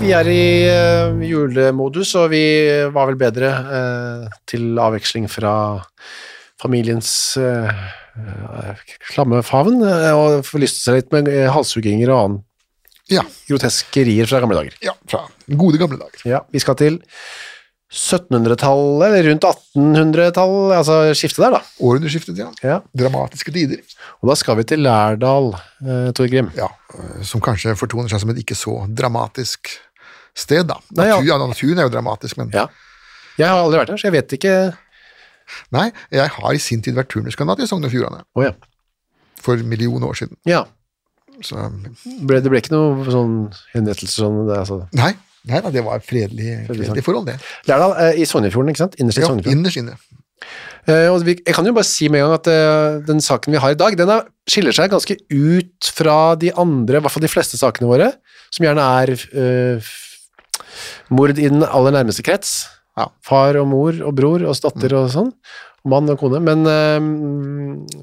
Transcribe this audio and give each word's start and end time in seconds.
Vi 0.00 0.12
er 0.16 0.28
i 0.32 0.44
eh, 0.68 1.24
julemodus, 1.28 2.14
og 2.18 2.30
vi 2.32 2.42
var 2.92 3.10
vel 3.10 3.18
bedre 3.20 3.50
eh, 3.50 4.38
til 4.48 4.78
avveksling 4.80 5.28
fra 5.30 5.52
familiens 6.60 7.10
uh, 7.40 7.70
klamme 9.14 9.40
favn, 9.46 9.80
eh, 9.86 10.10
og 10.12 10.42
forlyste 10.44 10.82
seg 10.84 10.98
litt 10.98 11.14
med 11.14 11.30
halshugginger 11.54 12.12
og 12.12 12.22
annen 12.24 12.40
Ja, 13.10 13.24
groteskerier 13.48 14.28
fra 14.30 14.42
gamle 14.42 14.58
dager. 14.60 14.76
ja, 14.84 14.92
fra 15.10 15.24
gode 15.48 15.80
gamle 15.80 15.98
dager. 15.98 16.20
Ja, 16.28 16.42
vi 16.52 16.60
skal 16.62 16.76
til 16.78 17.00
1700-tallet, 17.90 19.06
eller 19.08 19.24
rundt 19.26 19.46
1800-tallet, 19.48 20.76
altså 20.76 20.98
skiftet 21.18 21.42
der 21.42 21.56
da. 21.56 21.60
Århundreskiftet, 21.82 22.38
ja. 22.38 22.46
Ja. 22.62 22.76
Dramatiske 22.94 23.50
tider. 23.56 23.80
Og 24.22 24.30
da 24.30 24.36
skal 24.38 24.60
vi 24.60 24.66
til 24.70 24.84
Lærdal, 24.86 25.50
eh, 25.82 26.12
Torgrim. 26.14 26.52
Ja, 26.54 26.68
som 27.26 27.42
kanskje 27.42 27.74
fortoner 27.78 28.12
seg 28.12 28.22
som 28.22 28.30
et 28.30 28.44
ikke 28.44 28.58
så 28.58 28.76
dramatisk 28.86 29.72
sted, 30.34 30.66
da. 30.68 30.76
Ja. 30.96 31.16
Natur, 31.16 31.26
ja, 31.28 31.38
naturen 31.46 31.78
er 31.78 31.88
jo 31.88 31.92
dramatisk, 31.96 32.36
men 32.40 32.50
Ja. 32.54 32.68
Jeg 33.38 33.48
har 33.48 33.56
aldri 33.62 33.78
vært 33.80 33.88
der, 33.94 33.96
så 33.96 34.08
jeg 34.10 34.12
vet 34.18 34.32
ikke... 34.36 34.54
nei, 35.74 35.86
jeg 36.12 36.28
har 36.34 36.52
i 36.54 36.58
sin 36.62 36.82
tid 36.84 36.94
vært 36.98 37.08
turnuskandidat 37.10 37.64
i 37.64 37.68
Sogn 37.70 37.86
og 37.88 37.90
Fjordane 37.90 38.20
Åja, 38.38 38.52
for 39.40 39.54
en 39.56 39.68
million 39.70 40.02
år 40.04 40.14
siden. 40.18 40.36
ja. 40.46 40.66
Så 41.40 41.56
Ble, 42.28 42.42
det 42.44 42.50
ble 42.52 42.58
ikke 42.60 42.74
noe 42.74 43.06
sånn 43.08 43.36
henrettelse 43.72 44.20
sånn, 44.20 44.42
det, 44.44 44.58
altså... 44.60 44.82
nei, 44.92 45.14
nei 45.48 45.60
da, 45.64 45.70
det 45.72 45.80
var 45.86 46.02
fredelig, 46.04 46.66
fredelig 46.68 47.04
forhold, 47.06 47.30
det. 47.30 47.38
Lærdal 47.70 47.94
eh, 47.96 48.18
i 48.20 48.26
Sognefjorden, 48.28 48.68
ikke 48.74 48.82
sant? 48.82 48.98
Innerst 49.00 49.22
i 49.22 49.22
Ja, 49.24 49.30
Sognefjorden. 49.30 49.56
innerst 49.62 49.80
inne. 49.80 49.96
Vi, 51.24 51.34
jeg 51.46 51.54
kan 51.56 51.64
jo 51.68 51.72
bare 51.76 51.88
si 51.88 52.10
med 52.12 52.20
en 52.20 52.28
gang 52.28 52.36
at 52.42 52.50
eh, 52.52 52.98
den 53.08 53.24
saken 53.24 53.54
vi 53.56 53.60
har 53.62 53.72
i 53.72 53.78
dag, 53.80 53.96
den 53.96 54.12
er, 54.12 54.28
skiller 54.52 54.76
seg 54.76 54.92
ganske 54.92 55.16
ut 55.32 55.90
fra 55.96 56.18
de 56.40 56.52
andre, 56.60 57.00
i 57.00 57.04
hvert 57.06 57.14
fall 57.16 57.24
de 57.24 57.32
fleste 57.32 57.56
sakene 57.60 57.88
våre, 57.88 58.10
som 58.52 58.66
gjerne 58.68 58.84
er 59.00 59.14
mord 61.10 61.38
i 61.38 61.48
den 61.50 61.64
aller 61.66 61.94
nærmeste 61.96 62.24
krets. 62.26 62.62
Ja. 62.98 63.08
Far 63.26 63.56
og 63.60 63.68
mor 63.70 63.96
og 64.04 64.14
bror 64.18 64.44
og 64.46 64.56
datter 64.64 64.94
og 64.98 65.10
sånn. 65.14 65.34
Mann 65.88 66.10
og 66.12 66.18
kone. 66.20 66.40
Men 66.44 66.66
eh, 66.68 66.96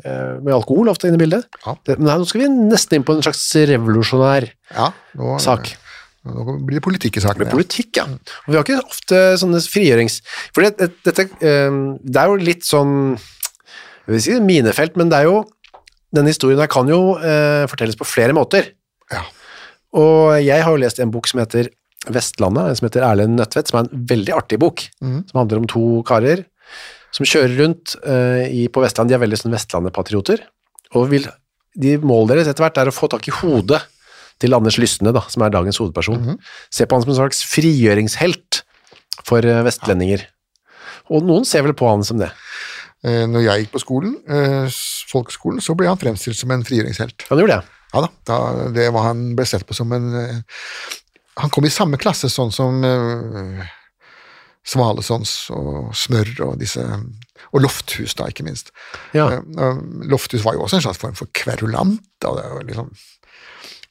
eh, 0.01 0.37
med 0.41 0.53
alkohol 0.55 0.89
ofte 0.89 1.09
inne 1.09 1.19
i 1.19 1.23
bildet. 1.25 1.45
Ja. 1.65 1.75
Det, 1.85 1.97
men 1.99 2.09
her, 2.09 2.21
nå 2.21 2.29
skal 2.29 2.45
vi 2.45 2.53
nesten 2.71 2.97
inn 2.97 3.05
på 3.05 3.17
en 3.17 3.25
slags 3.25 3.43
revolusjonær 3.69 4.47
Ja, 4.73 4.87
nå, 5.19 5.35
sak. 5.43 5.69
nå 6.25 6.57
blir 6.65 6.79
det 6.79 6.85
politikk 6.87 7.19
i 7.19 7.25
saken. 7.27 7.45
Med 7.45 7.53
politikk, 7.53 7.99
ja. 7.99 8.07
Og 8.07 8.49
vi 8.49 8.57
har 8.57 8.65
ikke 8.65 8.81
ofte 8.81 9.21
sånne 9.43 9.61
frigjørings... 9.61 10.19
For 10.55 10.65
det, 10.65 10.73
det, 10.81 10.89
dette, 11.05 11.27
øh, 11.37 11.77
det 12.01 12.23
er 12.23 12.33
jo 12.33 12.41
litt 12.49 12.65
sånn 12.65 12.95
Jeg 14.07 14.15
vil 14.15 14.25
si 14.25 14.41
minefelt, 14.41 14.97
men 14.97 15.13
det 15.13 15.21
er 15.21 15.29
jo 15.29 15.43
Denne 16.15 16.31
historien 16.31 16.63
her 16.63 16.71
kan 16.71 16.89
jo 16.89 17.17
øh, 17.19 17.65
fortelles 17.69 17.97
på 17.99 18.07
flere 18.07 18.33
måter. 18.33 18.71
Ja. 19.11 19.25
Og 19.97 20.37
jeg 20.41 20.63
har 20.63 20.73
jo 20.73 20.79
lest 20.81 20.97
en 21.03 21.11
bok 21.13 21.27
som 21.29 21.43
heter 21.43 21.69
Vestlandet, 22.15 22.79
som 22.79 22.87
heter 22.87 23.05
Erlend 23.05 23.37
Nødtvedt, 23.39 23.71
som 23.71 23.79
er 23.79 23.87
en 23.87 24.05
veldig 24.11 24.35
artig 24.37 24.59
bok, 24.61 24.85
mm. 25.03 25.19
som 25.29 25.41
handler 25.41 25.61
om 25.61 25.67
to 25.71 25.85
karer 26.07 26.45
som 27.15 27.27
kjører 27.27 27.55
rundt 27.61 27.97
uh, 28.05 28.45
i, 28.45 28.67
på 28.71 28.83
Vestland. 28.83 29.09
De 29.09 29.17
er 29.17 29.23
veldig 29.23 29.39
sånn 29.41 29.53
Vestlandet-patrioter, 29.55 30.43
og 30.97 31.09
vil, 31.11 31.27
de 31.77 31.97
målet 32.03 32.35
deres 32.35 32.51
etter 32.51 32.65
hvert 32.65 32.81
er 32.81 32.91
å 32.91 32.95
få 32.95 33.09
tak 33.11 33.27
i 33.29 33.35
hodet 33.39 33.81
til 34.41 34.53
Anders 34.53 34.77
Lysne, 34.77 35.13
da, 35.15 35.23
som 35.31 35.45
er 35.45 35.53
dagens 35.53 35.79
hovedperson. 35.81 36.35
Se 36.73 36.85
på 36.85 36.97
han 36.97 37.05
som 37.05 37.13
en 37.13 37.21
slags 37.23 37.41
frigjøringshelt 37.49 38.61
for 39.25 39.45
uh, 39.45 39.63
vestlendinger. 39.65 40.27
Og 41.13 41.25
noen 41.25 41.47
ser 41.47 41.65
vel 41.65 41.75
på 41.77 41.87
han 41.89 42.03
som 42.05 42.19
det. 42.19 42.29
Eh, 43.07 43.23
Når 43.29 43.45
jeg 43.45 43.63
gikk 43.63 43.69
på 43.77 43.79
skolen, 43.79 44.15
folkeskolen, 45.07 45.61
så 45.63 45.75
ble 45.77 45.87
han 45.87 45.99
fremstilt 46.01 46.35
som 46.35 46.51
en 46.51 46.65
frigjøringshelt. 46.67 47.29
Han 47.29 47.39
gjorde 47.39 47.61
det. 47.61 47.73
Ja 47.93 48.01
da, 48.03 48.09
da 48.27 48.37
det 48.75 48.89
var 48.91 49.05
han 49.05 49.21
ble 49.37 49.45
sett 49.47 49.63
på 49.63 49.77
som 49.77 49.93
en 49.95 50.09
Han 51.37 51.51
kom 51.53 51.65
i 51.67 51.73
samme 51.73 51.99
klasse 52.01 52.29
sånn 52.33 52.51
som 52.53 52.79
uh, 52.85 53.65
Svalesons 54.67 55.33
og 55.55 55.91
Smør 55.95 56.31
og 56.49 56.55
disse 56.59 56.83
Og 57.53 57.61
Lofthus, 57.63 58.15
da, 58.17 58.27
ikke 58.27 58.43
minst. 58.43 58.73
Ja. 59.15 59.29
Eh, 59.39 59.77
Lofthus 60.11 60.43
var 60.43 60.57
jo 60.57 60.65
også 60.65 60.79
en 60.79 60.83
slags 60.83 60.99
form 60.99 61.13
for 61.15 61.29
kverulant. 61.37 62.01
Og 62.27 62.39
det, 62.39 62.47
liksom, 62.71 62.89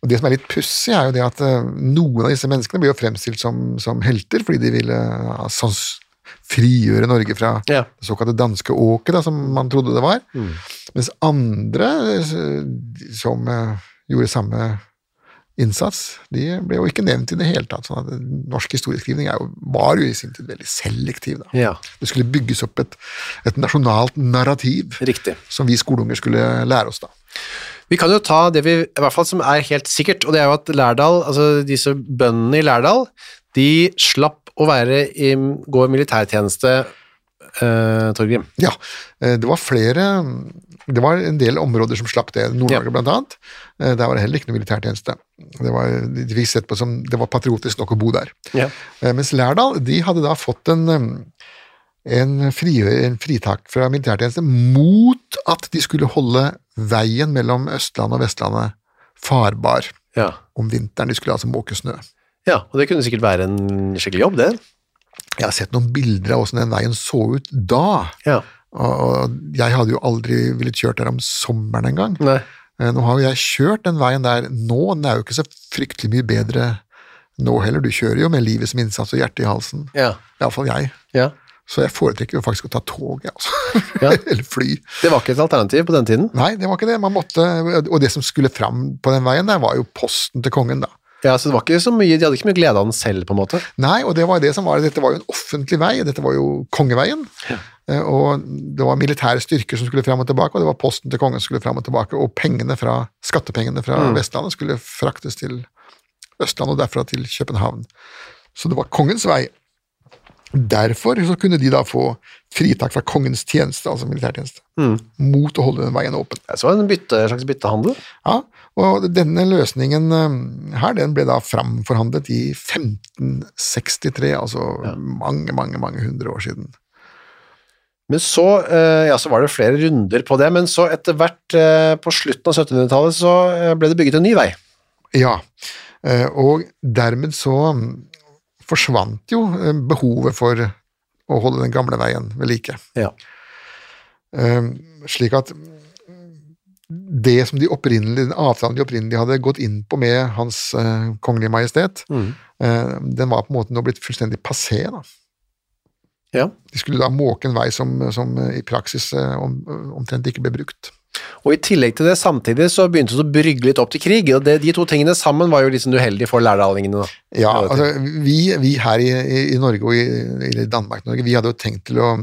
og 0.02 0.10
det 0.10 0.18
som 0.18 0.26
er 0.28 0.34
litt 0.34 0.48
pussig, 0.50 0.92
er 0.92 1.08
jo 1.08 1.14
det 1.16 1.22
at 1.24 1.40
uh, 1.40 1.70
noen 1.70 2.26
av 2.26 2.34
disse 2.34 2.50
menneskene 2.50 2.82
blir 2.82 2.92
jo 2.92 2.98
fremstilt 2.98 3.40
som, 3.40 3.78
som 3.80 4.02
helter 4.04 4.44
fordi 4.44 4.60
de 4.66 4.74
ville 4.74 4.98
uh, 4.98 5.46
sans, 5.52 5.78
frigjøre 6.50 7.08
Norge 7.08 7.38
fra 7.38 7.54
Ja. 7.70 7.84
det 7.86 8.06
såkalte 8.10 8.36
danske 8.36 8.74
åket, 8.74 9.14
da, 9.14 9.22
som 9.24 9.38
man 9.54 9.70
trodde 9.72 9.94
det 9.96 10.02
var. 10.04 10.20
Mens 10.94 11.08
andre 11.24 11.88
som 13.14 13.46
gjorde 14.10 14.28
samme 14.30 14.68
innsats, 15.61 16.19
de 16.34 16.59
ble 16.69 16.77
jo 16.77 16.87
ikke 16.89 17.05
nevnt 17.06 17.33
i 17.33 17.39
det 17.41 17.47
hele 17.49 17.69
tatt. 17.71 17.87
sånn 17.89 18.03
at 18.03 18.25
Norsk 18.53 18.75
historieskrivning 18.77 19.31
jo, 19.31 19.49
var 19.72 19.97
jo 19.97 20.05
i 20.05 20.15
sin 20.17 20.34
tid 20.37 20.50
veldig 20.50 20.69
selektiv. 20.69 21.39
da. 21.44 21.49
Ja, 21.56 21.72
Det 22.00 22.11
skulle 22.11 22.28
bygges 22.28 22.62
opp 22.67 22.83
et, 22.84 22.97
et 23.49 23.56
nasjonalt 23.56 24.17
narrativ 24.21 24.99
riktig. 25.00 25.37
som 25.49 25.67
vi 25.67 25.78
skoleunger 25.81 26.19
skulle 26.21 26.44
lære 26.69 26.93
oss. 26.93 27.00
da. 27.00 27.08
Vi 27.88 27.97
kan 27.97 28.11
jo 28.11 28.19
ta 28.19 28.50
det 28.50 28.64
vi, 28.67 28.76
i 28.82 29.00
hvert 29.00 29.14
fall 29.14 29.26
som 29.29 29.41
er 29.41 29.62
helt 29.62 29.88
sikkert, 29.88 30.25
og 30.26 30.35
det 30.35 30.43
er 30.43 30.49
jo 30.50 30.56
at 30.58 30.69
Lærdal, 30.75 31.23
altså 31.25 31.62
disse 31.67 31.94
bøndene 31.94 32.59
i 32.59 32.67
Lærdal, 32.67 33.06
de 33.56 33.91
slapp 33.97 34.50
å 34.56 34.67
være 34.69 35.06
i, 35.14 35.35
gå 35.37 35.85
i 35.85 35.93
militærtjeneste, 35.93 36.85
eh, 37.62 38.12
Torgrim. 38.17 38.44
Ja, 38.62 38.70
eh, 39.20 39.37
det 39.37 39.44
var 39.49 39.56
flere 39.61 40.06
Det 40.87 41.03
var 41.03 41.17
en 41.19 41.38
del 41.38 41.58
områder 41.58 41.97
som 41.99 42.06
slapp 42.06 42.31
det. 42.32 42.53
Nord-Norge 42.55 42.85
Ja. 42.85 42.91
blant 42.94 43.08
annet. 43.08 43.37
Eh, 43.82 43.94
Der 43.97 44.06
var 44.06 44.14
det 44.14 44.23
heller 44.23 44.38
ikke 44.38 44.49
noe 44.53 44.58
militærtjeneste. 44.61 45.17
Det 45.58 45.73
var, 45.73 45.88
de 46.06 46.35
fikk 46.35 46.47
sett 46.47 46.67
på 46.69 46.76
som 46.79 47.03
det 47.03 47.19
var 47.19 47.26
patriotisk 47.26 47.79
nok 47.79 47.91
å 47.97 47.99
bo 47.99 48.12
der. 48.12 48.31
Ja. 48.55 48.69
Mens 49.03 49.32
Lærdal 49.32 49.81
de 49.82 50.00
hadde 50.00 50.23
da 50.23 50.35
fått 50.38 50.69
en, 50.69 51.25
en, 52.06 52.53
fri, 52.53 52.76
en 53.06 53.17
fritak 53.19 53.67
fra 53.73 53.88
militærtjeneste 53.91 54.43
mot 54.47 55.41
at 55.50 55.69
de 55.73 55.81
skulle 55.82 56.06
holde 56.06 56.52
veien 56.79 57.32
mellom 57.35 57.67
Østlandet 57.69 58.14
og 58.20 58.23
Vestlandet 58.23 58.75
farbar 59.19 59.91
Ja. 60.17 60.31
om 60.56 60.69
vinteren. 60.70 61.09
De 61.09 61.14
skulle 61.14 61.35
altså 61.35 61.49
måke 61.50 61.75
snø. 61.75 61.97
ja, 62.47 62.59
og 62.73 62.79
det 62.79 62.87
kunne 62.88 63.02
sikkert 63.02 63.23
være 63.23 63.43
en 63.49 63.97
skikkelig 63.99 64.20
jobb, 64.23 64.37
det. 64.37 64.61
Jeg 65.38 65.47
har 65.49 65.55
sett 65.56 65.73
noen 65.77 65.88
bilder 65.94 66.35
av 66.37 66.43
hvordan 66.44 66.62
den 66.65 66.73
veien 66.75 66.94
så 66.97 67.23
ut 67.37 67.49
da. 67.53 68.09
Ja. 68.27 68.41
Og, 68.77 69.37
jeg 69.56 69.73
hadde 69.73 69.94
jo 69.94 70.00
aldri 70.05 70.41
villet 70.59 70.77
kjørt 70.77 70.99
der 71.00 71.09
om 71.12 71.21
sommeren 71.23 71.88
engang. 71.93 72.17
Eh, 72.27 72.91
Nå 72.93 73.05
har 73.06 73.21
jo 73.21 73.25
jeg 73.29 73.41
kjørt 73.41 73.87
den 73.87 74.00
veien 74.03 74.25
der 74.27 74.50
nå, 74.50 74.83
den 74.94 75.06
er 75.09 75.17
jo 75.21 75.25
ikke 75.27 75.38
så 75.38 75.47
fryktelig 75.73 76.12
mye 76.12 76.27
bedre 76.29 76.67
nå 77.41 77.59
heller. 77.65 77.81
Du 77.85 77.88
kjører 77.93 78.21
jo 78.25 78.31
med 78.33 78.44
livet 78.44 78.69
som 78.73 78.81
innsats 78.81 79.12
og 79.17 79.21
hjertet 79.21 79.44
i 79.44 79.49
halsen. 79.49 79.88
Ja. 79.97 80.15
Iallfall 80.41 80.69
jeg. 80.73 80.93
ja. 81.17 81.31
Så 81.67 81.81
jeg 81.83 81.91
foretrekker 81.91 82.37
jo 82.38 82.43
faktisk 82.47 82.69
å 82.69 82.71
ta 82.77 82.79
tog, 82.87 83.25
altså. 83.27 83.50
Ja. 84.05 84.12
Eller 84.15 84.44
fly. 84.47 84.77
Det 85.03 85.09
var 85.11 85.19
ikke 85.25 85.33
et 85.35 85.41
alternativ 85.43 85.83
på 85.88 85.94
den 85.97 86.06
tiden. 86.06 86.29
Nei, 86.38 86.53
det 86.61 86.69
var 86.71 86.79
ikke 86.79 86.87
det. 86.87 87.00
Man 87.03 87.11
måtte, 87.17 87.43
og 87.91 87.97
det 88.05 88.12
som 88.15 88.23
skulle 88.23 88.53
fram 88.55 88.85
på 89.03 89.11
den 89.11 89.25
veien 89.27 89.49
der, 89.50 89.59
var 89.59 89.75
jo 89.75 89.83
posten 89.99 90.44
til 90.47 90.55
kongen, 90.55 90.85
da. 90.85 90.93
Ja, 91.26 91.37
så 91.38 91.50
det 91.50 91.56
var 91.56 91.64
ikke 91.67 91.82
så 91.82 91.93
mye, 91.94 92.17
De 92.17 92.26
hadde 92.26 92.38
ikke 92.38 92.49
mye 92.50 92.58
glede 92.58 92.81
av 92.81 92.88
den 92.88 92.96
selv, 92.96 93.26
på 93.28 93.34
en 93.34 93.40
måte. 93.43 93.61
Nei, 93.82 93.99
og 94.06 94.14
det 94.19 94.26
var 94.28 94.43
det 94.43 94.52
som 94.56 94.69
var 94.69 94.84
Dette 94.84 95.02
var 95.02 95.14
jo 95.14 95.20
en 95.20 95.31
offentlig 95.32 95.81
vei, 95.82 95.94
dette 96.06 96.25
var 96.25 96.37
jo 96.37 96.46
kongeveien. 96.75 97.26
Ja. 97.50 97.58
Og 98.02 98.43
det 98.46 98.87
var 98.87 98.99
militære 98.99 99.43
styrker 99.43 99.78
som 99.78 99.87
skulle 99.87 100.02
fram 100.06 100.23
og 100.23 100.26
tilbake, 100.31 100.56
og 100.56 100.64
det 100.64 100.70
var 100.70 100.78
posten 100.81 101.12
til 101.12 101.23
kongen 101.23 101.38
som 101.38 101.50
skulle 101.50 101.62
fram 101.62 101.78
og 101.78 101.87
tilbake, 101.87 102.19
og 102.19 102.34
pengene 102.38 102.75
fra, 102.78 103.05
skattepengene 103.25 103.84
fra 103.87 104.00
Vestlandet 104.17 104.56
skulle 104.56 104.78
fraktes 104.82 105.38
til 105.38 105.61
Østlandet 106.43 106.75
og 106.75 106.81
derfra 106.82 107.05
til 107.08 107.23
København. 107.31 107.87
Så 108.56 108.69
det 108.69 108.76
var 108.76 108.90
kongens 108.93 109.26
vei. 109.28 109.46
Derfor 110.52 111.19
så 111.26 111.37
kunne 111.40 111.58
de 111.61 111.70
da 111.73 111.82
få 111.87 112.14
fritak 112.56 112.94
fra 112.94 113.03
kongens 113.06 113.44
tjeneste, 113.44 113.91
altså 113.91 114.08
militærtjeneste, 114.08 114.62
mot 115.20 115.58
å 115.58 115.67
holde 115.67 115.85
den 115.85 115.94
veien 115.97 116.17
åpen. 116.17 116.41
Var 116.49 116.73
en 116.73 116.88
bytte, 116.91 117.20
slags 117.31 117.47
byttehandel. 117.49 117.97
Ja, 118.26 118.41
og 118.81 119.06
denne 119.17 119.47
løsningen 119.49 120.11
eh, 120.12 120.38
her, 120.82 120.97
den 120.99 121.14
ble 121.17 121.26
da 121.29 121.38
framforhandlet 121.44 122.31
i 122.32 122.41
1563, 122.55 124.32
altså 124.37 124.73
mange, 124.97 125.55
mange, 125.56 125.81
mange 125.82 126.05
hundre 126.05 126.35
år 126.35 126.44
siden. 126.49 126.73
Men 128.12 128.23
så, 128.23 128.47
eh, 128.62 129.06
ja, 129.11 129.17
så 129.19 129.32
var 129.32 129.43
det 129.43 129.50
flere 129.50 129.81
runder 129.81 130.23
på 130.26 130.37
det, 130.38 130.50
men 130.55 130.69
så 130.70 130.87
etter 130.93 131.17
hvert, 131.19 131.44
eh, 131.59 131.94
på 131.99 132.12
slutten 132.14 132.52
av 132.52 132.59
1700-tallet, 132.59 133.17
så 133.17 133.32
ble 133.79 133.91
det 133.91 133.99
bygget 133.99 134.20
en 134.20 134.29
ny 134.29 134.37
vei. 134.38 134.50
Ja, 135.17 135.38
og 136.37 136.67
dermed 136.85 137.32
så 137.35 137.55
mm, 137.75 137.87
forsvant 138.67 139.32
jo 139.32 139.44
eh, 139.55 139.76
behovet 139.87 140.37
for 140.37 140.67
å 141.28 141.40
holde 141.43 141.62
den 141.64 141.75
gamle 141.75 141.99
veien 142.00 142.31
ved 142.38 142.49
like. 142.52 142.76
Ja. 142.99 143.12
Eh, 144.37 144.70
Slik 145.06 145.34
at 145.38 145.52
det 147.26 147.40
som 147.49 147.58
de 147.58 147.67
opprinnelig, 147.73 148.28
den 148.28 148.32
avtalen 148.38 148.76
de 148.76 148.82
opprinnelig 148.84 149.19
hadde 149.19 149.40
gått 149.43 149.58
inn 149.62 149.81
på 149.90 149.99
med 149.99 150.28
Hans 150.37 150.75
eh, 150.78 151.08
kongelige 151.25 151.50
majestet, 151.50 152.05
eh, 152.62 152.93
den 153.02 153.31
var 153.32 153.43
på 153.46 153.50
en 153.52 153.58
måte 153.58 153.75
nå 153.75 153.82
blitt 153.82 153.99
fullstendig 154.02 154.38
passé. 154.43 154.84
da. 154.90 155.02
Ja. 156.34 156.46
De 156.73 156.78
skulle 156.78 157.00
da 157.02 157.08
måke 157.11 157.49
en 157.49 157.56
vei 157.56 157.70
som, 157.75 157.99
som 158.14 158.37
eh, 158.38 158.58
i 158.61 158.62
praksis 158.67 159.12
eh, 159.19 159.34
om, 159.43 159.58
omtrent 159.99 160.26
ikke 160.31 160.44
ble 160.46 160.55
brukt. 160.61 160.93
Og 161.46 161.54
i 161.54 161.58
tillegg 161.62 161.94
til 161.94 162.08
det, 162.10 162.16
samtidig 162.19 162.66
så 162.75 162.88
begynte 162.90 163.14
det 163.14 163.22
å 163.22 163.31
brygge 163.31 163.69
litt 163.69 163.78
opp 163.78 163.93
til 163.94 164.02
krig, 164.02 164.32
og 164.34 164.43
det, 164.48 164.56
de 164.64 164.72
to 164.75 164.82
tingene 164.90 165.14
sammen 165.14 165.48
var 165.52 165.62
jo 165.62 165.69
liksom 165.70 165.93
sånn 165.93 166.00
uheldig 166.00 166.26
for 166.26 166.43
lærdalingene. 166.43 167.04
da. 167.04 167.06
Ja, 167.38 167.52
Ja, 167.54 167.69
altså, 167.70 167.87
vi, 168.26 168.38
vi 168.58 168.72
her 168.82 168.98
i, 168.98 169.10
i- 169.54 169.58
Norge 169.62 169.84
og 169.87 169.94
i, 169.94 170.02
i 170.50 170.66
Danmark-Norge, 170.66 171.22
vi 171.22 171.37
hadde 171.38 171.52
jo 171.52 171.58
tenkt 171.62 171.84
til 171.87 172.00
å 172.02 172.16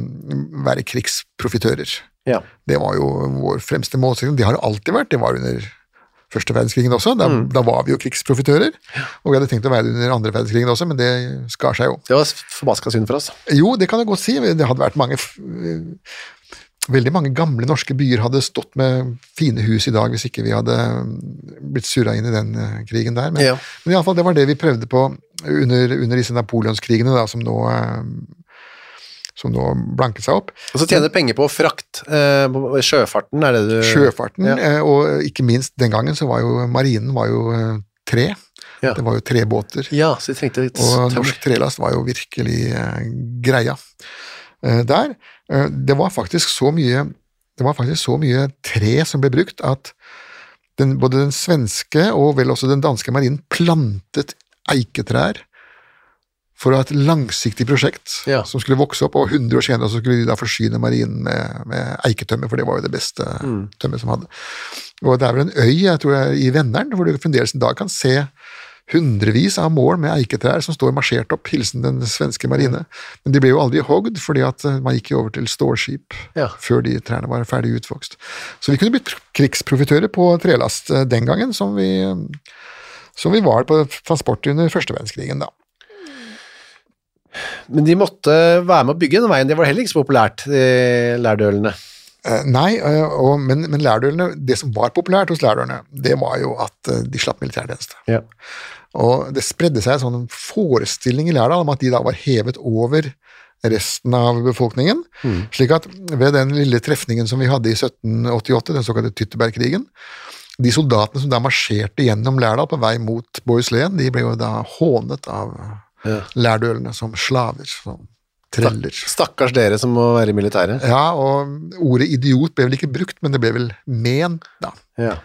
være 0.68 0.84
krigsprofitører. 0.84 1.88
Ja. 2.28 2.42
Det 2.68 2.78
var 2.84 2.96
jo 3.00 3.08
vår 3.40 3.64
fremste 3.64 3.96
målsetting. 4.00 4.36
Det 4.36 4.44
har 4.48 4.54
det 4.60 4.64
alltid 4.68 4.94
vært. 4.96 5.10
Det 5.16 5.20
var 5.24 5.40
under 5.40 5.64
første 6.34 6.54
verdenskrigen 6.56 6.92
også. 6.96 7.16
Da, 7.20 7.28
Mm. 7.30 7.48
da 7.54 7.62
var 7.62 7.84
vi 7.86 7.92
jo 7.94 7.98
krigsprofitører. 8.02 8.72
Og 9.24 9.32
vi 9.32 9.38
hadde 9.40 9.48
tenkt 9.52 9.68
å 9.68 9.72
være 9.72 9.84
det 9.88 9.94
under 9.96 10.14
andre 10.16 10.32
verdenskrigen 10.34 10.68
også, 10.72 10.88
men 10.88 10.98
det 10.98 11.10
skar 11.52 11.76
seg 11.78 11.92
jo. 11.92 11.98
Det 12.08 12.16
var 12.16 12.26
forbaska 12.60 12.92
synd 12.92 13.08
for 13.08 13.16
oss. 13.20 13.30
Jo, 13.54 13.76
det 13.78 13.88
kan 13.88 14.00
jeg 14.00 14.08
godt 14.08 14.20
si. 14.24 14.34
Det 14.40 14.66
hadde 14.68 14.82
vært 14.84 14.96
mange 15.00 15.16
Veldig 16.92 17.14
mange 17.16 17.30
gamle 17.32 17.64
norske 17.70 17.96
byer 17.96 18.20
hadde 18.26 18.42
stått 18.44 18.74
med 18.76 19.14
fine 19.38 19.64
hus 19.64 19.86
i 19.88 19.94
dag 19.96 20.12
hvis 20.12 20.26
ikke 20.28 20.44
vi 20.44 20.52
hadde 20.52 20.74
blitt 21.74 21.88
surra 21.88 22.12
inn 22.18 22.28
i 22.28 22.34
den 22.34 22.50
eh, 22.60 22.82
krigen 22.90 23.16
der. 23.16 23.32
Men, 23.32 23.44
Ja. 23.46 23.54
men 23.86 24.04
fall, 24.04 24.18
det 24.18 24.26
var 24.28 24.36
det 24.36 24.44
vi 24.50 24.58
prøvde 24.60 24.90
på 24.92 25.06
under, 25.48 25.94
under 25.96 26.20
disse 26.20 26.36
napoleonskrigene, 26.36 27.14
da, 27.16 27.24
som 27.32 27.40
nå 27.44 27.56
eh, 27.72 28.02
som 29.34 29.50
nå 29.56 29.64
blanket 29.98 30.28
seg 30.28 30.36
opp. 30.42 30.52
Og 30.76 30.84
så 30.84 30.86
tjener 30.92 31.10
penger 31.10 31.34
på 31.40 31.48
frakt. 31.50 32.04
Eh, 32.06 32.52
sjøfarten, 32.86 33.42
er 33.48 33.56
det 33.56 33.64
du 33.70 33.78
Sjøfarten, 33.88 34.46
Ja. 34.52 34.82
og 34.84 35.24
ikke 35.26 35.42
minst 35.48 35.74
den 35.80 35.90
gangen 35.96 36.16
så 36.20 36.28
var 36.30 36.44
jo 36.44 36.68
marinen 36.68 37.16
var 37.16 37.32
jo 37.32 37.48
tre. 38.06 38.34
Ja. 38.84 38.92
Det 38.94 39.02
var 39.08 39.16
jo 39.16 39.24
trebåter. 39.24 39.88
Ja, 39.96 40.12
så 40.20 40.34
de 40.34 40.40
trengte 40.42 40.68
litt 40.68 40.80
Og 40.84 41.14
norsk 41.16 41.40
trelast 41.40 41.80
var 41.80 41.94
jo 41.96 42.04
virkelig 42.04 42.60
greia 43.42 43.78
der. 44.88 45.16
Eh, 45.52 45.68
det 45.70 45.98
var 46.00 46.10
faktisk 46.16 46.50
så 46.50 46.72
mye 46.76 47.10
det 47.58 47.66
var 47.68 47.76
faktisk 47.78 48.02
så 48.08 48.16
mye 48.18 48.48
tre 48.66 49.04
som 49.06 49.22
ble 49.22 49.30
brukt 49.30 49.60
at 49.62 49.92
den, 50.82 50.96
både 50.98 51.20
den 51.20 51.32
svenske 51.36 52.08
og 52.18 52.32
vel 52.40 52.50
også 52.50 52.66
den 52.72 52.82
danske 52.82 53.12
marinen 53.14 53.44
plantet 53.54 54.34
eiketrær 54.74 55.38
for 56.58 56.72
å 56.74 56.80
ha 56.80 56.86
et 56.86 56.94
langsiktig 56.96 57.68
prosjekt 57.70 58.24
Ja. 58.26 58.40
som 58.48 58.62
skulle 58.64 58.78
vokse 58.80 59.04
opp, 59.06 59.16
og 59.20 59.30
100 59.30 59.58
år 59.60 59.66
senere 59.68 59.90
så 59.92 60.00
skulle 60.02 60.22
de 60.24 60.26
da 60.30 60.38
forsyne 60.40 60.80
marinen 60.82 61.22
med, 61.28 61.62
med 61.70 61.98
eiketømmer, 62.08 62.48
for 62.50 62.58
det 62.58 62.66
var 62.66 62.80
jo 62.80 62.86
det 62.88 62.94
beste 62.94 63.26
Mm. 63.44 63.70
tømmer 63.78 64.00
som 64.02 64.10
hadde. 64.16 64.28
Og 65.04 65.20
det 65.20 65.28
er 65.28 65.34
vel 65.38 65.46
en 65.48 65.58
øy, 65.60 65.74
jeg 65.84 66.00
tror 66.00 66.16
er 66.16 66.34
i 66.34 66.50
Venneren, 66.56 66.94
hvor 66.96 67.06
du 67.06 67.18
fremdeles 67.20 67.54
en 67.54 67.60
dag 67.62 67.76
kan 67.78 67.90
se 67.92 68.16
hundrevis 68.94 69.58
av 69.62 69.72
mål 69.74 69.98
med 70.04 70.14
eiketrær 70.14 70.62
som 70.64 70.76
står 70.76 70.94
marsjert 70.96 71.34
opp, 71.36 71.50
hilsen 71.52 71.84
den 71.86 72.00
svenske 72.08 72.48
marine. 72.52 72.84
Men 73.26 73.34
de 73.36 73.42
ble 73.44 73.52
jo 73.52 73.62
aldri 73.64 73.82
hogd, 73.86 74.20
fordi 74.22 74.44
at 74.46 74.64
eh, 74.70 74.80
man 74.84 74.96
gikk 74.98 75.12
jo 75.14 75.22
over 75.24 75.34
til 75.36 75.50
stålskip 75.52 76.16
Ja. 76.40 76.50
før 76.62 76.84
de 76.86 76.96
trærne 77.04 77.30
var 77.32 77.44
ferdig 77.50 77.74
utvokst. 77.82 78.18
Så 78.64 78.72
vi 78.74 78.80
kunne 78.82 78.96
blitt 78.96 79.14
krigsprofitører 79.38 80.12
på 80.14 80.30
trelast 80.44 80.94
eh, 80.94 81.04
den 81.10 81.26
gangen, 81.30 81.54
som 81.58 81.76
vi, 81.76 81.90
som 83.18 83.34
vi 83.36 83.42
var 83.46 83.66
på 83.70 83.84
transport 84.06 84.46
under 84.54 84.70
første 84.74 84.96
verdenskrigen, 84.96 85.44
da. 85.44 85.50
Men 87.74 87.88
de 87.88 87.96
måtte 87.98 88.34
være 88.62 88.86
med 88.86 88.94
å 88.94 89.00
bygge 89.02 89.24
den 89.24 89.32
veien, 89.32 89.50
det 89.50 89.58
var 89.58 89.66
heller 89.66 89.82
ikke 89.86 89.94
så 89.96 90.04
populært, 90.04 90.44
de 90.46 90.62
lærdølene. 91.24 91.72
Eh, 92.24 92.44
Nei, 92.48 92.78
og, 92.84 93.40
men, 93.42 93.66
men 93.74 93.82
lærdølene, 93.84 94.30
det 94.38 94.60
som 94.62 94.70
var 94.76 94.94
populært 94.96 95.34
hos 95.34 95.42
lærdølene, 95.44 95.82
det 95.92 96.14
var 96.22 96.38
jo 96.44 96.54
at 96.62 96.94
de 97.10 97.20
slapp 97.22 97.42
militærtjeneste. 97.44 97.98
Ja. 98.12 98.22
Og 98.94 99.32
det 99.34 99.42
spredde 99.46 99.82
seg 99.82 99.96
en 99.98 100.04
sånn 100.04 100.28
forestilling 100.30 101.30
i 101.32 101.34
Lærdal 101.36 101.64
om 101.64 101.72
at 101.74 101.82
de 101.82 101.90
da 101.94 102.02
var 102.06 102.14
hevet 102.14 102.60
over 102.62 103.08
resten 103.64 104.14
av 104.18 104.42
befolkningen, 104.44 105.00
slik 105.56 105.72
at 105.72 105.86
ved 106.20 106.34
den 106.36 106.50
lille 106.58 106.82
trefningen 106.84 107.30
som 107.30 107.40
vi 107.40 107.48
hadde 107.48 107.72
i 107.72 107.78
1788, 107.78 108.74
den 108.76 108.84
såkalte 108.84 109.14
Tyttebergkrigen, 109.16 109.86
de 110.60 110.72
soldatene 110.76 111.22
som 111.24 111.32
da 111.32 111.40
marsjerte 111.42 112.04
gjennom 112.06 112.38
Lærdal 112.44 112.68
på 112.70 112.78
vei 112.84 112.98
mot 113.02 113.40
Bohuslän, 113.48 113.96
de 113.98 114.10
ble 114.14 114.26
jo 114.28 114.36
da 114.38 114.58
hånet 114.78 115.30
av 115.32 115.56
Ja. 116.04 116.20
lærdølene 116.36 116.92
som 116.94 117.14
slaver, 117.16 117.64
som 117.64 118.10
treller. 118.52 118.92
Stakkars 118.92 119.54
dere 119.56 119.78
som 119.80 119.94
må 119.96 120.10
være 120.18 120.34
i 120.34 120.36
militæret. 120.36 120.84
Ja, 120.84 121.14
og 121.16 121.72
ordet 121.80 122.10
idiot 122.12 122.54
ble 122.54 122.66
vel 122.68 122.76
ikke 122.76 122.92
brukt, 122.92 123.16
men 123.24 123.32
det 123.32 123.40
ble 123.40 123.54
vel 123.56 123.70
ment, 123.88 124.44
da. 124.62 124.74
Ja. 125.00 125.16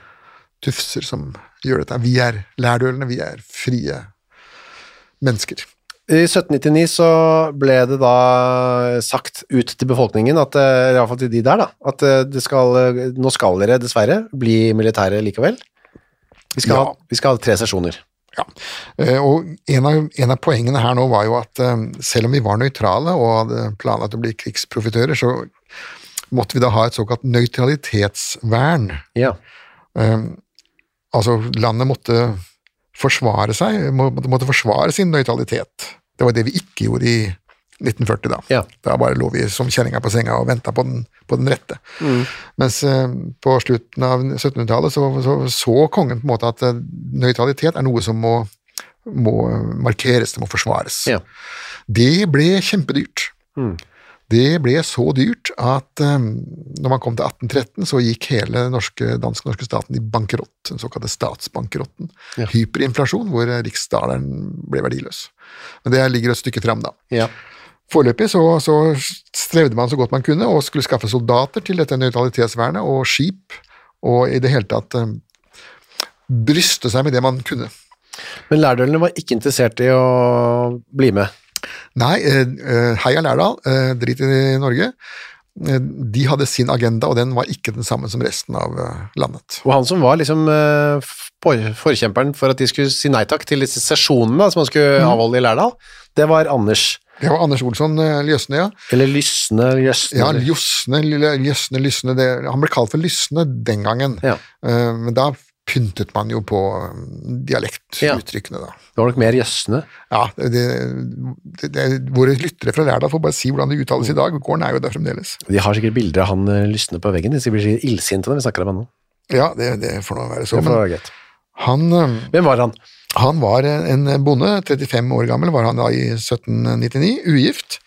Tufser 0.62 1.02
som 1.02 1.32
gjør 1.64 1.82
dette. 1.84 1.98
Vi 2.04 2.14
er 2.22 2.42
lærdølene, 2.60 3.08
vi 3.10 3.18
er 3.24 3.40
frie 3.42 3.98
mennesker. 5.24 5.64
I 6.08 6.22
1799 6.24 6.86
så 6.88 7.06
ble 7.60 7.74
det 7.90 7.98
da 8.00 8.12
sagt 9.04 9.42
ut 9.52 9.74
til 9.76 9.88
befolkningen, 9.90 10.38
at, 10.40 10.56
iallfall 10.56 11.10
fall 11.10 11.20
til 11.26 11.32
de 11.34 11.42
der, 11.44 11.60
da, 11.60 11.66
at 11.90 12.04
eh, 12.06 12.22
det 12.24 12.40
skal, 12.40 12.72
eh, 12.80 13.00
nå 13.12 13.32
skal 13.34 13.60
dere 13.60 13.76
dessverre 13.82 14.22
bli 14.32 14.70
militære 14.78 15.20
likevel. 15.26 15.58
Vi 16.54 16.64
skal, 16.64 16.78
Ja. 16.78 16.84
ha, 16.86 16.94
vi 17.12 17.18
skal 17.18 17.36
ha 17.36 17.42
tre 17.44 17.58
sesjoner. 17.60 17.98
Ja, 18.38 18.46
eh, 19.04 19.18
og 19.20 19.50
en 19.68 19.86
av, 19.90 20.08
en 20.16 20.32
av 20.32 20.40
poengene 20.40 20.80
her 20.80 20.96
nå 20.96 21.04
var 21.12 21.26
jo 21.28 21.36
at 21.42 21.60
eh, 21.60 21.76
selv 22.00 22.30
om 22.30 22.36
vi 22.38 22.40
var 22.46 22.56
nøytrale 22.62 23.12
og 23.12 23.34
hadde 23.42 23.66
planlagt 23.82 24.16
å 24.16 24.22
bli 24.22 24.32
krigsprofitører, 24.38 25.12
så 25.18 25.34
måtte 26.32 26.56
vi 26.56 26.64
da 26.64 26.70
ha 26.72 26.86
et 26.88 26.96
såkalt 26.96 27.20
nøytralitetsvern. 27.28 28.90
Ja. 29.18 29.34
Eh, 29.98 30.22
altså, 31.14 31.38
landet 31.60 31.88
måtte 31.88 32.18
forsvare 32.98 33.54
seg, 33.54 33.92
må- 33.94 34.10
måtte, 34.12 34.28
måtte 34.32 34.46
forsvare 34.48 34.92
sin 34.92 35.10
nøytralitet. 35.14 35.92
Det 36.18 36.26
var 36.26 36.34
det 36.34 36.44
vi 36.48 36.56
ikke 36.58 36.88
gjorde 36.88 37.06
i 37.06 37.18
1940, 37.78 38.30
da. 38.32 38.40
Ja. 38.50 38.64
Da 38.82 38.96
bare 38.98 39.14
lå 39.14 39.28
vi 39.30 39.44
som 39.54 39.68
kjerringa 39.70 40.00
på 40.02 40.10
senga 40.10 40.34
og 40.40 40.48
venta 40.48 40.72
på, 40.74 40.82
på 41.30 41.36
den 41.38 41.46
rette. 41.52 41.76
Mens 42.58 42.80
eh, 42.82 43.06
på 43.44 43.54
slutten 43.62 44.02
av 44.02 44.24
1700-tallet 44.34 44.90
så, 44.96 45.04
så 45.22 45.36
så 45.54 45.76
kongen 45.94 46.18
på 46.18 46.26
en 46.26 46.32
måte 46.32 46.50
at 46.50 46.64
eh, 46.66 46.80
nøytralitet 47.22 47.78
er 47.78 47.86
noe 47.86 48.02
som 48.02 48.18
må, 48.18 48.34
må 49.06 49.36
markeres, 49.86 50.34
det 50.34 50.42
må 50.42 50.50
forsvares. 50.50 51.04
Ja. 51.06 51.20
Det 51.86 52.26
ble 52.34 52.56
kjempedyrt. 52.66 53.28
Det 54.28 54.58
ble 54.60 54.74
så 54.84 55.06
dyrt 55.16 55.50
at 55.56 56.02
um, 56.04 56.26
når 56.76 56.92
man 56.92 57.00
kom 57.00 57.14
til 57.16 57.24
1813, 57.24 57.88
så 57.88 58.00
gikk 58.04 58.28
hele 58.34 58.66
den 58.66 58.74
norske, 58.76 59.14
dansk-norske 59.22 59.64
staten 59.64 59.96
i 59.96 60.02
bankerott, 60.04 60.52
den 60.68 60.80
såkalte 60.82 61.08
statsbankerotten. 61.08 62.10
Ja. 62.36 62.48
Hyperinflasjon, 62.52 63.30
hvor 63.32 63.48
riksdaleren 63.48 64.26
ble 64.68 64.84
verdiløs. 64.84 65.22
Men 65.84 65.96
det 65.96 66.02
ligger 66.12 66.34
et 66.34 66.42
stykke 66.42 66.60
fram, 66.64 66.84
da. 66.84 66.92
Ja. 67.14 67.30
Foreløpig 67.88 68.28
så, 68.28 68.42
så 68.60 68.76
strevde 69.32 69.78
man 69.78 69.88
så 69.88 69.96
godt 69.96 70.12
man 70.12 70.24
kunne 70.26 70.44
og 70.44 70.60
skulle 70.66 70.84
skaffe 70.84 71.08
soldater 71.08 71.64
til 71.64 71.80
dette 71.80 71.96
nøytralitetsvernet 71.96 72.84
og 72.84 73.08
skip, 73.08 73.56
og 74.04 74.28
i 74.28 74.42
det 74.44 74.52
hele 74.52 74.68
tatt 74.68 74.92
um, 75.00 75.16
bryste 76.28 76.92
seg 76.92 77.08
med 77.08 77.16
det 77.16 77.24
man 77.24 77.40
kunne. 77.48 77.72
Men 78.50 78.60
lærdølene 78.60 79.00
var 79.00 79.16
ikke 79.16 79.38
interessert 79.38 79.80
i 79.80 79.88
å 79.94 80.04
bli 80.76 81.14
med. 81.16 81.32
Nei, 81.98 82.18
eh, 82.22 82.44
eh, 82.44 82.92
heia 83.04 83.24
Lærdal, 83.24 83.58
eh, 83.66 83.90
drit 83.98 84.22
i 84.24 84.58
Norge. 84.60 84.92
De 85.58 86.24
hadde 86.30 86.46
sin 86.46 86.68
agenda, 86.70 87.08
og 87.10 87.16
den 87.18 87.32
var 87.34 87.48
ikke 87.50 87.72
den 87.74 87.86
samme 87.86 88.06
som 88.10 88.22
resten 88.22 88.54
av 88.54 88.76
landet. 89.18 89.56
Og 89.64 89.72
han 89.74 89.88
som 89.88 90.04
var 90.04 90.20
liksom 90.20 90.44
forkjemperen 91.42 92.30
for 92.38 92.54
at 92.54 92.60
de 92.60 92.68
skulle 92.70 92.92
si 92.94 93.10
nei 93.10 93.24
takk 93.26 93.42
til 93.48 93.66
disse 93.66 93.82
sesjonene 93.82 94.46
som 94.52 94.62
han 94.62 94.68
skulle 94.70 95.02
avholde 95.02 95.40
i 95.40 95.42
Lærdal, 95.42 95.74
det 96.14 96.28
var 96.30 96.46
Anders. 96.46 97.00
Det 97.18 97.26
var 97.26 97.42
Anders 97.42 97.64
Olsson 97.66 97.98
Ljøsne, 97.98 98.60
ja. 98.60 98.68
Eller 98.94 99.10
Lysne, 99.10 99.72
Ljøsne. 99.82 100.20
Ja, 100.20 100.30
Ljøsne, 100.30 101.02
Ljøsne, 101.42 101.82
Lysne 101.82 102.14
det, 102.14 102.28
Han 102.46 102.62
ble 102.62 102.70
kalt 102.70 102.94
for 102.94 103.02
Lysne 103.02 103.42
den 103.66 103.82
gangen, 103.82 104.20
Ja. 104.22 104.38
Men 104.62 105.10
da 105.18 105.32
pyntet 105.68 106.12
man 106.16 106.30
jo 106.32 106.40
på 106.46 106.58
eh, 106.78 107.00
dialektuttrykkene, 107.48 108.60
da. 108.62 108.72
Det 108.74 109.02
var 109.02 109.10
nok 109.10 109.20
mer 109.20 109.36
Jøsne. 109.36 109.82
Ja, 110.10 110.24
det, 110.38 110.50
det, 111.60 111.70
det, 111.74 111.86
Våre 112.16 112.36
lyttere 112.40 112.74
fra 112.74 112.86
Lærdal 112.88 113.12
får 113.12 113.22
bare 113.28 113.36
si 113.36 113.52
hvordan 113.52 113.72
det 113.72 113.80
uttales 113.84 114.12
i 114.12 114.16
dag. 114.18 114.36
Gården 114.36 114.66
er 114.66 114.76
jo 114.76 114.82
der 114.84 114.94
fremdeles. 114.94 115.36
De 115.46 115.60
har 115.62 115.76
sikkert 115.76 115.96
bilder 115.98 116.24
av 116.24 116.32
han 116.32 116.48
eh, 116.52 116.66
Lysne 116.70 117.00
på 117.04 117.12
veggen. 117.14 117.36
De 117.36 117.54
blir 117.54 117.64
sikkert 117.64 117.88
illsinte 117.88 118.30
når 118.30 118.40
vi 118.40 118.46
snakker 118.48 118.64
om 118.64 118.72
han 118.72 118.80
nå. 118.82 118.86
Ja, 119.34 119.50
det, 119.56 119.74
det 119.82 119.96
får 120.06 120.18
nå 120.18 120.28
være 120.32 120.48
så. 120.48 120.60
Det 120.60 120.70
får 120.70 120.78
være 120.80 120.92
greit. 120.94 121.10
han, 121.68 121.88
eh, 122.00 122.16
Hvem 122.34 122.48
var 122.48 122.64
han? 122.66 122.76
han 123.18 123.40
var 123.40 123.64
en 123.64 124.04
bonde, 124.22 124.50
35 124.68 125.14
år 125.16 125.30
gammel 125.30 125.50
var 125.50 125.64
han 125.64 125.78
da 125.80 125.88
i 125.90 126.10
1799, 126.14 127.14
ugift. 127.26 127.78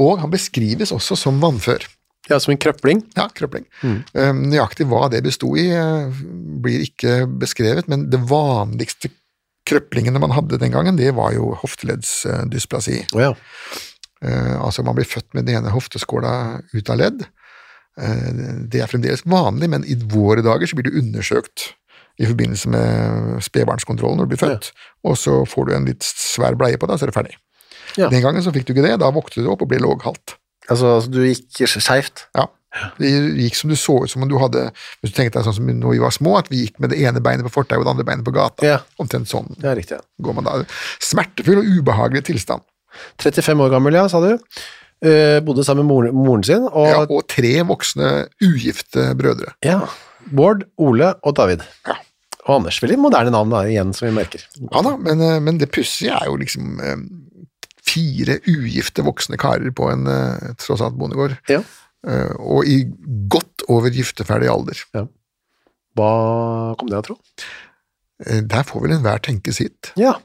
Og 0.00 0.20
han 0.22 0.32
beskrives 0.32 0.92
også 0.94 1.18
som 1.18 1.40
vannfør. 1.42 1.84
Ja, 2.30 2.38
som 2.40 2.54
en 2.54 2.60
krøpling. 2.60 3.02
Ja, 3.18 3.28
krøpling. 3.36 3.66
Eh, 3.84 4.32
Nøyaktig 4.32 4.86
hva 4.88 5.10
det 5.12 5.22
bestod 5.26 5.58
i, 5.60 5.68
eh, 5.76 6.22
blir 6.64 6.86
ikke 6.86 7.24
beskrevet, 7.40 7.88
men 7.90 8.08
det 8.10 8.22
vanligste 8.30 9.10
krøplingene 9.68 10.20
man 10.20 10.34
hadde 10.36 10.60
den 10.60 10.72
gangen, 10.72 10.96
det 11.00 11.14
var 11.16 11.32
jo 11.36 11.52
hofteleddsdysplasi. 11.60 12.98
Oh, 13.14 13.20
ja. 13.20 13.32
Eh, 14.24 14.56
altså 14.60 14.84
man 14.84 14.96
blir 14.96 15.08
født 15.08 15.32
med 15.34 15.46
den 15.46 15.60
ene 15.60 15.72
hofteskåla 15.74 16.34
ut 16.72 16.90
av 16.92 17.00
ledd. 17.00 17.24
Eh, 18.00 18.28
det 18.72 18.82
er 18.82 18.90
fremdeles 18.90 19.24
vanlig, 19.28 19.70
men 19.72 19.84
i 19.84 19.96
våre 19.96 20.44
dager 20.44 20.68
så 20.68 20.78
blir 20.78 20.88
du 20.90 21.00
undersøkt 21.00 21.72
i 22.20 22.28
forbindelse 22.28 22.70
med 22.70 23.42
spedbarnskontrollen 23.42 24.20
når 24.20 24.28
du 24.28 24.34
blir 24.34 24.44
født, 24.44 24.70
og 25.04 25.16
så 25.18 25.40
får 25.50 25.66
du 25.66 25.74
en 25.74 25.88
litt 25.88 26.06
svær 26.06 26.54
bleie 26.58 26.78
på 26.78 26.86
deg, 26.86 27.00
så 27.00 27.06
er 27.06 27.10
det 27.10 27.16
ferdig. 27.16 27.36
Ja. 27.98 28.08
Den 28.10 28.22
gangen 28.22 28.42
så 28.44 28.52
fikk 28.54 28.68
du 28.68 28.74
ikke 28.74 28.86
det, 28.86 28.96
da 29.02 29.10
våknet 29.12 29.42
du 29.42 29.50
opp 29.50 29.64
og 29.66 29.70
ble 29.70 29.80
låghalt. 29.82 30.36
Altså, 30.70 30.94
altså, 30.98 31.10
du 31.12 31.20
gikk 31.26 31.66
skeivt. 31.68 32.26
Ja. 32.36 32.46
Det 32.98 33.06
gikk 33.38 33.54
som 33.54 33.70
du 33.70 33.76
så 33.78 34.00
ut 34.02 34.10
som 34.10 34.24
om 34.24 34.28
du 34.28 34.34
hadde 34.42 34.64
Hvis 34.98 35.12
du 35.12 35.14
tenkte 35.14 35.38
deg 35.38 35.44
sånn 35.46 35.54
som 35.60 35.68
når 35.70 35.92
vi 35.94 36.00
var 36.02 36.10
små, 36.10 36.32
at 36.40 36.48
vi 36.50 36.64
gikk 36.64 36.80
med 36.82 36.90
det 36.90 36.98
ene 37.06 37.20
beinet 37.22 37.46
på 37.46 37.52
fortauet 37.60 37.84
og 37.84 37.86
det 37.86 37.92
andre 37.92 38.06
beinet 38.08 38.26
på 38.26 38.34
gata. 38.34 38.64
Ja. 38.66 38.78
Omtrent 38.98 39.30
sånn 39.30 39.52
Ja, 39.62 39.76
riktig. 39.78 40.00
ja. 40.00 40.02
går 40.26 40.34
man 40.40 40.48
da. 40.48 40.56
Smertefull 41.04 41.60
og 41.62 41.68
ubehagelig 41.70 42.24
tilstand. 42.32 42.64
35 43.22 43.62
år 43.62 43.70
gammel, 43.76 43.94
ja, 43.94 44.08
sa 44.10 44.18
du. 44.24 44.32
Uh, 45.04 45.38
bodde 45.44 45.62
sammen 45.66 45.84
med 45.84 45.90
moren, 45.92 46.14
moren 46.16 46.44
sin, 46.46 46.64
og 46.70 46.88
Ja, 46.88 47.00
og 47.04 47.26
tre 47.28 47.52
voksne 47.66 48.10
ugifte 48.42 49.10
brødre. 49.18 49.52
ja, 49.66 49.82
Bård, 50.32 50.64
Ole 50.80 51.10
og 51.22 51.34
David. 51.36 51.60
Ja. 51.86 51.98
Og 52.46 52.54
Anders. 52.58 52.78
Veldig 52.82 52.96
moderne 53.00 53.30
navn, 53.34 53.50
da, 53.52 53.62
igjen, 53.68 53.92
som 53.96 54.08
vi 54.08 54.14
merker. 54.16 54.42
Ja 54.72 54.80
da, 54.84 54.96
men, 54.96 55.20
eh, 55.20 55.38
men 55.40 55.58
det 55.60 55.70
pussige 55.72 56.12
er 56.16 56.26
jo 56.30 56.36
liksom 56.40 56.80
eh, 56.80 56.96
fire 57.84 58.38
ugifte 58.48 59.04
voksne 59.04 59.36
karer 59.40 59.70
på 59.76 59.90
en 59.92 60.06
eh, 60.10 60.52
tross 60.60 60.80
alt 60.84 60.96
bondegård, 60.98 61.36
Ja. 61.52 61.60
eh, 62.06 62.32
og 62.40 62.64
i 62.70 62.78
godt 63.28 63.66
over 63.68 63.90
gifteferdig 63.92 64.48
alder. 64.50 64.80
Hva 65.94 66.10
kom 66.78 66.88
det 66.90 66.96
av, 66.98 67.04
tro? 67.06 67.18
Eh, 68.26 68.40
Der 68.40 68.62
får 68.66 68.82
vel 68.86 68.96
enhver 68.96 69.20
tenke 69.22 69.52
sitt. 69.54 69.92
Ja. 70.00 70.16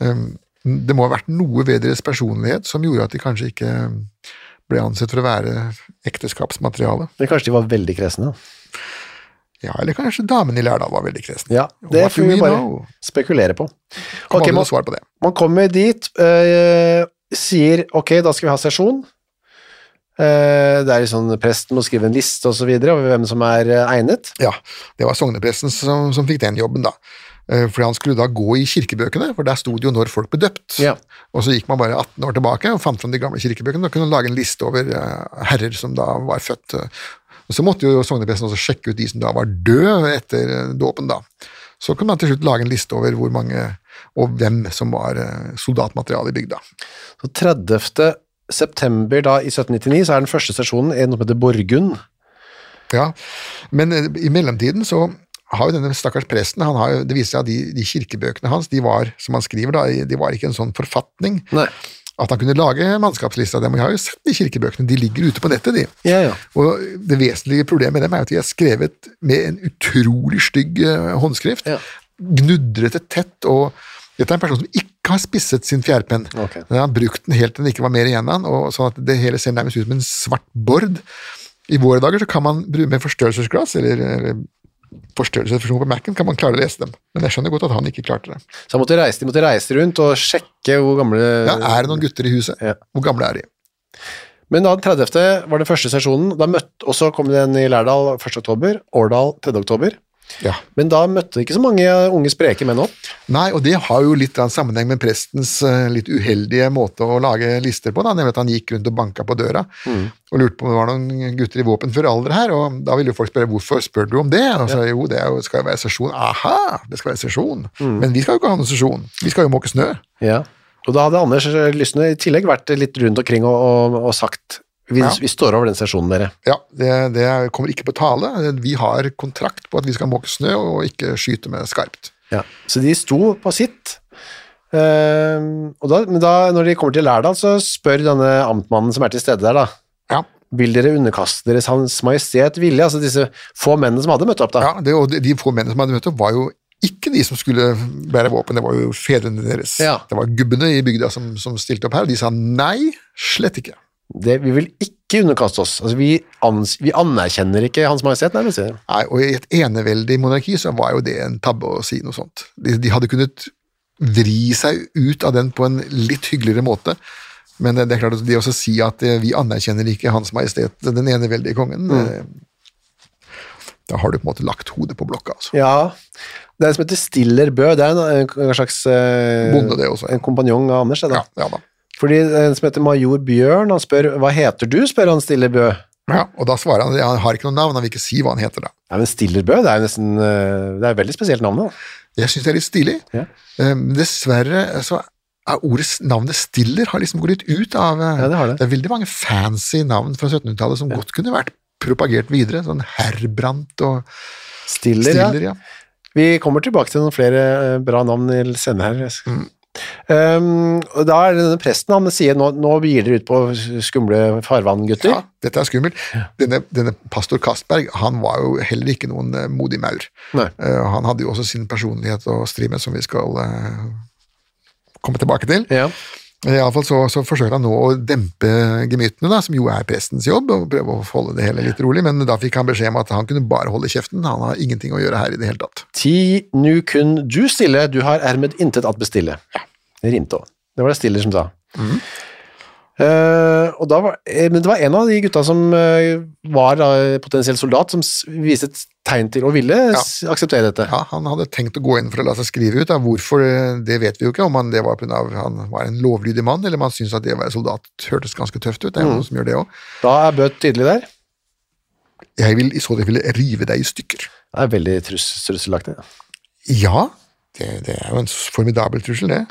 Det 0.00 0.94
må 0.96 1.04
ha 1.06 1.12
vært 1.16 1.28
noe 1.30 1.64
ved 1.66 1.82
deres 1.84 2.00
personlighet 2.02 2.66
som 2.66 2.82
gjorde 2.86 3.04
at 3.04 3.14
de 3.14 3.20
kanskje 3.22 3.50
ikke 3.52 3.70
ble 4.70 4.80
ansett 4.80 5.10
for 5.12 5.20
å 5.20 5.26
være 5.26 5.52
ekteskapsmateriale. 6.08 7.08
Men 7.18 7.28
kanskje 7.30 7.50
de 7.50 7.54
var 7.56 7.68
veldig 7.70 7.96
kresne? 7.98 8.30
da. 8.32 8.82
Ja, 9.62 9.76
eller 9.78 9.94
kanskje 9.94 10.26
damen 10.26 10.58
i 10.58 10.64
Lærdal 10.64 10.90
var 10.90 11.04
veldig 11.06 11.22
kresen. 11.22 11.54
Ja, 11.54 11.68
det 11.92 12.08
får 12.10 12.28
vi 12.28 12.38
bare 12.40 12.58
know? 12.58 12.84
spekulere 13.04 13.54
på. 13.58 13.68
Kom 14.28 14.42
Ok, 14.42 14.52
man, 14.54 14.66
på 14.66 14.94
det. 14.94 15.02
man 15.22 15.34
kommer 15.38 15.70
dit, 15.70 16.08
øh, 16.18 17.06
sier 17.32 17.84
ok, 17.94 18.16
da 18.26 18.32
skal 18.34 18.48
vi 18.48 18.54
ha 18.54 18.60
sesjon. 18.60 19.02
Uh, 20.20 20.84
det 20.84 20.92
er 20.92 21.06
sånn 21.08 21.30
presten 21.40 21.78
må 21.78 21.82
skrive 21.86 22.04
en 22.04 22.12
liste 22.12 22.44
og 22.50 22.52
så 22.58 22.66
videre 22.68 22.92
over 22.92 23.14
hvem 23.14 23.24
som 23.28 23.40
er 23.46 23.70
uh, 23.72 23.92
egnet. 23.94 24.28
Ja, 24.42 24.52
det 25.00 25.06
var 25.08 25.16
sognepresten 25.16 25.72
som, 25.72 26.10
som 26.12 26.28
fikk 26.28 26.42
den 26.42 26.58
jobben, 26.60 26.84
da. 26.84 26.92
Uh, 27.48 27.64
For 27.72 27.80
han 27.86 27.96
skulle 27.96 28.18
da 28.18 28.28
gå 28.28 28.58
i 28.60 28.66
kirkebøkene, 28.68 29.30
for 29.38 29.48
der 29.48 29.56
sto 29.56 29.72
det 29.72 29.88
jo 29.88 29.94
når 29.94 30.12
folk 30.12 30.28
ble 30.34 30.42
døpt. 30.44 30.76
Ja. 30.84 30.92
Og 31.32 31.46
så 31.46 31.56
gikk 31.56 31.70
man 31.72 31.80
bare 31.80 31.96
18 31.96 32.28
år 32.28 32.36
tilbake 32.36 32.74
og 32.76 32.82
fant 32.84 33.00
fram 33.00 33.14
de 33.14 33.22
gamle 33.22 33.40
kirkebøkene. 33.40 33.88
og 33.88 33.94
kunne 33.94 34.10
lage 34.12 34.28
en 34.28 34.36
liste 34.36 34.68
over 34.68 34.92
herrer 35.48 35.80
som 35.80 35.96
da 35.96 36.06
var 36.28 36.44
født. 36.44 36.76
Og 37.52 37.56
Så 37.58 37.64
måtte 37.66 37.84
jo 37.84 38.00
sognepresten 38.06 38.48
også 38.48 38.60
sjekke 38.60 38.92
ut 38.92 38.98
de 38.98 39.08
som 39.10 39.20
da 39.20 39.32
var 39.36 39.50
døde 39.50 40.14
etter 40.16 40.48
eh, 40.48 40.72
dåpen. 40.80 41.10
da. 41.12 41.20
Så 41.82 41.96
kunne 41.98 42.14
man 42.14 42.20
til 42.22 42.32
slutt 42.32 42.46
lage 42.46 42.64
en 42.64 42.72
liste 42.72 42.96
over 42.96 43.12
hvor 43.18 43.32
mange 43.34 43.60
og 44.18 44.36
hvem 44.40 44.64
som 44.72 44.92
var 44.94 45.18
eh, 45.20 45.52
soldatmateriale 45.60 46.32
i 46.32 46.36
bygda. 46.36 46.60
Så 47.20 47.28
30. 47.42 48.14
september 48.52 49.24
da 49.24 49.38
i 49.40 49.52
1799 49.52 50.06
så 50.08 50.16
er 50.16 50.24
den 50.24 50.30
første 50.30 50.56
sesjonen 50.56 50.94
noe 50.94 51.18
som 51.18 51.24
heter 51.26 51.40
Borgund. 51.42 51.92
Ja, 52.92 53.10
Men 53.70 53.92
eh, 53.92 54.08
i 54.20 54.32
mellomtiden 54.32 54.84
så 54.88 55.06
har 55.52 55.68
jo 55.68 55.76
denne 55.76 55.92
stakkars 55.96 56.24
presten 56.28 56.64
han 56.64 56.76
har 56.80 56.92
jo, 56.94 57.00
Det 57.04 57.16
viser 57.16 57.36
seg 57.36 57.42
at 57.42 57.48
de, 57.50 57.56
de 57.76 57.84
kirkebøkene 57.84 58.52
hans 58.52 58.70
de 58.72 58.80
var 58.84 59.12
som 59.20 59.36
han 59.36 59.44
skriver 59.44 59.76
da, 59.76 59.84
de 60.08 60.20
var 60.20 60.32
ikke 60.32 60.48
en 60.48 60.56
sånn 60.56 60.72
forfatning 60.76 61.42
Nei. 61.52 61.66
At 62.20 62.32
han 62.32 62.40
kunne 62.42 62.56
lage 62.58 62.88
mannskapslista 63.00 63.60
dem. 63.62 63.76
Jeg 63.78 63.84
har 63.86 63.94
jo 63.94 64.00
sett 64.02 64.20
de 64.28 64.34
kirkebøkene, 64.36 64.88
de 64.88 64.98
ligger 65.00 65.30
ute 65.30 65.42
på 65.42 65.50
nettet, 65.52 65.78
de. 65.78 65.86
Ja, 66.08 66.18
ja. 66.28 66.34
Og 66.60 66.82
det 67.08 67.18
vesentlige 67.20 67.66
problemet 67.68 67.96
med 67.96 68.06
dem 68.06 68.16
er 68.16 68.26
at 68.26 68.32
de 68.32 68.38
er 68.40 68.46
skrevet 68.46 69.08
med 69.24 69.48
en 69.48 69.58
utrolig 69.70 70.42
stygg 70.44 70.82
eh, 70.84 71.12
håndskrift. 71.22 71.70
Ja. 71.70 71.80
Gnudrete 72.20 73.00
tett, 73.08 73.48
og 73.48 73.72
dette 74.18 74.28
er 74.28 74.36
en 74.36 74.44
person 74.44 74.60
som 74.60 74.68
ikke 74.76 75.14
har 75.14 75.22
spisset 75.22 75.66
sin 75.66 75.84
fjærpenn. 75.84 76.28
Okay. 76.44 76.66
Han 76.68 76.82
har 76.84 76.92
brukt 76.94 77.24
den 77.26 77.38
helt 77.38 77.56
til 77.56 77.66
det 77.66 77.72
ikke 77.74 77.86
var 77.86 77.94
mer 77.96 78.10
igjen 78.10 78.28
av 78.28 78.42
den, 78.42 78.50
og 78.50 78.74
sånn 78.76 78.92
at 78.92 79.00
det 79.08 79.18
hele 79.22 79.40
ser 79.40 79.56
nærmest 79.56 79.80
ut 79.80 79.88
som 79.88 79.96
en 79.96 80.04
svart 80.06 80.46
bord. 80.52 81.00
I 81.72 81.80
våre 81.80 82.02
dager 82.02 82.22
så 82.22 82.28
kan 82.28 82.44
man 82.44 82.64
bruke 82.68 82.92
med 82.92 83.02
forstørrelsesglass, 83.02 83.78
eller, 83.80 84.04
eller 84.18 84.42
forstørrelsesfunksjon 85.18 85.82
på 85.82 85.88
Mac-en, 85.90 86.16
kan 86.18 86.28
man 86.28 86.38
klare 86.38 86.58
å 86.58 86.60
lese 86.60 86.82
dem. 86.82 86.92
Men 87.14 87.26
jeg 87.26 87.36
skjønner 87.36 87.54
godt 87.54 87.68
at 87.68 87.74
han 87.76 87.88
ikke 87.90 88.04
klarte 88.06 88.34
det. 88.34 88.58
Så 88.70 88.80
måtte 88.80 88.98
reise, 88.98 89.20
de 89.22 89.28
måtte 89.28 89.44
reise 89.44 89.78
rundt 89.78 90.02
og 90.02 90.12
sjekke 90.20 90.78
hvor 90.82 91.00
gamle 91.00 91.22
Ja, 91.22 91.56
er 91.72 91.84
det 91.84 91.92
noen 91.92 92.02
gutter 92.02 92.28
i 92.28 92.34
huset? 92.34 92.60
Ja. 92.62 92.76
Hvor 92.94 93.04
gamle 93.06 93.28
er 93.28 93.40
de? 93.40 93.44
Men 94.52 94.66
da 94.66 94.74
den 94.76 94.84
30. 94.84 95.48
var 95.48 95.62
den 95.62 95.68
første 95.68 95.88
sesjonen, 95.92 96.34
da 96.36 96.48
møtte, 96.50 96.84
og 96.84 96.96
så 96.96 97.08
kom 97.14 97.30
den 97.32 97.56
i 97.56 97.68
Lærdal 97.72 98.14
1. 98.18 98.40
oktober, 98.42 98.82
Årdal 99.00 99.32
3. 99.44 99.54
oktober. 99.62 99.96
Ja. 100.44 100.54
Men 100.78 100.90
da 100.92 101.02
møtte 101.10 101.42
ikke 101.42 101.56
så 101.56 101.62
mange 101.62 101.86
unge 102.12 102.32
spreke 102.32 102.66
menn 102.68 102.80
opp. 102.82 102.94
Nei, 103.32 103.48
og 103.54 103.62
det 103.64 103.74
har 103.88 104.06
jo 104.06 104.16
litt 104.18 104.38
sammenheng 104.52 104.88
med 104.90 105.00
prestens 105.02 105.58
eh, 105.66 105.88
litt 105.92 106.08
uheldige 106.10 106.70
måte 106.72 107.06
å 107.06 107.20
lage 107.22 107.58
lister 107.64 107.94
på, 107.94 108.04
da, 108.06 108.14
nemlig 108.16 108.34
at 108.34 108.40
han 108.42 108.52
gikk 108.52 108.74
rundt 108.74 108.88
og 108.90 108.96
banka 108.98 109.26
på 109.28 109.36
døra 109.38 109.64
og 110.32 110.40
lurte 110.40 110.56
på 110.56 110.64
om 110.64 110.72
det 110.72 110.78
var 110.78 110.90
noen 110.90 111.36
gutter 111.36 111.60
i 111.60 111.66
våpenfør 111.66 112.08
alder 112.08 112.32
her, 112.32 112.54
og 112.56 112.80
da 112.86 112.96
ville 112.96 113.12
jo 113.12 113.18
folk 113.18 113.28
spørre 113.28 113.50
hvorfor 113.50 113.82
spør 113.84 114.08
du 114.08 114.16
om 114.22 114.32
det? 114.32 114.44
Og 114.56 114.70
så 114.72 114.80
jo, 114.88 115.04
det 115.10 115.20
er 115.20 115.28
jo, 115.28 115.42
skal 115.44 115.60
jo 115.60 115.68
være 115.68 115.82
sesjon. 115.82 116.14
Aha, 116.16 116.80
det 116.88 117.00
skal 117.00 117.12
være 117.12 117.20
sesjon. 117.26 117.66
Men 117.82 118.14
vi 118.16 118.24
skal 118.24 118.38
jo 118.38 118.40
ikke 118.40 118.52
ha 118.54 118.60
noen 118.60 118.70
sesjon, 118.70 119.04
vi 119.20 119.32
skal 119.34 119.48
jo 119.48 119.52
måke 119.52 119.70
snø. 119.72 119.90
Ja. 120.24 120.40
Og 120.88 120.96
da 120.96 121.06
hadde 121.06 121.20
Anders 121.20 121.46
Lysne 121.76 122.12
i 122.14 122.18
tillegg 122.18 122.48
vært 122.48 122.72
litt 122.74 122.96
rundt 122.98 123.20
omkring 123.22 123.44
og, 123.46 123.54
og, 123.54 123.98
og 124.08 124.14
sagt 124.16 124.62
vi, 124.94 125.02
Ja. 125.02 125.10
vi 125.20 125.30
står 125.30 125.56
over 125.58 125.68
den 125.70 125.78
sesjonen, 125.78 126.10
dere. 126.12 126.30
Ja, 126.48 126.58
det, 126.72 126.92
det 127.16 127.26
kommer 127.56 127.72
ikke 127.72 127.86
på 127.88 127.94
tale. 127.96 128.30
Vi 128.62 128.74
har 128.78 129.08
kontrakt 129.20 129.68
på 129.72 129.80
at 129.80 129.88
vi 129.88 129.94
skal 129.96 130.10
måke 130.12 130.30
snø 130.30 130.54
og 130.58 130.84
ikke 130.86 131.16
skyte 131.20 131.52
med 131.52 131.68
skarpt. 131.70 132.12
Ja. 132.32 132.42
Så 132.70 132.80
de 132.84 132.94
sto 132.96 133.34
på 133.40 133.52
sitt. 133.54 133.98
Uh, 134.72 135.68
og 135.84 135.90
da, 135.92 135.98
men 136.08 136.22
da, 136.22 136.48
når 136.56 136.70
de 136.70 136.76
kommer 136.80 136.94
til 136.96 137.04
Lærdal, 137.04 137.36
så 137.36 137.58
spør 137.60 138.06
denne 138.06 138.30
amtmannen 138.46 138.94
som 138.96 139.04
er 139.04 139.12
til 139.12 139.20
stede 139.20 139.44
der, 139.44 139.58
da. 139.58 139.66
Ja, 140.12 140.22
Vil 140.56 140.72
dere 140.76 140.94
underkaste 140.96 141.48
deres 141.48 141.68
Hans 141.68 141.98
Majestet 142.04 142.58
vilje? 142.60 142.84
Altså 142.84 143.00
disse 143.00 143.28
få 143.56 143.76
mennene 143.80 144.04
som 144.04 144.14
hadde 144.14 144.28
møtt 144.28 144.40
opp, 144.44 144.52
da. 144.56 144.64
ja 144.64 144.82
det, 144.84 144.96
og 144.96 145.12
de, 145.12 145.36
få 145.40 145.52
mennene 145.52 145.76
som 145.76 145.84
hadde 145.84 145.96
møtt 145.96 146.08
opp, 146.08 146.18
var 146.20 146.32
jo 146.36 146.48
ikke 146.82 147.12
de 147.14 147.22
som 147.24 147.38
skulle 147.38 147.70
bære 148.12 148.32
våpen, 148.32 148.58
det 148.58 148.64
var 148.64 148.74
jo 148.74 148.90
fedrene 148.96 149.44
deres. 149.44 149.76
Ja. 149.80 150.00
Det 150.08 150.16
var 150.18 150.32
gubbene 150.40 150.72
i 150.74 150.82
bygda 150.84 151.12
som, 151.14 151.30
som 151.38 151.54
stilte 151.60 151.86
opp 151.86 151.94
her, 151.94 152.08
og 152.08 152.10
de 152.10 152.18
sa 152.18 152.32
nei, 152.32 152.90
slett 153.14 153.60
ikke. 153.62 153.76
Det, 154.12 154.36
vi 154.42 154.52
vil 154.52 154.68
ikke 154.82 155.22
underkaste 155.22 155.62
oss. 155.64 155.78
Altså, 155.80 155.96
vi, 155.96 156.10
ans, 156.44 156.76
vi 156.82 156.92
anerkjenner 156.96 157.64
ikke 157.68 157.86
Hans 157.88 158.04
Majestet, 158.04 158.36
nærmest. 158.36 158.60
Nei, 158.60 159.02
og 159.08 159.24
i 159.24 159.32
et 159.38 159.48
eneveldig 159.62 160.18
monarki 160.20 160.58
så 160.60 160.74
var 160.76 160.96
jo 160.96 161.02
det 161.04 161.16
en 161.24 161.38
tabbe 161.42 161.78
å 161.78 161.82
si 161.86 162.02
noe 162.04 162.16
sånt. 162.16 162.46
De, 162.60 162.76
de 162.80 162.92
hadde 162.92 163.10
kunnet 163.12 163.48
vri 164.02 164.52
seg 164.56 164.86
ut 164.98 165.24
av 165.24 165.34
den 165.36 165.52
på 165.54 165.66
en 165.68 165.80
litt 165.92 166.32
hyggeligere 166.32 166.64
måte, 166.66 166.96
Men 167.62 167.76
det, 167.76 167.92
er 167.94 168.00
klart 168.00 168.16
at 168.16 168.24
det 168.26 168.38
å 168.40 168.42
si 168.42 168.78
at 168.82 169.04
eh, 169.06 169.20
vi 169.22 169.34
anerkjenner 169.38 169.86
ikke 169.86 170.10
Hans 170.10 170.32
Majestet 170.34 170.72
den 170.82 171.06
eneveldige 171.06 171.54
kongen, 171.54 171.84
mm. 171.86 172.40
da 173.92 174.00
har 174.02 174.10
du 174.10 174.16
på 174.18 174.24
en 174.24 174.30
måte 174.32 174.46
lagt 174.48 174.72
hodet 174.74 174.96
på 174.98 175.06
blokka. 175.06 175.36
Altså. 175.36 175.52
Ja, 175.54 175.92
det 176.58 176.66
er 176.66 176.72
en 176.72 176.78
som 176.78 176.82
heter 176.82 176.98
Stiller 176.98 177.52
Bø, 177.54 177.68
det 177.78 177.86
er 177.86 178.00
en, 178.24 178.26
en 178.26 178.56
slags 178.56 178.80
eh, 178.90 179.52
Bonde 179.54 179.78
det 179.78 179.92
også, 179.92 180.08
ja. 180.08 180.16
En 180.16 180.24
kompanjong 180.24 180.72
av 180.72 180.88
Anders, 180.88 181.04
det 181.04 181.12
da. 181.12 181.22
Ja, 181.22 181.44
ja 181.44 181.52
da. 181.54 181.62
Fordi 182.02 182.18
en 182.18 182.56
som 182.58 182.66
heter 182.66 182.82
Major 182.82 183.22
Bjørn, 183.22 183.70
han 183.70 183.82
spør 183.82 184.16
hva 184.18 184.32
heter 184.34 184.70
du, 184.70 184.80
spør 184.90 185.12
han 185.12 185.22
Stiller 185.22 185.52
Bø. 185.54 185.70
Ja, 186.10 186.24
og 186.34 186.48
da 186.50 186.56
svarer 186.58 186.82
han 186.88 186.96
han 186.98 187.20
har 187.22 187.36
ikke 187.38 187.46
noe 187.46 187.54
navn, 187.54 187.76
han 187.78 187.84
vil 187.84 187.92
ikke 187.92 188.02
si 188.02 188.18
hva 188.26 188.34
han 188.34 188.42
heter. 188.42 188.66
da. 188.66 188.72
Ja, 188.90 188.98
men 188.98 189.06
Stiller 189.06 189.46
Bø, 189.46 189.60
det 189.62 189.70
er 189.70 189.78
jo 189.78 189.86
nesten 189.86 190.12
eh, 190.18 190.68
Det 190.82 190.88
er 190.88 190.96
et 190.96 190.98
veldig 190.98 191.14
spesielt 191.14 191.44
navn, 191.44 191.62
da. 191.62 191.68
Jeg 192.18 192.32
syns 192.32 192.44
det 192.44 192.50
er 192.52 192.58
litt 192.58 192.66
stilig. 192.66 192.96
Ja. 193.14 193.24
Men 193.60 193.94
dessverre 193.96 194.64
så 194.84 194.98
er 195.48 195.64
ordet, 195.66 195.86
navnet 196.06 196.38
Stiller 196.38 196.90
har 196.90 197.02
liksom 197.02 197.22
gått 197.22 197.36
litt 197.36 197.46
ut 197.48 197.78
av 197.78 198.02
eh, 198.02 198.20
Ja, 198.24 198.28
det 198.32 198.40
har 198.40 198.50
det. 198.50 198.58
er 198.66 198.74
veldig 198.74 198.92
mange 198.92 199.08
fancy 199.10 199.84
navn 199.86 200.18
fra 200.18 200.30
1700-tallet 200.30 200.82
som 200.82 200.90
godt 200.92 201.14
kunne 201.14 201.34
vært 201.34 201.54
propagert 201.82 202.34
videre. 202.34 202.64
Sånn 202.66 202.82
Herbrandt 202.98 203.86
og 203.86 204.02
Stiller, 204.70 205.14
Stiller, 205.14 205.40
ja. 205.52 205.54
ja. 205.54 205.80
Vi 206.18 206.26
kommer 206.42 206.60
tilbake 206.64 206.92
til 206.92 207.02
noen 207.02 207.14
flere 207.14 207.78
bra 207.84 208.02
navn 208.04 208.28
i 208.34 208.42
senere 208.58 209.06
her. 209.06 209.20
Mm. 209.30 209.46
Um, 210.06 210.82
og 210.98 211.06
da 211.08 211.18
er 211.24 211.36
det 211.36 211.44
denne 211.46 211.60
presten, 211.60 211.94
han 211.94 212.12
sier 212.12 212.36
nå, 212.36 212.50
nå 212.60 212.74
gir 212.84 213.06
dere 213.06 213.20
ut 213.22 213.26
på 213.28 213.38
skumle 213.84 214.20
farvann, 214.44 214.84
gutter. 214.88 215.14
Ja, 215.14 215.20
dette 215.44 215.62
er 215.62 215.68
skummelt. 215.68 215.98
Denne, 216.40 216.60
denne 216.74 216.94
pastor 217.12 217.40
Castberg 217.42 217.88
han 218.02 218.20
var 218.24 218.42
jo 218.44 218.56
heller 218.60 218.92
ikke 218.92 219.08
noen 219.10 219.32
eh, 219.38 219.48
modig 219.52 219.80
maur. 219.82 220.04
Nei. 220.36 220.48
Eh, 220.60 220.80
han 220.94 221.08
hadde 221.08 221.24
jo 221.24 221.32
også 221.32 221.46
sin 221.48 221.68
personlighet 221.70 222.26
å 222.28 222.42
stri 222.50 222.68
med, 222.72 222.82
som 222.84 222.96
vi 222.96 223.04
skal 223.04 223.38
uh, 223.40 223.86
komme 225.00 225.22
tilbake 225.22 225.48
til. 225.48 225.64
Ja. 225.72 225.88
I 226.42 226.56
alle 226.58 226.72
fall 226.74 226.82
så, 226.82 226.96
så 227.12 227.20
forsøkte 227.22 227.54
han 227.54 227.62
nå 227.62 227.70
å 227.70 227.92
dempe 228.02 228.48
gemyttene, 228.90 229.30
da, 229.30 229.38
som 229.46 229.54
jo 229.54 229.68
er 229.70 229.84
prestens 229.86 230.26
jobb, 230.26 230.50
og 230.50 230.64
prøve 230.72 230.96
å 230.96 231.04
holde 231.12 231.36
det 231.38 231.46
hele 231.46 231.62
litt 231.68 231.82
rolig, 231.84 232.02
men 232.02 232.24
da 232.26 232.34
fikk 232.42 232.58
han 232.58 232.66
beskjed 232.66 232.90
om 232.90 232.98
at 232.98 233.12
han 233.14 233.28
kunne 233.30 233.44
bare 233.46 233.70
holde 233.70 233.90
kjeften, 233.92 234.24
han 234.26 234.42
har 234.42 234.58
ingenting 234.62 234.94
å 234.96 234.98
gjøre 234.98 235.20
her 235.20 235.36
i 235.36 235.38
det 235.38 235.52
hele 235.52 235.62
tatt. 235.62 235.84
Ti 235.94 236.16
nu 236.58 236.82
kun 236.82 237.20
du 237.30 237.44
stille, 237.52 237.86
du 237.94 238.00
har 238.02 238.24
ermed 238.26 238.58
intet 238.58 238.88
at 238.88 238.98
bestille. 238.98 239.38
Det 240.02 240.10
rimte 240.10 240.40
òg. 240.40 240.50
Det 240.74 240.82
var 240.82 240.90
det 240.90 240.98
Stiller 240.98 241.22
som 241.22 241.34
sa. 241.34 241.46
Mm. 241.78 241.96
Uh, 243.02 243.86
var, 243.88 244.18
eh, 244.28 244.50
men 244.52 244.60
det 244.60 244.68
var 244.68 244.82
en 244.82 244.96
av 244.98 245.08
de 245.08 245.20
gutta 245.24 245.40
som 245.46 245.62
uh, 245.72 246.22
var 246.52 246.76
da, 246.80 246.90
potensiell 247.22 247.56
soldat, 247.60 247.94
som 247.94 248.02
viste 248.42 248.68
et 248.68 248.82
tegn 249.06 249.30
til 249.34 249.46
å 249.46 249.50
ville 249.54 249.76
ja. 249.92 250.00
akseptere 250.30 250.68
dette. 250.68 250.86
Ja, 250.90 251.02
han 251.10 251.26
hadde 251.26 251.48
tenkt 251.50 251.78
å 251.78 251.82
gå 251.82 251.96
inn 251.98 252.10
for 252.12 252.22
å 252.22 252.26
la 252.28 252.34
seg 252.38 252.46
skrive 252.48 252.82
ut, 252.82 252.88
da. 252.90 253.00
hvorfor, 253.02 253.42
eh, 253.44 253.80
det 253.86 253.98
vet 254.04 254.20
vi 254.20 254.28
jo 254.28 254.34
ikke, 254.34 254.46
om 254.46 254.58
han, 254.58 254.70
det 254.74 254.84
var 254.86 254.98
på 255.00 255.08
av 255.10 255.32
han 255.34 255.64
var 255.72 255.88
en 255.88 255.98
lovlydig 256.04 256.44
mann, 256.46 256.62
eller 256.64 256.78
om 256.78 256.86
han 256.86 256.94
syntes 256.94 257.16
at 257.18 257.26
det 257.26 257.34
å 257.34 257.40
være 257.40 257.54
soldat 257.54 257.90
hørtes 258.10 258.36
ganske 258.38 258.62
tøft 258.62 258.84
ut, 258.86 258.92
det 258.92 259.02
er 259.02 259.08
jo 259.08 259.16
noen 259.16 259.26
som 259.26 259.40
gjør 259.40 259.48
det 259.48 259.58
også. 259.58 259.82
Da 260.04 260.14
er 260.28 260.38
Bø 260.38 260.48
tydelig 260.62 260.88
der. 260.88 261.08
Jeg 262.40 262.56
vil 262.58 262.70
i 262.72 262.80
så 262.80 262.96
tilfelle 262.96 263.34
rive 263.36 263.66
deg 263.68 263.82
i 263.82 263.86
stykker. 263.86 264.28
Det 264.52 264.64
er 264.64 264.70
veldig 264.72 264.98
trus 265.08 265.26
trusselaktig. 265.48 265.96
Ja, 266.70 267.08
det, 267.58 267.72
det 267.88 267.96
er 267.98 268.12
jo 268.14 268.22
en 268.22 268.30
formidabel 268.30 269.02
trussel, 269.04 269.32
det. 269.34 269.42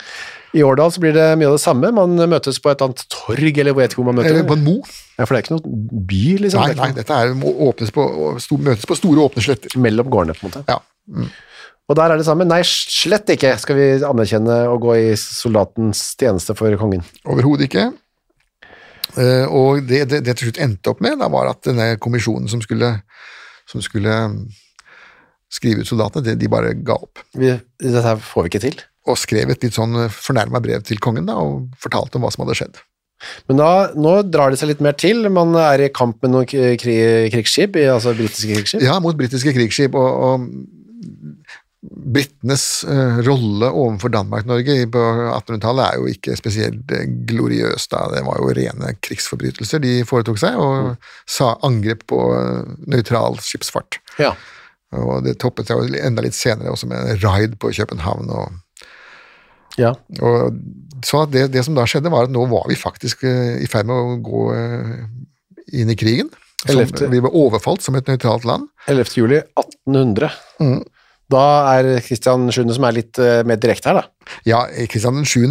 I 0.58 0.64
Årdal 0.68 0.92
så 0.92 1.00
blir 1.04 1.14
det 1.16 1.28
mye 1.40 1.48
av 1.48 1.56
det 1.56 1.64
samme. 1.64 1.94
Man 1.96 2.18
møtes 2.30 2.60
på 2.60 2.72
et 2.74 2.82
annet 2.84 3.06
torg, 3.12 3.52
eller 3.62 3.72
hvor 3.72 3.86
vet 3.86 3.94
ikke 3.94 4.02
hvor 4.02 4.10
man 4.10 4.20
møter. 4.20 4.34
Eller 4.34 4.50
på 4.50 4.58
en 4.58 4.66
mo. 4.66 4.74
Ja, 5.16 5.24
for 5.24 5.36
det 5.36 5.40
er 5.40 5.46
ikke 5.46 5.56
noen 5.56 6.04
by, 6.10 6.24
liksom. 6.44 6.66
Nei, 6.66 6.76
nei, 6.82 6.90
dette 6.98 7.22
er, 7.24 7.32
må 7.38 7.54
åpnes 7.70 7.94
på, 7.96 8.04
møtes 8.60 8.90
på 8.90 8.98
store 9.00 9.24
åpne 9.30 9.46
sletter. 9.46 9.78
Mellom 9.80 10.12
gårdene, 10.12 10.36
på 10.36 10.48
en 10.48 10.52
måte. 10.52 10.66
Ja. 10.68 10.82
Og 11.92 11.98
der 12.00 12.14
er 12.14 12.20
det 12.20 12.28
samme. 12.28 12.48
Nei, 12.48 12.62
slett 12.68 13.32
ikke 13.32 13.54
skal 13.62 13.80
vi 13.80 13.88
anerkjenne 14.08 14.62
å 14.72 14.78
gå 14.82 14.96
i 15.00 15.08
soldatens 15.20 16.04
tjeneste 16.20 16.56
for 16.58 16.76
kongen. 16.80 17.04
Overhodet 17.28 17.70
ikke. 17.70 17.90
Eh, 19.20 19.48
og 19.48 19.84
det, 19.88 20.06
det, 20.12 20.22
det 20.28 20.38
til 20.40 20.50
slutt 20.50 20.62
endte 20.64 20.92
opp 20.94 21.02
med, 21.04 21.20
da 21.20 21.28
var 21.32 21.52
at 21.52 21.64
denne 21.68 21.94
kommisjonen 22.02 22.48
som 22.52 22.64
skulle, 22.64 22.94
som 23.72 23.84
skulle 23.84 24.14
mm, 24.36 24.38
skrive 25.52 25.84
ut 25.84 25.90
soldatene, 25.90 26.30
det, 26.30 26.38
de 26.40 26.52
bare 26.52 26.76
ga 26.80 26.96
opp. 26.96 27.24
Vi, 27.36 27.52
dette 27.84 28.16
får 28.24 28.48
vi 28.48 28.54
ikke 28.54 28.66
til. 28.68 28.80
Og 29.10 29.18
skrev 29.18 29.50
et 29.50 29.64
litt 29.66 29.74
sånn 29.74 29.96
fornærma 30.14 30.60
brev 30.62 30.84
til 30.86 31.00
kongen 31.02 31.26
da, 31.26 31.40
og 31.42 31.72
fortalte 31.82 32.20
om 32.20 32.26
hva 32.28 32.30
som 32.36 32.44
hadde 32.46 32.58
skjedd. 32.60 32.82
Men 33.50 33.58
da, 33.62 33.70
nå 33.98 34.12
drar 34.34 34.50
det 34.54 34.58
seg 34.62 34.70
litt 34.72 34.80
mer 34.82 34.94
til. 34.98 35.26
Man 35.34 35.56
er 35.58 35.82
i 35.86 35.90
kamp 35.94 36.22
med 36.26 36.32
noen 36.34 36.46
k- 36.50 36.76
kri, 36.82 36.96
krigsskip, 37.34 37.76
altså 37.90 38.14
britiske 38.18 38.56
krigsskip. 38.56 38.86
Ja, 38.86 39.00
mot 39.02 39.18
britiske 39.18 39.54
krigsskip, 39.58 39.98
og, 39.98 40.22
og 40.26 40.48
britenes 41.82 42.64
eh, 42.86 43.20
rolle 43.26 43.70
overfor 43.74 44.12
Danmark-Norge 44.14 44.76
på 44.94 45.02
1800-tallet 45.34 45.86
er 45.88 45.98
jo 45.98 46.10
ikke 46.14 46.36
spesielt 46.38 46.92
eh, 46.94 47.08
gloriøs. 47.30 47.88
da. 47.90 48.04
Det 48.14 48.22
var 48.28 48.38
jo 48.42 48.52
rene 48.58 48.94
krigsforbrytelser 49.02 49.82
de 49.82 49.96
foretok 50.08 50.38
seg, 50.42 50.58
og 50.62 50.92
sa 51.30 51.56
angrep 51.66 52.06
på 52.12 52.20
eh, 52.38 52.74
nøytral 52.94 53.40
skipsfart. 53.42 53.98
Ja. 54.22 54.36
Og 54.98 55.24
det 55.26 55.38
toppet 55.42 55.70
seg 55.72 55.80
jo 55.82 56.02
enda 56.06 56.22
litt 56.26 56.36
senere 56.38 56.74
også 56.74 56.90
med 56.92 57.02
en 57.16 57.22
raid 57.24 57.58
på 57.62 57.72
København. 57.74 58.30
og, 58.30 58.60
ja. 59.80 59.94
og 60.20 60.56
så 61.06 61.26
det, 61.30 61.48
det 61.54 61.64
som 61.66 61.78
da 61.78 61.88
skjedde, 61.90 62.12
var 62.14 62.28
at 62.28 62.34
nå 62.34 62.46
var 62.52 62.70
vi 62.70 62.78
faktisk 62.80 63.26
eh, 63.28 63.58
i 63.64 63.70
ferd 63.70 63.90
med 63.90 63.98
å 63.98 64.16
gå 64.24 64.46
eh, 64.56 64.96
inn 65.82 65.92
i 65.92 65.98
krigen. 65.98 66.32
Som, 66.62 66.86
vi 67.10 67.22
var 67.24 67.34
overfalt 67.34 67.82
som 67.82 67.96
et 67.98 68.10
nøytralt 68.10 68.46
land. 68.46 68.68
11. 68.92 69.16
juli 69.18 69.40
1800. 69.42 70.30
Mm. 70.62 70.82
Da 71.32 71.44
er 71.78 72.02
Kristian 72.04 72.50
7. 72.52 72.74
som 72.76 72.86
er 72.86 72.96
litt 72.98 73.20
eh, 73.22 73.40
mer 73.48 73.60
direkte 73.62 73.90
her, 73.92 74.02
da. 74.02 74.34
Ja, 74.48 74.60
Kristian 74.92 75.24
7. 75.26 75.48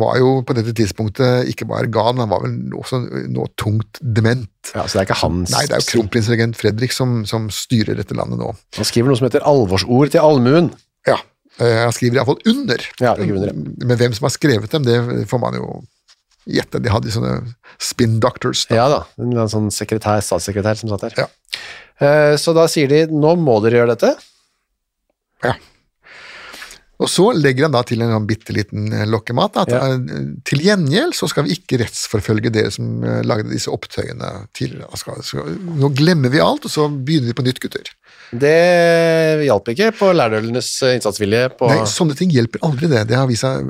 var 0.00 0.18
jo 0.20 0.32
på 0.46 0.56
dette 0.58 0.74
tidspunktet 0.76 1.48
ikke 1.52 1.68
bare 1.70 1.90
gal, 1.92 2.18
han 2.18 2.30
var 2.30 2.42
vel 2.44 2.74
også 2.76 3.00
nå 3.30 3.46
tungt 3.60 4.02
dement. 4.02 4.50
Ja, 4.74 4.84
Så 4.84 4.98
det 4.98 5.04
er 5.04 5.08
ikke 5.08 5.20
hans 5.22 5.54
Nei, 5.54 5.64
det 5.70 5.78
er 5.78 5.84
jo 5.84 5.90
kronprinsregent 5.94 6.58
Fredrik 6.58 6.92
som, 6.94 7.22
som 7.30 7.48
styrer 7.54 7.96
dette 7.98 8.16
landet 8.18 8.42
nå. 8.42 8.52
Han 8.76 8.88
skriver 8.88 9.10
noe 9.10 9.20
som 9.20 9.30
heter 9.30 9.46
alvorsord 9.48 10.12
til 10.12 10.26
allmuen. 10.26 10.72
Eh, 11.60 11.78
Han 11.84 11.92
skriver 11.92 12.20
iallfall 12.20 12.40
under. 12.48 12.84
Ja, 13.00 13.14
under, 13.18 13.52
Men 13.54 13.96
hvem 14.00 14.14
som 14.16 14.24
har 14.28 14.34
skrevet 14.34 14.70
dem, 14.72 14.84
det 14.86 15.26
får 15.30 15.40
man 15.42 15.54
jo 15.58 15.82
gjette. 16.48 16.80
De 16.82 16.90
hadde 16.92 17.12
sånne 17.12 17.34
spin 17.78 18.18
doctors. 18.22 18.66
Da. 18.70 18.78
Ja 18.80 18.88
da, 18.92 19.00
en 19.20 19.52
sånn 19.52 19.70
sekretær, 19.74 20.22
statssekretær 20.24 20.78
som 20.80 20.88
satt 20.94 21.08
der. 21.08 21.18
Ja. 21.24 21.28
Eh, 22.00 22.36
Så 22.40 22.54
da 22.56 22.66
sier 22.72 22.88
de 22.88 23.02
nå 23.12 23.34
må 23.38 23.58
dere 23.64 23.82
gjøre 23.82 23.94
dette. 23.96 24.14
Ja. 25.44 25.54
Og 27.00 27.08
så 27.08 27.30
legger 27.32 27.64
han 27.64 27.72
da 27.72 27.80
til 27.88 28.02
en 28.04 28.10
sånn 28.12 28.26
bitte 28.28 28.52
liten 28.52 28.90
eh, 28.92 29.06
lokkemat. 29.08 29.54
At 29.62 29.70
Ja. 29.72 29.80
eh, 29.94 30.18
til 30.44 30.60
gjengjeld 30.66 31.14
så 31.16 31.28
skal 31.32 31.46
vi 31.46 31.54
ikke 31.56 31.78
rettsforfølge 31.80 32.52
dere 32.52 32.70
som 32.74 33.02
eh, 33.02 33.22
lagde 33.24 33.48
disse 33.48 33.72
opptøyene 33.72 34.28
tidligere. 34.52 35.00
Skal, 35.00 35.22
nå 35.80 35.88
glemmer 35.96 36.28
vi 36.34 36.42
alt, 36.44 36.68
og 36.68 36.70
så 36.74 36.88
begynner 36.92 37.32
vi 37.32 37.36
på 37.38 37.46
nytt, 37.46 37.60
gutter. 37.64 37.88
Det 38.36 38.52
hjalp 39.46 39.72
ikke 39.72 39.88
på 39.96 40.12
lærdølenes 40.14 40.68
innsatsvilje. 40.92 41.48
På, 41.58 41.70
Nei, 41.72 41.86
sånne 41.88 42.14
ting 42.18 42.30
hjelper 42.30 42.60
aldri 42.68 42.90
det. 42.92 43.06
Det 43.08 43.16
har 43.18 43.26
vist 43.30 43.42
seg 43.46 43.64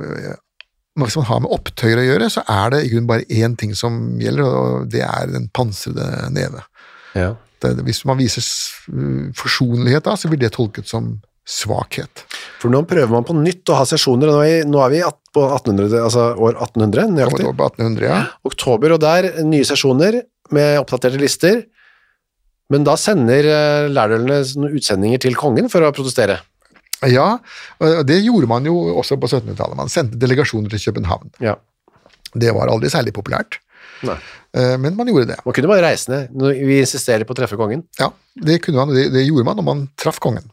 Hvis 1.01 1.17
man 1.17 1.25
har 1.31 1.39
med 1.41 1.53
opptøyer 1.55 2.01
å 2.03 2.05
gjøre, 2.05 2.27
så 2.35 2.43
er 2.51 2.75
det 2.75 2.81
i 2.85 2.91
grunnen 2.91 3.07
bare 3.09 3.25
én 3.31 3.55
ting 3.57 3.71
som 3.79 4.19
gjelder, 4.21 4.43
og 4.45 4.91
det 4.91 5.01
er 5.07 5.31
den 5.31 5.47
pansrede 5.55 6.11
neve. 6.35 6.67
ja. 7.15 7.37
Det, 7.61 7.75
hvis 7.85 8.07
man 8.09 8.17
viser 8.17 8.41
forsonlighet 9.37 10.07
da, 10.07 10.15
så 10.17 10.31
blir 10.31 10.41
det 10.41 10.53
tolket 10.55 10.89
som 10.89 11.19
svakhet. 11.51 12.23
For 12.63 12.71
nå 12.73 12.83
prøver 12.89 13.11
man 13.11 13.25
på 13.27 13.35
nytt 13.37 13.71
å 13.73 13.79
ha 13.81 13.87
sesjoner, 13.89 14.31
og 14.31 14.39
nå 14.39 14.45
er, 14.45 14.51
vi- 14.63 14.71
nå 14.71 14.83
er 14.85 14.91
vi 14.95 15.01
på 15.35 15.43
1800, 15.47 15.99
altså 16.05 16.29
år 16.39 16.57
1800, 16.61 17.09
nøyaktig. 17.17 17.45
Oktober, 17.49 17.65
1800, 17.75 18.07
ja. 18.07 18.21
Oktober, 18.47 18.93
og 18.97 19.01
der 19.03 19.31
nye 19.47 19.67
sesjoner 19.67 20.21
med 20.55 20.79
oppdaterte 20.81 21.19
lister. 21.21 21.65
Men 22.71 22.85
da 22.87 22.95
sender 23.01 23.47
eh, 23.51 23.89
lærdølene 23.91 24.71
utsendinger 24.79 25.19
til 25.25 25.35
kongen 25.39 25.67
for 25.73 25.83
å 25.83 25.91
protestere. 25.95 26.39
Ja, 27.09 27.39
og 27.81 28.03
det 28.07 28.19
gjorde 28.23 28.47
man 28.51 28.67
jo 28.69 28.75
også 29.01 29.17
på 29.19 29.27
1700-tallet. 29.31 29.75
Man 29.79 29.89
sendte 29.91 30.19
delegasjoner 30.21 30.69
til 30.71 30.83
København. 30.91 31.31
Ja. 31.41 31.57
Det 32.37 32.53
var 32.55 32.69
aldri 32.71 32.91
særlig 32.93 33.15
populært, 33.17 33.57
Nei. 34.07 34.15
eh, 34.55 34.77
men 34.79 34.95
man 34.99 35.09
gjorde 35.11 35.31
det. 35.33 35.39
Man 35.47 35.55
kunne 35.57 35.71
bare 35.73 35.83
reise 35.89 36.13
ned. 36.13 36.29
Vi 36.61 36.77
insisterer 36.85 37.25
på 37.27 37.35
å 37.35 37.39
treffe 37.41 37.57
kongen. 37.59 37.83
Ja, 37.99 38.13
det, 38.37 38.61
man, 38.77 38.93
det, 38.95 39.09
det 39.17 39.25
gjorde 39.27 39.49
man 39.49 39.59
når 39.59 39.67
man 39.67 39.81
traff 39.99 40.21
kongen. 40.23 40.47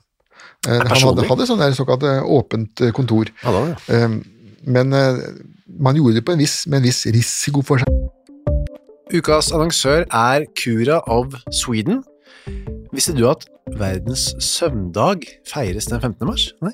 Eh, 0.67 0.81
Han 0.83 0.99
hadde, 0.99 1.27
hadde 1.29 1.47
sånn 1.47 1.61
der 1.61 1.75
såkalt 1.77 2.03
eh, 2.03 2.19
åpent 2.23 2.81
eh, 2.83 2.91
kontor. 2.95 3.31
Ja, 3.43 3.53
da, 3.55 3.61
ja. 3.71 3.77
Eh, 3.95 4.17
Men 4.67 4.91
man 5.79 5.95
gjorde 5.95 6.17
det 6.17 6.25
på 6.27 6.33
en 6.33 6.41
viss, 6.41 6.65
med 6.67 6.81
en 6.81 6.87
viss 6.89 7.05
risiko 7.15 7.61
for 7.63 7.79
seg. 7.79 7.87
Ukas 9.15 9.53
annonsør 9.55 10.03
er 10.11 10.43
Cura 10.59 10.97
of 11.07 11.31
Sweden. 11.55 12.01
Visste 12.91 13.15
du 13.15 13.23
at 13.29 13.45
verdens 13.79 14.33
søvndag 14.43 15.23
feires 15.47 15.87
den 15.87 16.01
15. 16.01 16.27
mars? 16.27 16.49
Nei. 16.63 16.73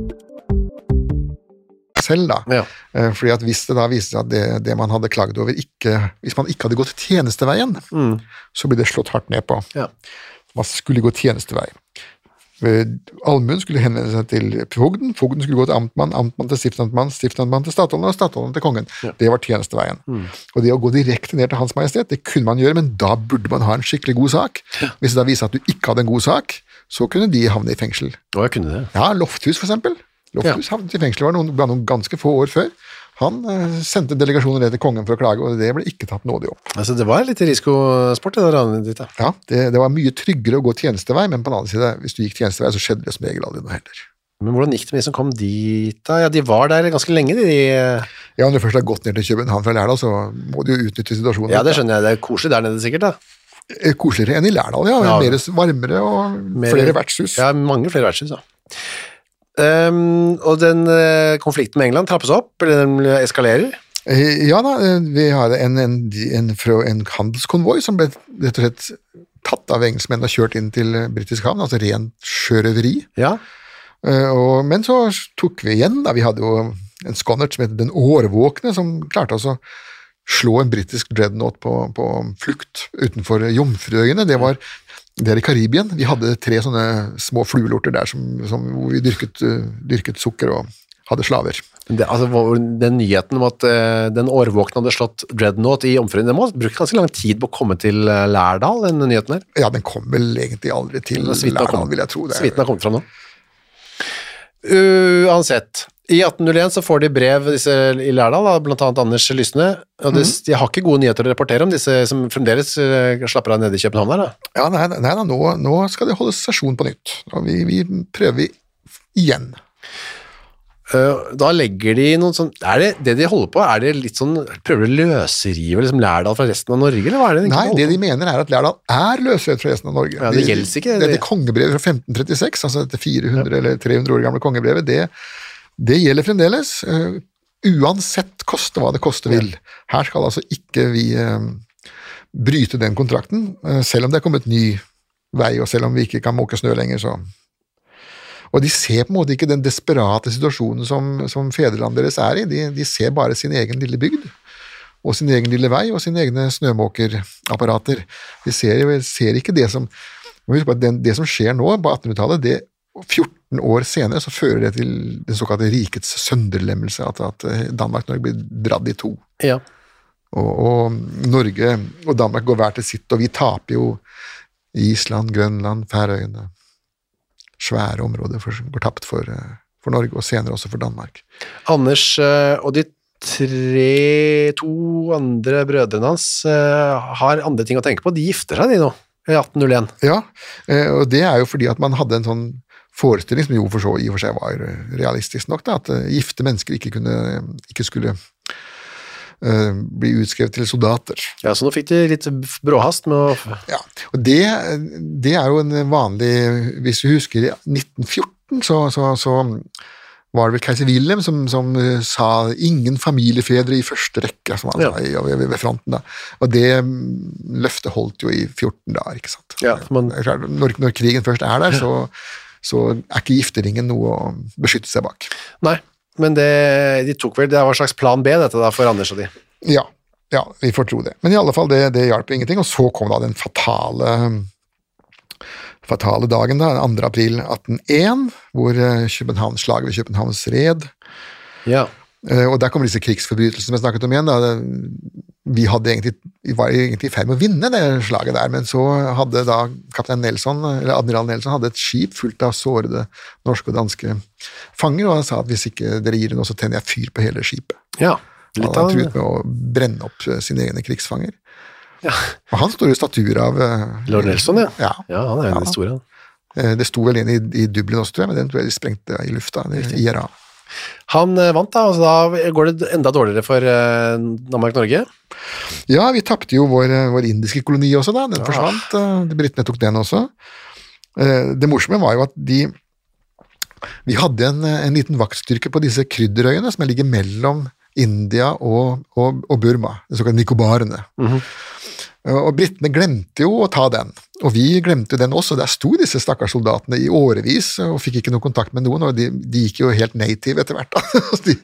Selv, 2.01 2.27
da. 2.31 2.39
Ja. 2.51 2.63
Eh, 2.93 3.11
Fordi 3.17 3.31
at 3.35 3.45
Hvis 3.45 3.65
det 3.69 3.75
da 3.77 3.87
viser 3.91 4.09
seg 4.17 4.19
at 4.25 4.31
det, 4.33 4.43
det 4.67 4.77
man 4.77 4.89
hadde 4.93 5.09
klaget 5.13 5.37
over, 5.41 5.53
ikke, 5.55 5.97
hvis 6.21 6.37
man 6.37 6.47
ikke 6.51 6.67
hadde 6.67 6.79
gått 6.81 6.95
tjenesteveien, 6.97 7.77
så 8.53 8.67
blir 8.71 8.81
det 8.81 8.89
slått 8.91 9.13
hardt 9.15 9.29
ned 9.33 9.45
på. 9.47 9.61
Ja. 9.77 9.87
Man 10.57 10.67
skulle 10.67 11.01
gå 11.01 11.11
tjenestevei. 11.15 11.69
Eh, 12.61 12.85
Allmuen 13.25 13.57
skulle 13.63 13.81
henvende 13.81 14.11
seg 14.13 14.27
til 14.29 14.51
fogden, 14.75 15.15
fogden 15.17 15.41
skulle 15.41 15.57
gå 15.57 15.63
til 15.65 15.73
amtmann, 15.79 16.11
amtmann 16.13 16.49
til 16.51 16.59
stiftamtmann, 16.61 17.09
stiftamtmann 17.09 17.63
til 17.65 17.73
statholden 17.73 18.05
og 18.05 18.13
statholden 18.13 18.53
til 18.53 18.61
kongen. 18.61 18.85
Det 19.17 19.31
var 19.33 19.41
tjenesteveien. 19.41 19.97
Og 20.53 20.61
det 20.61 20.73
å 20.75 20.77
gå 20.83 20.91
direkte 20.93 21.39
ned 21.39 21.49
til 21.49 21.57
Hans 21.57 21.73
Majestet, 21.75 22.11
det 22.13 22.21
kunne 22.27 22.45
man 22.51 22.61
gjøre, 22.61 22.77
men 22.77 22.91
da 23.01 23.15
burde 23.15 23.49
man 23.49 23.65
ha 23.65 23.73
en 23.79 23.85
skikkelig 23.87 24.13
god 24.19 24.29
sak. 24.35 24.61
Hvis 25.01 25.15
det 25.15 25.23
da 25.23 25.25
viser 25.25 25.49
at 25.49 25.55
du 25.57 25.59
ikke 25.65 25.89
hadde 25.93 26.05
en 26.05 26.11
god 26.13 26.21
sak, 26.27 26.59
så 26.91 27.07
kunne 27.09 27.31
de 27.33 27.47
havne 27.49 27.71
i 27.73 27.79
fengsel. 27.79 28.13
Og 28.35 28.45
jeg 28.45 28.51
kunne 28.59 28.69
det. 28.75 28.83
Ja, 28.93 29.09
Lofthus 29.17 29.57
for 29.57 29.65
eksempel. 29.65 29.95
Lofthus 30.37 30.69
havnet 30.71 30.93
i 30.95 31.01
fengsel 31.01 31.27
var 31.27 31.35
noen, 31.35 31.51
noen 31.57 31.85
ganske 31.89 32.17
få 32.19 32.31
år 32.43 32.51
før. 32.51 32.69
Han 33.21 33.41
eh, 33.51 33.73
sendte 33.85 34.15
delegasjoner 34.17 34.63
ned 34.63 34.71
til 34.73 34.81
kongen 34.81 35.05
for 35.05 35.13
å 35.17 35.19
klage, 35.19 35.43
og 35.45 35.59
det 35.59 35.73
ble 35.77 35.83
ikke 35.85 36.07
tatt 36.09 36.23
nådig 36.25 36.49
opp. 36.53 36.71
Altså, 36.79 36.95
det 36.97 37.05
var 37.05 37.25
litt 37.27 37.41
risikosport, 37.43 38.37
det 38.39 38.45
der 38.47 38.55
ranet 38.55 38.87
ditt. 38.87 39.01
Ja, 39.19 39.33
det, 39.51 39.59
det 39.75 39.81
var 39.83 39.91
mye 39.93 40.13
tryggere 40.15 40.57
å 40.61 40.63
gå 40.65 40.73
tjenestevei, 40.79 41.27
men 41.29 41.43
på 41.43 41.51
den 41.51 41.59
annen 41.59 41.69
side, 41.69 41.91
hvis 42.01 42.15
du 42.17 42.23
gikk 42.23 42.39
tjenestevei, 42.41 42.71
så 42.73 42.81
skjedde 42.81 43.05
det 43.05 43.13
som 43.17 43.27
regel 43.27 43.45
aldri 43.45 43.61
noe 43.65 43.75
heller. 43.75 44.01
Men 44.41 44.55
hvordan 44.55 44.71
gikk 44.73 44.87
det 44.87 44.95
med 44.95 45.03
de 45.03 45.05
som 45.05 45.13
kom 45.13 45.29
dit, 45.37 45.99
da? 46.07 46.15
Ja, 46.23 46.31
de 46.33 46.41
var 46.47 46.71
der 46.71 46.87
ganske 46.89 47.13
lenge, 47.13 47.35
de. 47.37 47.43
de 47.45 47.59
Ja, 48.39 48.47
når 48.47 48.55
du 48.57 48.63
først 48.63 48.79
har 48.79 48.87
gått 48.89 49.05
ned 49.05 49.19
til 49.19 49.27
København 49.35 49.67
fra 49.67 49.75
Lærdal, 49.77 49.99
så 50.01 50.09
må 50.55 50.65
du 50.65 50.71
jo 50.73 50.87
utnytte 50.87 51.13
situasjonen. 51.19 51.53
ja, 51.53 51.61
det 51.67 51.75
skjønner 51.77 51.99
jeg. 51.99 52.07
Det 52.07 52.15
er 52.15 52.23
koselig 52.25 52.55
der 52.55 52.65
nede, 52.65 52.81
sikkert. 52.81 53.05
da. 53.05 53.13
Eh, 53.77 53.93
Koseligere 54.01 54.41
enn 54.41 54.49
i 54.49 54.55
Lærdal, 54.55 54.89
ja. 54.89 54.97
Ja. 55.05 55.19
Mer 55.21 55.37
varmere 55.59 56.01
og 56.01 56.39
Mer- 56.63 56.73
flere 56.73 56.95
vertshus. 56.97 57.37
Ja, 57.37 57.51
mange 57.53 57.93
flere 57.93 58.09
vertshus, 58.09 58.33
da. 58.33 58.41
Ehm, 59.61 60.39
og 60.41 60.59
den 60.61 60.83
uh, 60.89 61.37
konflikten 61.43 61.81
med 61.81 61.91
England 61.91 62.09
trappes 62.09 62.33
opp, 62.33 62.53
eller 62.63 62.85
den 62.85 62.99
eskalerer. 63.21 63.71
Eh, 64.09 64.47
Ja 64.49 64.61
da, 64.65 64.77
eh, 64.81 65.01
vi 65.13 65.29
hadde 65.29 65.59
en, 65.61 65.77
en, 65.77 65.97
en, 66.33 66.55
fra 66.57 66.79
en 66.89 67.03
handelskonvoi 67.05 67.81
som 67.85 67.99
ble 67.99 68.09
rett 68.41 68.57
og 68.57 68.65
slett 68.65 68.87
tatt 69.45 69.73
av 69.73 69.83
engelskmenn 69.85 70.25
og 70.25 70.31
kjørt 70.33 70.57
inn 70.57 70.71
til 70.73 70.95
eh, 70.97 71.09
britisk 71.13 71.45
havn, 71.45 71.61
altså 71.61 71.79
rent 71.81 72.13
sjørøveri. 72.25 72.95
Ja. 73.21 73.35
Uh, 74.01 74.31
Og, 74.33 74.65
men 74.65 74.81
så 74.81 75.03
tok 75.37 75.61
vi 75.61 75.75
igjen, 75.75 76.01
da. 76.05 76.15
Vi 76.17 76.25
hadde 76.25 76.41
jo 76.41 76.71
en 77.05 77.17
skonnert 77.17 77.53
som 77.53 77.67
het 77.67 77.77
Den 77.77 77.93
årvåkne, 77.93 78.73
som 78.73 78.95
klarte 79.13 79.37
oss 79.37 79.45
å 79.45 79.59
slå 80.29 80.59
en 80.61 80.71
britisk 80.73 81.09
dreadnought 81.13 81.59
på, 81.61 81.73
på 81.93 82.07
flukt 82.41 82.87
utenfor 82.97 83.45
Jomfruøyene. 83.53 84.25
Det 84.25 84.39
var 84.41 84.57
det 85.19 85.33
er 85.33 85.41
i 85.41 85.43
Karibien. 85.43 85.91
Vi 85.97 86.07
hadde 86.07 86.37
tre 86.41 86.61
sånne 86.63 86.85
små 87.21 87.43
fluelorter 87.47 87.93
der 87.93 88.07
som, 88.09 88.23
som, 88.49 88.63
hvor 88.77 88.93
vi 88.93 89.03
dyrket, 89.03 89.41
eh, 89.45 89.67
dyrket 89.91 90.21
sukker 90.21 90.53
og 90.55 90.71
hadde 91.11 91.25
slaver. 91.27 91.59
Det, 91.91 92.05
altså, 92.05 92.27
den 92.79 92.95
nyheten 93.01 93.39
om 93.39 93.43
at 93.49 93.65
uh, 93.67 94.07
den 94.13 94.29
årvåkne 94.31 94.79
hadde 94.79 94.93
slått 94.95 95.25
Dreadnought 95.33 95.83
i 95.89 95.97
omføringen, 95.99 96.29
den 96.31 96.37
må 96.37 96.47
ha 96.47 96.53
brukt 96.55 96.79
ganske 96.79 96.95
lang 96.95 97.09
tid 97.11 97.41
på 97.41 97.49
å 97.49 97.55
komme 97.57 97.75
til 97.81 98.05
eh, 98.07 98.27
Lærdal, 98.31 98.85
den 98.87 99.03
nyheten 99.11 99.35
her. 99.35 99.43
Ja, 99.65 99.71
den 99.73 99.83
kom 99.83 100.07
vel 100.13 100.29
egentlig 100.37 100.71
aldri 100.71 101.01
til 101.03 101.27
Lærdal, 101.27 101.89
vil 101.91 102.03
jeg 102.05 102.13
tro. 102.13 102.27
Det. 102.29 102.39
Så 102.39 102.47
har 102.47 102.69
kommet 102.69 102.85
fram 102.85 102.99
nå. 102.99 103.03
Uansett, 104.71 105.87
i 106.09 106.17
1801 106.25 106.73
så 106.73 106.81
får 106.83 107.03
de 107.03 107.09
brev 107.13 107.45
disse 107.53 107.71
i 108.01 108.11
Lærdal, 108.11 108.43
da, 108.47 108.55
blant 108.65 108.81
annet 108.83 108.99
Anders 109.03 109.27
Lysne, 109.37 109.67
og 110.03 110.15
det, 110.17 110.23
de 110.47 110.55
har 110.57 110.67
ikke 110.67 110.83
gode 110.83 111.03
nyheter 111.03 111.27
å 111.27 111.31
rapportere 111.31 111.63
om, 111.63 111.69
disse 111.71 111.93
som 112.09 112.25
fremdeles 112.33 112.73
eh, 112.81 113.21
slapper 113.29 113.53
av 113.55 113.61
nede 113.61 113.77
i 113.77 113.83
København 113.85 114.09
der 114.15 114.23
da. 114.25 114.29
Ja, 114.57 114.65
nei, 114.73 114.87
nei, 114.91 114.99
nei 115.05 115.13
nå, 115.29 115.37
nå 115.61 115.75
skal 115.93 116.09
det 116.09 116.17
holdes 116.19 116.41
sesjon 116.47 116.75
på 116.79 116.89
nytt. 116.89 117.13
Vi, 117.45 117.59
vi 117.69 117.83
prøver 118.11 118.49
igjen. 119.15 119.51
Eh, 120.91 121.19
Da 121.39 121.51
legger 121.55 121.95
de 121.95 122.07
noen 122.19 122.33
sånn 122.35 122.49
Er 122.67 122.81
det 122.81 122.87
det 123.05 123.13
de 123.21 123.27
holder 123.31 123.47
på? 123.53 123.61
Er 123.63 123.79
det 123.79 123.93
litt 123.95 124.17
sånn 124.19 124.33
Prøver 124.67 124.89
de 124.89 125.05
å 125.05 125.07
løsrive 125.13 125.85
liksom 125.85 126.01
Lærdal 126.03 126.35
fra 126.35 126.47
resten 126.49 126.75
av 126.75 126.81
Norge, 126.81 127.05
eller 127.07 127.21
hva 127.21 127.29
er 127.31 127.37
det 127.39 127.43
de 127.45 127.51
Nei, 127.53 127.63
det 127.77 127.85
de 127.93 127.99
mener 128.01 128.27
er 128.27 128.41
at 128.43 128.51
Lærdal 128.51 128.75
er 128.91 129.23
løsrevet 129.23 129.63
fra 129.63 129.71
resten 129.71 129.91
av 129.93 129.95
Norge. 130.01 130.17
Ja, 130.19 130.33
det 130.35 130.43
gjelder 130.49 130.81
ikke, 130.81 130.97
Det, 130.99 131.09
det- 131.13 131.21
kongebrevet 131.23 131.77
fra 131.77 131.93
1536, 131.93 132.65
altså 132.67 132.83
dette 132.83 132.99
400 132.99 133.57
eller 133.61 133.79
300 133.79 134.17
år 134.17 134.25
gamle 134.27 134.43
kongebrevet, 134.43 134.83
det, 134.89 135.05
det 135.77 135.99
gjelder 136.01 136.25
fremdeles. 136.27 136.83
eh, 136.83 137.19
uansett 137.71 138.45
koste 138.49 138.81
hva 138.81 138.91
det 138.91 139.01
koste 139.03 139.29
vil. 139.29 139.51
Her 139.93 140.07
skal 140.07 140.25
altså 140.25 140.41
ikke 140.49 140.87
vi 140.93 141.11
eh, 141.13 141.51
bryte 142.31 142.79
den 142.81 142.95
kontrakten, 142.97 143.55
eh, 143.67 143.81
selv 143.85 144.05
om 144.05 144.11
det 144.11 144.21
er 144.21 144.25
kommet 144.25 144.49
ny 144.49 144.79
vei, 145.37 145.59
og 145.61 145.69
selv 145.69 145.87
om 145.87 145.95
vi 145.95 146.07
ikke 146.07 146.23
kan 146.23 146.35
måke 146.35 146.57
snø 146.59 146.73
lenger, 146.75 146.99
så 147.01 147.19
og 148.51 148.59
de 148.59 148.67
ser 148.67 149.05
på 149.05 149.13
en 149.13 149.15
måte 149.15 149.31
ikke 149.31 149.47
den 149.47 149.61
desperate 149.63 150.31
situasjonen 150.33 150.83
som, 150.83 151.11
som 151.31 151.53
fedrelandet 151.55 152.03
deres 152.03 152.17
er 152.19 152.41
i, 152.41 152.47
de, 152.49 152.65
de 152.75 152.83
ser 152.87 153.13
bare 153.15 153.37
sin 153.37 153.53
egen 153.55 153.79
lille 153.79 153.99
bygd. 153.99 154.25
og 155.03 155.15
sin 155.15 155.29
egen 155.33 155.49
lille 155.49 155.69
vei 155.71 155.87
og 155.89 156.01
sine 156.03 156.21
egne 156.21 156.43
snømåkerapparater. 156.53 158.03
De 158.45 158.51
ser, 158.53 158.83
ser 159.01 159.39
ikke 159.39 159.55
det 159.55 159.69
som 159.71 159.87
Husk 160.51 160.65
på 160.65 160.73
at 160.73 160.81
det, 160.81 160.89
Det 161.05 161.13
som 161.15 161.25
skjer 161.25 161.53
nå, 161.53 161.67
på 161.79 161.91
1800-tallet, 161.93 162.41
det 162.43 162.55
14 163.07 163.29
år 163.59 163.83
senere 163.83 164.21
så 164.23 164.31
fører 164.31 164.67
det 164.67 164.75
til 164.77 164.91
den 165.27 165.35
såkalte 165.35 165.67
rikets 165.73 166.13
sønderlemmelse, 166.23 167.03
at, 167.03 167.19
at 167.25 167.45
Danmark-Norge 167.75 168.23
blir 168.23 168.37
dratt 168.69 168.87
i 168.87 168.95
to. 168.95 169.11
Ja. 169.43 169.57
Og, 170.39 170.51
og 170.63 171.27
Norge 171.27 171.73
og 172.05 172.15
Danmark 172.15 172.47
går 172.47 172.59
hver 172.61 172.77
til 172.77 172.87
sitt, 172.87 173.07
og 173.11 173.19
vi 173.19 173.27
taper 173.27 173.75
jo 173.75 173.87
Island, 174.79 175.33
Grønland, 175.35 175.89
Færøyene 175.91 176.47
Svære 177.61 178.01
områder 178.01 178.39
for, 178.41 178.55
går 178.73 178.81
tapt 178.81 179.05
for, 179.05 179.27
eh, 179.29 179.59
for 179.83 179.93
Norge, 179.93 180.15
og 180.17 180.25
senere 180.25 180.55
også 180.55 180.71
for 180.71 180.81
Danmark. 180.81 181.21
Anders 181.69 182.05
eh, 182.17 182.55
og 182.57 182.73
de 182.73 182.87
tre, 183.21 184.49
to 184.57 185.11
andre 185.13 185.61
brødrene 185.69 186.09
hans 186.09 186.25
eh, 186.49 187.11
har 187.21 187.43
andre 187.45 187.67
ting 187.67 187.77
å 187.77 187.85
tenke 187.85 188.01
på. 188.01 188.13
De 188.15 188.25
gifter 188.25 188.57
seg, 188.57 188.73
de 188.73 188.81
nå, 188.81 188.89
i 189.29 189.37
1801. 189.37 189.91
Ja, 190.07 190.17
eh, 190.65 190.89
og 190.95 191.05
det 191.13 191.21
er 191.27 191.43
jo 191.43 191.49
fordi 191.51 191.69
at 191.69 191.81
man 191.83 191.99
hadde 191.99 192.17
en 192.17 192.27
sånn 192.27 192.45
forestilling 192.95 193.45
som 193.47 193.55
jo 193.55 193.67
for 193.71 193.79
så, 193.79 193.95
i 194.01 194.09
og 194.09 194.17
for 194.17 194.25
seg 194.25 194.35
var 194.35 194.59
realistisk 194.99 195.47
nok, 195.51 195.63
da, 195.63 195.75
at 195.79 195.89
eh, 195.89 196.09
gifte 196.17 196.43
mennesker 196.43 196.75
ikke, 196.77 196.91
kunne, 196.97 197.15
ikke 197.71 197.85
skulle 197.87 198.15
eh, 199.41 199.71
bli 200.01 200.11
utskrevet 200.21 200.53
til 200.57 200.67
soldater. 200.69 201.21
Ja, 201.43 201.53
Så 201.57 201.65
nå 201.67 201.71
fikk 201.75 201.89
de 201.91 202.01
litt 202.11 202.27
bråhast 202.65 203.07
med 203.09 203.17
å 203.17 203.55
Ja, 203.71 203.79
og 204.13 204.19
det, 204.27 204.41
det 205.23 205.35
er 205.39 205.47
jo 205.49 205.61
en 205.63 205.73
vanlig 205.91 206.33
Hvis 206.85 207.01
du 207.05 207.09
husker 207.15 207.47
i 207.47 207.53
1914, 207.65 208.61
så, 208.67 208.83
så, 208.93 209.13
så 209.19 209.37
var 210.35 210.47
det 210.47 210.55
vel 210.59 210.63
keiser 210.63 210.87
Wilhelm 210.87 211.19
som, 211.25 211.41
som 211.51 211.73
eh, 211.75 211.99
sa 212.07 212.47
'ingen 212.53 212.95
familiefedre 212.97 213.75
i 213.75 213.83
første 213.83 214.21
rekke', 214.23 214.55
som 214.59 214.69
han 214.71 214.81
Ja. 214.85 214.91
sa 214.93 214.99
i- 215.03 215.35
ved, 215.35 215.47
ved 215.49 215.59
fronten. 215.59 215.91
da. 215.91 215.99
Og 216.39 216.51
det 216.53 216.83
mm, 216.85 217.59
løftet 217.65 217.91
holdt 217.91 218.23
jo 218.23 218.29
i 218.31 218.45
14 218.47 218.93
dager, 218.95 219.17
ikke 219.19 219.29
sant. 219.33 219.55
Ja, 219.61 219.75
man- 219.91 220.07
når, 220.07 220.77
når 220.79 220.91
krigen 220.95 221.23
først 221.23 221.41
er 221.43 221.59
der, 221.59 221.71
så, 221.75 222.07
så 222.61 222.91
er 222.93 223.21
ikke 223.21 223.39
gifteringen 223.39 223.89
noe 223.89 224.11
å 224.13 224.33
beskytte 224.61 224.89
seg 224.89 225.05
bak. 225.05 225.29
Nei, 225.65 225.77
men 226.21 226.35
det, 226.37 226.51
de 227.07 227.15
tok 227.17 227.39
vel 227.39 227.49
Det 227.49 227.61
var 227.61 227.73
en 227.73 227.79
slags 227.79 227.95
plan 227.97 228.21
B, 228.23 228.33
dette 228.37 228.59
da, 228.59 228.69
for 228.75 228.89
Anders 228.89 229.13
og 229.15 229.21
de. 229.21 229.27
Ja, 229.71 229.85
ja, 230.31 230.45
vi 230.61 230.71
får 230.75 230.87
tro 230.87 231.01
det. 231.05 231.17
Men 231.21 231.33
i 231.33 231.39
alle 231.39 231.53
fall, 231.55 231.69
det, 231.71 231.83
det 231.95 232.07
hjalp 232.07 232.31
ingenting. 232.31 232.61
Og 232.61 232.67
så 232.67 232.87
kom 232.95 233.11
da 233.11 233.19
den 233.23 233.35
fatale 233.37 234.15
fatale 235.91 236.27
dagen, 236.29 236.61
da, 236.61 236.75
2. 236.79 237.03
april 237.03 237.39
1801, 237.41 238.27
hvor 238.55 238.77
eh, 238.77 239.07
København, 239.11 239.57
slaget 239.59 239.89
ved 239.89 239.97
Københavns 239.97 240.45
red 240.53 240.87
Ja. 241.67 241.87
Eh, 242.29 242.45
Og 242.45 242.59
der 242.61 242.69
kommer 242.69 242.85
disse 242.85 242.99
krigsforbrytelsene 243.01 243.77
vi 243.77 243.81
snakket 243.81 244.03
om 244.05 244.11
igjen. 244.13 244.25
Da. 244.29 244.51
Vi, 245.51 245.63
egentlig, 245.65 246.13
var 246.55 246.69
egentlig 246.69 247.09
i 247.09 247.13
ferd 247.13 247.27
med 247.27 247.35
å 247.37 247.41
vinne 247.41 247.69
det 247.73 247.81
slaget 248.05 248.35
der, 248.37 248.49
men 248.53 248.63
så 248.69 248.83
hadde 249.17 249.41
da 249.47 249.63
kaptein 249.95 250.21
Nelson, 250.21 250.59
eller 250.63 250.93
admiral 250.99 251.25
Nelson 251.25 251.55
hadde 251.55 251.71
et 251.71 251.79
skip 251.81 252.13
fullt 252.13 252.43
av 252.45 252.53
sårede 252.53 253.07
norske 253.49 253.71
og 253.73 253.75
danske 253.79 254.13
fanger, 254.77 255.07
og 255.09 255.15
han 255.17 255.25
sa 255.25 255.39
at 255.41 255.49
hvis 255.49 255.65
ikke 255.71 255.97
dere 256.05 256.19
gir 256.21 256.29
det 256.29 256.37
nå, 256.37 256.45
så 256.45 256.53
tenner 256.53 256.77
jeg 256.77 256.89
fyr 256.91 257.09
på 257.15 257.25
hele 257.25 257.41
skipet. 257.43 257.77
ja. 257.99 258.17
Han 258.59 258.67
hadde 258.67 258.91
truet 258.91 259.13
med 259.15 259.23
å 259.23 259.41
brenne 259.47 260.03
opp 260.03 260.25
eh, 260.27 260.41
sine 260.43 260.65
egne 260.67 260.81
krigsfanger. 260.83 261.31
Ja. 262.03 262.11
Og 262.51 262.57
han 262.59 262.71
står 262.73 262.89
i 262.91 262.95
statuer 262.99 263.37
av 263.39 263.59
eh, 263.63 263.85
Lord 264.11 264.25
Nelson, 264.27 264.57
ja. 264.59 264.67
Ja. 264.77 264.89
Ja, 265.07 265.21
han 265.29 265.39
er 265.39 265.49
jo 265.49 265.53
Ja. 265.55 265.61
en 265.61 265.87
han. 265.93 266.01
Eh, 266.57 266.73
Det 266.75 266.85
sto 266.89 267.01
vel 267.05 267.17
en 267.21 267.29
i, 267.31 267.37
i 267.63 267.65
Dublin 267.71 268.01
også, 268.01 268.11
tror 268.11 268.25
jeg, 268.25 268.33
men 268.33 268.37
den 268.41 268.49
tror 268.51 268.59
jeg 268.59 268.67
de 268.67 268.75
sprengte 268.75 269.21
i 269.23 269.31
lufta. 269.31 269.63
IRA. 269.95 270.25
Han 271.15 271.33
eh, 271.39 271.51
vant, 271.55 271.71
da, 271.73 271.85
og 271.89 271.97
så 271.97 272.03
da 272.03 272.51
går 272.55 272.71
det 272.71 272.89
enda 272.95 273.11
dårligere 273.15 273.43
for 273.45 273.63
eh, 273.63 274.15
Danmark-Norge. 274.53 275.03
Ja, 275.91 276.05
vi 276.15 276.23
tapte 276.25 276.55
jo 276.55 276.67
vår, 276.71 276.87
eh, 276.89 277.09
vår 277.13 277.27
indiske 277.29 277.63
koloni 277.67 277.91
også, 277.99 278.13
da. 278.15 278.27
Den 278.31 278.45
forsvant. 278.47 278.95
eh, 278.97 279.35
Britene 279.37 279.65
tok 279.67 279.79
den 279.81 279.99
også. 280.01 280.27
Det 281.11 281.67
morsomme 281.67 281.99
var 281.99 282.13
jo 282.15 282.21
at 282.23 282.31
de 282.39 282.61
Vi 284.07 284.15
hadde 284.15 284.45
en, 284.47 284.61
en 284.63 284.95
liten 284.95 285.17
vaktstyrke 285.19 285.67
på 285.73 285.81
disse 285.83 286.05
krydderøyene 286.07 286.71
som 286.71 286.85
ligger 286.87 287.03
mellom 287.03 287.65
India 287.99 288.53
og, 288.55 289.01
og, 289.19 289.43
og 289.49 289.59
Burma, 289.63 289.97
de 290.09 290.19
såkalte 290.19 290.39
Nikobarene. 290.39 291.01
Eh, 291.21 292.37
Og 292.37 292.51
britene 292.57 292.91
glemte 292.93 293.43
jo 293.45 293.63
å 293.65 293.69
ta 293.71 293.87
den, 293.93 294.11
og 294.43 294.53
vi 294.53 294.79
glemte 294.85 295.17
den 295.17 295.33
også. 295.33 295.57
Der 295.57 295.69
sto 295.69 295.91
disse 295.99 296.21
stakkars 296.21 296.53
soldatene 296.55 296.99
i 297.01 297.09
årevis 297.09 297.73
og 297.83 297.97
fikk 298.01 298.19
ikke 298.21 298.33
noe 298.33 298.43
kontakt 298.43 298.75
med 298.77 298.85
noen, 298.85 299.07
og 299.09 299.17
de, 299.17 299.29
de 299.31 299.65
gikk 299.67 299.81
jo 299.83 299.89
helt 299.95 300.13
native 300.17 300.61
etter 300.61 300.77
hvert. 300.77 300.95
de, 301.47 301.57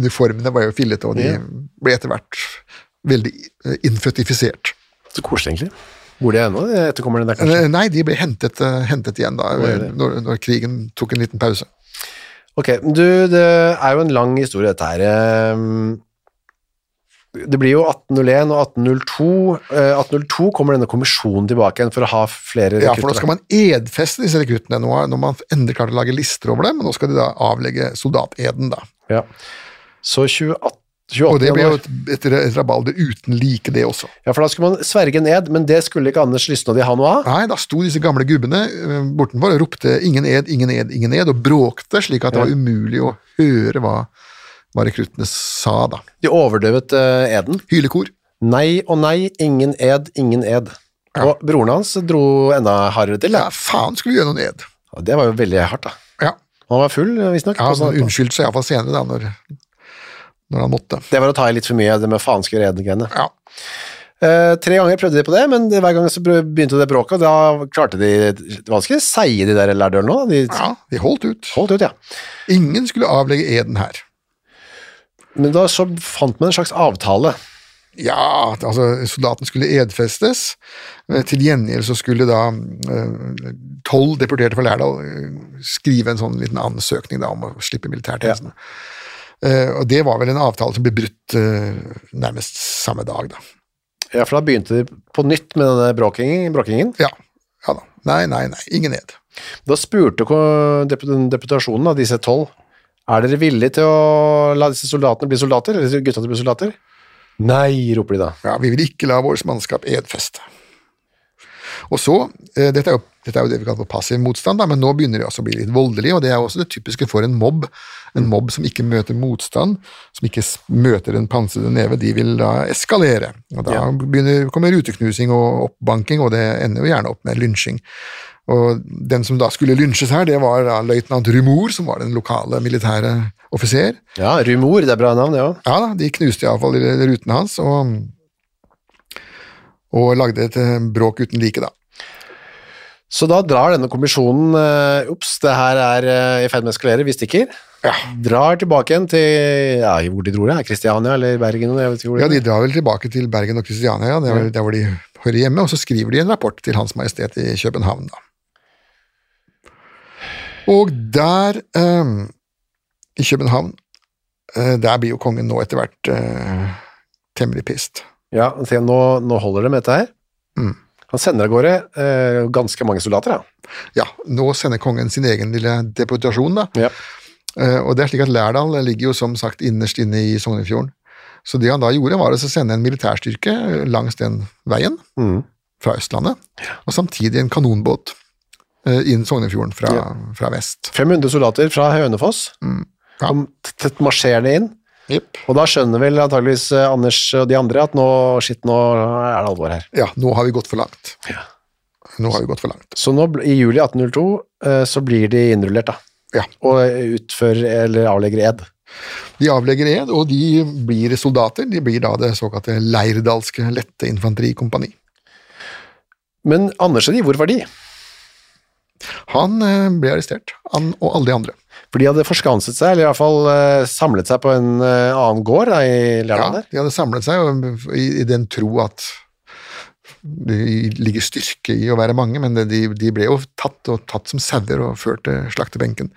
uniformene 0.00 0.52
var 0.54 0.66
jo 0.68 0.74
fillete, 0.76 1.08
og 1.10 1.20
de 1.20 1.36
ble 1.84 1.94
etter 1.96 2.10
hvert 2.12 2.40
veldig 3.08 3.32
eh, 3.68 3.78
inføtifisert. 3.88 4.74
Så 5.14 5.22
koselig, 5.24 5.54
egentlig. 5.58 5.72
Bor 6.18 6.34
de 6.34 6.40
ennå, 6.42 6.64
etterkommerne 6.88 7.28
der, 7.28 7.36
kanskje? 7.38 7.58
Eh, 7.62 7.68
Nei, 7.70 7.84
de 7.94 8.02
ble 8.08 8.16
hentet, 8.18 8.58
eh, 8.64 8.80
hentet 8.90 9.20
igjen 9.22 9.36
da, 9.38 9.52
når, 9.94 10.16
når 10.26 10.40
krigen 10.42 10.80
tok 10.98 11.14
en 11.14 11.22
liten 11.22 11.38
pause. 11.38 11.68
Ok, 12.58 12.72
du, 12.82 13.06
det 13.30 13.46
er 13.78 13.94
jo 13.94 14.04
en 14.04 14.12
lang 14.14 14.36
historie 14.40 14.72
dette 14.72 14.86
her. 14.88 15.02
ehm, 15.06 15.98
Det 17.38 17.58
blir 17.60 17.74
jo 17.76 17.84
1801 17.86 18.50
og 18.50 18.62
1802. 18.64 19.28
Eh, 19.70 19.92
1802 20.00 20.48
kommer 20.56 20.74
denne 20.74 20.88
kommisjonen 20.90 21.46
tilbake 21.50 21.82
igjen 21.84 21.92
for 21.94 22.06
å 22.06 22.10
ha 22.10 22.22
flere 22.26 22.80
Ja, 22.82 22.96
for 22.98 23.12
nå 23.12 23.14
skal 23.14 23.30
man 23.34 23.42
edfeste 23.52 24.24
disse 24.24 24.40
rekruttene. 24.42 24.80
Nå 24.82 24.90
når 25.12 25.22
man 25.22 25.38
endelig 25.54 25.76
klarer 25.78 25.94
å 25.94 26.00
lage 26.00 26.16
lister 26.16 26.50
over 26.54 26.66
dem, 26.66 26.80
men 26.80 26.88
nå 26.88 26.94
skal 26.96 27.12
de 27.12 27.20
da 27.20 27.30
avlegge 27.50 27.92
soldateden, 28.00 28.72
da. 28.74 28.82
Ja. 29.12 29.22
Så 30.02 30.26
28, 30.26 30.72
28 31.08 31.28
Og 31.32 31.38
det 31.40 31.52
ble 31.56 31.62
jo 31.64 31.76
et, 31.78 31.86
et, 32.12 32.24
et 32.36 32.56
rabalder 32.58 32.92
uten 32.98 33.36
like, 33.40 33.72
det 33.72 33.84
også. 33.88 34.08
Ja, 34.26 34.32
for 34.36 34.44
da 34.44 34.48
skulle 34.52 34.70
man 34.74 34.84
sverge 34.84 35.22
ned, 35.24 35.48
men 35.54 35.64
det 35.64 35.78
skulle 35.86 36.10
ikke 36.12 36.20
Anders 36.26 36.44
Lysne 36.50 36.74
og 36.74 36.76
de 36.76 36.84
ha 36.84 36.94
noe 36.98 37.12
av. 37.20 37.28
Nei, 37.30 37.46
da 37.48 37.56
sto 37.56 37.80
disse 37.80 38.02
gamle 38.04 38.26
gubbene 38.28 38.60
eh, 38.68 39.06
bortenfor 39.16 39.54
og 39.56 39.62
ropte 39.62 39.94
'ingen 40.04 40.26
ed, 40.28 40.50
ingen 40.52 40.68
ed, 40.70 40.92
ingen 40.92 41.14
ed', 41.16 41.30
og 41.32 41.40
bråkte 41.40 42.02
slik 42.04 42.24
at 42.28 42.36
det 42.36 42.42
var 42.44 42.52
umulig 42.52 43.00
å 43.00 43.14
høre 43.40 43.80
hva, 43.80 43.94
hva 44.76 44.84
rekruttene 44.84 45.24
sa, 45.26 45.86
da. 45.88 46.02
De 46.20 46.28
overdøvet 46.28 46.92
uh, 46.92 47.24
eden. 47.38 47.62
Hylekor. 47.72 48.10
Nei 48.44 48.82
og 48.86 48.98
nei, 49.00 49.30
ingen 49.40 49.72
ed, 49.80 50.10
ingen 50.14 50.44
ed. 50.44 50.68
Og 51.18 51.40
broren 51.42 51.72
hans 51.72 51.94
dro 52.06 52.52
enda 52.54 52.90
hardere 52.94 53.18
til. 53.18 53.32
Ja, 53.32 53.48
Ja. 53.48 53.50
faen 53.50 53.96
skulle 53.96 54.12
vi 54.12 54.20
gjøre 54.20 54.34
noen 54.34 54.44
ed. 54.44 54.62
Og 54.94 55.04
det 55.08 55.16
var 55.16 55.24
jo 55.26 55.32
veldig 55.40 55.64
hardt, 55.72 55.88
da. 55.88 55.94
Ja, 56.20 56.34
Han 56.68 56.80
var 56.84 56.92
full, 56.92 57.16
visstnok. 57.32 57.56
ja 57.58 57.72
sånn 57.72 57.88
han 57.88 57.96
at- 57.96 58.02
unnskyldte 58.04 58.36
seg 58.36 58.44
iallfall 58.44 58.62
senere, 58.68 58.92
da, 58.92 59.02
når, 59.08 59.24
når 60.52 60.64
han 60.64 60.72
måtte. 60.72 61.00
Det 61.10 61.20
var 61.22 61.32
å 61.32 61.36
ta 61.36 61.48
i 61.48 61.54
litt 61.56 61.68
for 61.68 61.78
mye, 61.78 61.98
det 62.00 62.10
med 62.10 62.22
faenske 62.22 62.50
skal 62.50 62.60
gjøre 62.60 62.72
eden-greiene. 62.72 63.08
Ja. 63.14 63.28
Eh, 64.18 64.54
tre 64.58 64.78
ganger 64.80 64.98
prøvde 64.98 65.20
de 65.20 65.26
på 65.26 65.34
det, 65.34 65.44
men 65.52 65.68
hver 65.70 65.94
gang 65.94 66.08
så 66.10 66.22
begynte 66.24 66.80
det 66.80 66.88
bråket, 66.90 67.20
og 67.20 67.22
da 67.22 67.68
klarte 67.70 68.00
de 68.00 68.10
Det 68.34 68.64
var 68.66 68.80
ganske 68.80 68.98
seige, 69.04 69.46
de 69.46 69.54
der 69.54 69.74
lærdølene 69.76 70.16
òg. 70.16 70.32
De 70.32 70.40
ja, 70.46 70.72
de 70.90 71.02
holdt 71.02 71.28
ut. 71.28 71.52
holdt 71.54 71.76
ut, 71.76 71.84
ja. 71.86 71.92
Ingen 72.50 72.88
skulle 72.90 73.10
avlegge 73.10 73.46
eden 73.60 73.78
her. 73.78 74.02
Men 75.38 75.54
da 75.54 75.68
så 75.70 75.86
fant 76.02 76.40
man 76.40 76.50
en 76.50 76.56
slags 76.56 76.74
avtale. 76.74 77.36
Ja, 77.98 78.54
altså 78.54 79.06
soldaten 79.10 79.46
skulle 79.46 79.70
edfestes. 79.80 80.52
Til 81.30 81.42
gjengjeld 81.42 81.86
så 81.86 81.96
skulle 81.98 82.26
da 82.28 82.48
eh, 82.50 83.54
tolv 83.86 84.18
deporterte 84.20 84.58
fra 84.58 84.66
Lærdal 84.66 85.00
eh, 85.02 85.32
skrive 85.66 86.14
en 86.14 86.20
sånn 86.20 86.38
liten 86.42 86.60
ansøkning 86.62 87.22
da 87.22 87.32
om 87.34 87.46
å 87.48 87.54
slippe 87.64 87.90
militærtjenesten. 87.90 88.50
Eh, 88.54 89.07
Og 89.38 89.84
det 89.86 90.00
var 90.06 90.18
vel 90.18 90.32
en 90.32 90.40
avtale 90.42 90.74
som 90.74 90.82
ble 90.82 90.90
brutt 90.96 91.36
eh, 91.38 91.76
nærmest 92.18 92.58
samme 92.58 93.04
dag, 93.06 93.28
da. 93.30 93.42
Ja, 94.10 94.24
for 94.24 94.38
da 94.38 94.44
begynte 94.44 94.80
de 94.80 94.98
på 95.14 95.22
nytt 95.26 95.52
med 95.54 95.68
denne 95.68 95.92
bråkingen. 95.94 96.52
bråkingen. 96.54 96.94
Ja, 96.98 97.10
ja 97.66 97.76
da. 97.76 97.84
Nei, 98.08 98.22
nei, 98.30 98.46
nei. 98.50 98.62
Ingen 98.74 98.96
ed. 98.96 99.14
Da 99.68 99.76
spurte 99.78 100.26
deputasjonen 101.30 101.92
av 101.92 101.98
disse 101.98 102.18
tolv 102.22 102.48
er 103.08 103.24
dere 103.24 103.40
villige 103.40 103.78
til 103.78 103.88
å 103.88 104.54
la 104.58 104.68
disse 104.72 104.88
soldatene 104.90 105.30
bli 105.30 105.40
soldater, 105.40 105.78
eller 105.78 106.02
gutta 106.04 106.20
til 106.20 106.28
å 106.28 106.32
bli 106.32 106.40
soldater? 106.42 106.72
Nei, 107.38 107.94
roper 107.96 108.16
de 108.16 108.20
da. 108.20 108.30
Ja, 108.44 108.56
vi 108.60 108.72
vil 108.74 108.84
ikke 108.84 109.08
la 109.08 109.20
vårt 109.24 109.46
mannskap 109.48 109.86
edfeste. 109.88 110.42
Og 111.88 112.00
så, 112.02 112.16
eh, 112.56 112.72
dette, 112.74 112.90
er 112.90 112.98
jo, 112.98 113.04
dette 113.28 113.38
er 113.40 113.46
jo 113.46 113.52
det 113.52 113.60
vi 113.60 113.66
kaller 113.68 113.82
for 113.84 113.90
passiv 113.92 114.18
motstand, 114.24 114.58
da, 114.60 114.66
men 114.70 114.80
nå 114.82 114.90
begynner 114.96 115.20
det 115.22 115.28
også 115.28 115.44
å 115.44 115.46
bli 115.48 115.58
litt 115.60 115.72
voldelig, 115.74 116.14
og 116.16 116.22
det 116.24 116.32
er 116.34 116.40
også 116.42 116.62
det 116.64 116.70
typiske 116.74 117.06
for 117.10 117.26
en 117.26 117.36
mobb. 117.38 117.68
En 118.16 118.24
mobb 118.26 118.48
som 118.54 118.64
ikke 118.64 118.82
møter 118.88 119.14
motstand, 119.14 119.76
som 120.16 120.26
ikke 120.26 120.42
møter 120.72 121.14
en 121.18 121.28
pansrede 121.30 121.68
neve, 121.74 121.98
de 122.00 122.14
vil 122.16 122.32
da 122.40 122.64
eskalere. 122.72 123.34
Og 123.54 123.66
da 123.68 123.74
Ja. 123.76 123.84
begynner, 123.92 124.48
kommer 124.50 124.72
ruteknusing 124.72 125.30
og 125.30 125.68
oppbanking, 125.68 126.20
og 126.24 126.32
det 126.32 126.40
ender 126.64 126.82
jo 126.82 126.88
gjerne 126.88 127.10
opp 127.12 127.20
med 127.28 127.36
lynsjing. 127.38 127.78
Og 128.48 128.80
den 129.12 129.24
som 129.28 129.36
da 129.36 129.50
skulle 129.52 129.76
lynsjes 129.76 130.08
her, 130.08 130.24
det 130.24 130.40
var 130.40 130.64
da 130.64 130.78
løytnant 130.80 131.28
Rumor, 131.28 131.68
som 131.70 131.84
var 131.90 131.98
den 132.00 132.14
lokale 132.16 132.62
militære 132.64 133.10
offiser. 133.52 133.98
Ja, 134.16 134.38
Rumor, 134.42 134.80
det 134.80 134.94
er 134.94 134.96
bra 134.96 135.12
navn, 135.14 135.32
det 135.36 135.44
òg. 135.44 135.58
Ja 135.68 135.76
da, 135.84 135.90
de 135.94 136.08
knuste 136.16 136.46
iallfall 136.48 136.72
ruten 136.80 137.30
hans, 137.36 137.58
og, 137.60 137.92
og 139.92 140.16
lagde 140.16 140.44
et 140.48 140.56
eh, 140.60 140.78
bråk 140.92 141.20
uten 141.24 141.40
like, 141.40 141.60
da. 141.60 141.70
Så 143.08 143.24
da 143.28 143.40
drar 143.40 143.72
denne 143.72 143.88
kommisjonen 143.88 144.52
eh, 144.58 145.08
Ops, 145.12 145.38
det 145.40 145.54
her 145.56 145.80
er 145.80 146.06
eh, 146.12 146.44
i 146.44 146.50
ferd 146.52 146.66
med 146.66 146.74
å 146.74 146.76
eskalere, 146.76 147.06
vi 147.08 147.14
stikker. 147.16 147.48
drar 148.20 148.58
tilbake 148.60 148.92
igjen 148.92 149.06
til 149.08 149.82
ja, 149.84 149.94
hvor 150.12 150.26
de 150.26 150.32
dro 150.34 150.48
det, 150.50 150.58
Kristiania 150.68 151.14
eller 151.14 151.38
Bergen? 151.40 151.76
Jeg 151.78 151.92
vet 151.94 152.02
ikke 152.02 152.12
hvor 152.12 152.22
Ja, 152.24 152.28
De 152.32 152.40
drar 152.44 152.64
vel 152.64 152.74
tilbake 152.74 153.10
til 153.14 153.28
Bergen 153.32 153.60
og 153.60 153.68
Kristiania, 153.68 154.16
ja, 154.16 154.18
der, 154.24 154.48
der 154.52 154.66
hvor 154.66 154.74
de 154.74 154.82
hører 155.24 155.38
hjemme, 155.44 155.64
og 155.64 155.70
så 155.72 155.78
skriver 155.80 156.12
de 156.12 156.24
en 156.24 156.32
rapport 156.34 156.58
til 156.62 156.76
Hans 156.76 156.96
Majestet 156.98 157.38
i 157.40 157.54
København. 157.56 158.10
da. 158.12 158.24
Og 160.68 160.92
der, 161.14 161.62
eh, 161.78 162.10
i 163.16 163.24
København, 163.24 163.72
eh, 164.56 164.76
der 164.76 164.98
blir 164.98 165.14
jo 165.14 165.22
kongen 165.22 165.48
nå 165.48 165.62
etter 165.62 165.80
hvert 165.80 166.12
eh, 166.12 166.68
temmelig 167.38 167.64
pissed. 167.64 168.02
Ja, 168.34 168.50
nå, 168.58 169.00
nå 169.24 169.38
holder 169.40 169.64
det 169.64 169.70
med 169.72 169.80
dette 169.80 169.96
her. 170.02 170.12
Mm. 170.58 170.76
Han 171.10 171.18
sender 171.22 171.46
av 171.48 171.50
gårde 171.54 171.72
eh, 171.96 172.42
ganske 172.52 172.84
mange 172.84 173.00
soldater, 173.00 173.38
ja. 173.38 173.72
Ja, 173.96 174.04
nå 174.28 174.50
sender 174.56 174.80
kongen 174.82 175.08
sin 175.12 175.24
egen 175.28 175.52
lille 175.54 175.78
deputasjon, 175.96 176.54
da. 176.60 176.66
Ja. 176.76 176.90
Eh, 177.58 177.78
og 177.80 177.96
det 177.96 178.04
er 178.04 178.10
slik 178.12 178.22
at 178.26 178.32
Lærdal 178.32 178.76
ligger 178.84 179.08
jo 179.10 179.14
som 179.16 179.34
sagt 179.40 179.62
innerst 179.64 179.98
inne 180.02 180.20
i 180.34 180.36
Sognefjorden. 180.40 180.90
Så 181.48 181.56
det 181.62 181.70
han 181.72 181.80
da 181.80 181.88
gjorde, 181.94 182.18
var 182.20 182.34
å 182.34 182.38
sende 182.40 182.74
en 182.76 182.82
militærstyrke 182.84 183.86
langs 183.88 184.16
den 184.20 184.42
veien 184.68 184.98
Mm. 185.16 185.44
fra 185.80 185.94
Østlandet, 185.96 186.36
og 186.86 186.92
samtidig 186.92 187.38
en 187.40 187.48
kanonbåt 187.48 188.12
eh, 188.86 189.00
inn 189.12 189.24
Sognefjorden 189.24 189.72
fra, 189.72 189.88
Ja. 189.94 190.04
fra 190.34 190.50
vest. 190.50 190.90
500 190.92 191.30
soldater 191.30 191.68
fra 191.70 191.90
Hønefoss 191.96 192.50
Mm. 192.62 192.84
Ja. 193.20 193.32
marsjerende 194.00 194.54
inn. 194.54 194.68
Jepp. 195.08 195.40
Og 195.48 195.56
da 195.56 195.64
skjønner 195.68 196.02
vel 196.02 196.20
antageligvis 196.20 196.66
eh, 196.76 196.88
Anders 196.88 197.20
og 197.38 197.46
de 197.48 197.56
andre 197.58 197.84
at 197.88 197.94
nå, 197.96 198.08
shit, 198.44 198.60
nå 198.68 198.76
er 198.76 199.38
det 199.38 199.52
alvor 199.52 199.72
her. 199.72 199.86
Ja, 199.96 200.10
nå 200.20 200.34
har 200.36 200.48
vi 200.48 200.54
gått 200.56 200.68
for 200.70 200.80
langt. 200.80 201.14
Nå 202.18 202.32
har 202.34 202.44
vi 202.44 202.50
gått 202.50 202.62
for 202.64 202.72
langt. 202.72 202.88
Så 202.98 203.14
nå, 203.16 203.28
i 203.40 203.56
juli 203.56 203.80
1802 203.80 204.26
eh, 204.68 204.82
så 204.88 205.02
blir 205.04 205.30
de 205.32 205.48
innrullert, 205.54 205.88
da. 205.88 205.96
Ja. 206.36 206.44
Og 206.68 206.82
utfører 207.16 207.64
eller 207.86 208.10
avlegger 208.10 208.44
ed. 208.50 208.66
De 209.38 209.48
avlegger 209.52 209.88
ed, 209.88 210.12
og 210.12 210.28
de 210.28 210.64
blir 210.88 211.14
soldater. 211.20 211.68
De 211.70 211.80
blir 211.84 212.02
da 212.04 212.12
det 212.20 212.34
såkalte 212.36 212.76
Leirdalske 212.82 213.68
lette 213.72 214.08
infanterikompani. 214.10 214.90
Men 216.48 216.68
Anders 216.82 217.08
og 217.08 217.16
de, 217.16 217.24
hvor 217.24 217.38
var 217.40 217.50
de? 217.50 217.62
Han 219.32 219.62
eh, 219.62 219.88
ble 220.00 220.16
arrestert, 220.16 220.56
han 220.72 220.92
og 220.98 221.14
alle 221.14 221.30
de 221.30 221.36
andre. 221.36 221.56
For 221.88 222.02
de 222.02 222.08
hadde 222.10 222.24
forskanset 222.28 222.76
seg, 222.76 222.92
eller 222.92 223.06
i 223.06 223.08
hvert 223.08 223.16
fall 223.20 223.46
eh, 223.52 223.84
samlet 223.88 224.28
seg 224.28 224.42
på 224.44 224.50
en 224.52 224.82
eh, 224.84 225.14
annen 225.16 225.40
gård 225.46 225.70
da, 225.72 225.78
i 225.86 225.94
Ja, 226.20 226.26
Lærdal 226.28 226.58
der. 226.58 226.66
de 226.68 226.80
hadde 226.82 226.92
samlet 226.92 227.24
seg 227.24 227.64
i, 227.96 228.04
i 228.20 228.26
den 228.28 228.44
tro 228.52 228.68
at 228.84 229.06
det 230.22 230.98
ligger 230.98 231.22
styrke 231.22 231.72
i 231.78 231.88
å 231.92 231.96
være 231.96 232.16
mange, 232.16 232.40
men 232.42 232.56
de, 232.58 232.80
de 232.92 233.10
ble 233.14 233.28
jo 233.28 233.38
tatt 233.60 233.88
og 233.92 234.02
tatt 234.10 234.28
som 234.32 234.40
sauer 234.42 234.80
og 234.82 234.96
ført 235.00 235.22
til 235.28 235.46
slaktebenken. 235.54 236.10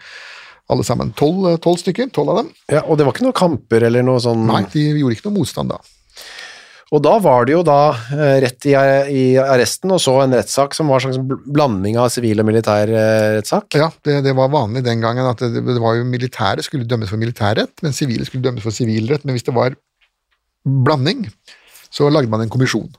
Alle 0.72 0.84
sammen. 0.88 1.12
Tolv 1.20 1.58
tolv 1.64 1.80
stykker, 1.82 2.10
tolv 2.16 2.32
av 2.34 2.38
dem. 2.42 2.52
Ja, 2.72 2.82
og 2.88 2.98
det 2.98 3.06
var 3.08 3.16
ikke 3.16 3.26
noen 3.28 3.36
kamper 3.38 3.84
eller 3.90 4.06
noe 4.08 4.22
sånn 4.24 4.46
Nei, 4.48 4.64
de 4.72 4.86
gjorde 5.02 5.18
ikke 5.18 5.28
noe 5.30 5.38
motstand 5.42 5.74
da. 5.74 5.80
Og 6.92 7.00
da 7.00 7.14
var 7.24 7.46
det 7.48 7.54
jo 7.54 7.62
da 7.64 7.94
eh, 8.12 8.38
rett 8.44 8.66
i, 8.68 8.74
i 8.76 9.24
arresten, 9.40 9.94
og 9.96 10.02
så 10.04 10.18
en 10.26 10.36
rettssak 10.36 10.76
som 10.76 10.90
var 10.92 11.00
en 11.00 11.14
slags 11.14 11.44
blanding 11.48 11.96
av 12.02 12.10
sivil 12.12 12.44
og 12.44 12.50
militær 12.50 12.92
eh, 12.92 13.28
rettssak. 13.38 13.78
Ja, 13.80 13.88
det, 14.04 14.18
det 14.26 14.34
var 14.36 14.52
vanlig 14.52 14.84
den 14.84 15.04
gangen 15.04 15.30
at 15.30 15.40
det, 15.40 15.64
det 15.64 15.78
var 15.80 15.96
jo 15.96 16.10
militære 16.10 16.66
skulle 16.68 16.90
dømmes 16.90 17.14
for 17.14 17.22
militærrett, 17.22 17.72
men 17.86 17.96
sivile 17.96 18.28
skulle 18.28 18.44
dømmes 18.44 18.66
for 18.66 18.76
sivilrett. 18.76 19.24
Men 19.24 19.40
hvis 19.40 19.48
det 19.48 19.56
var 19.56 19.80
blanding, 20.68 21.30
så 21.92 22.12
lagde 22.12 22.32
man 22.32 22.44
en 22.44 22.52
kommisjon. 22.52 22.92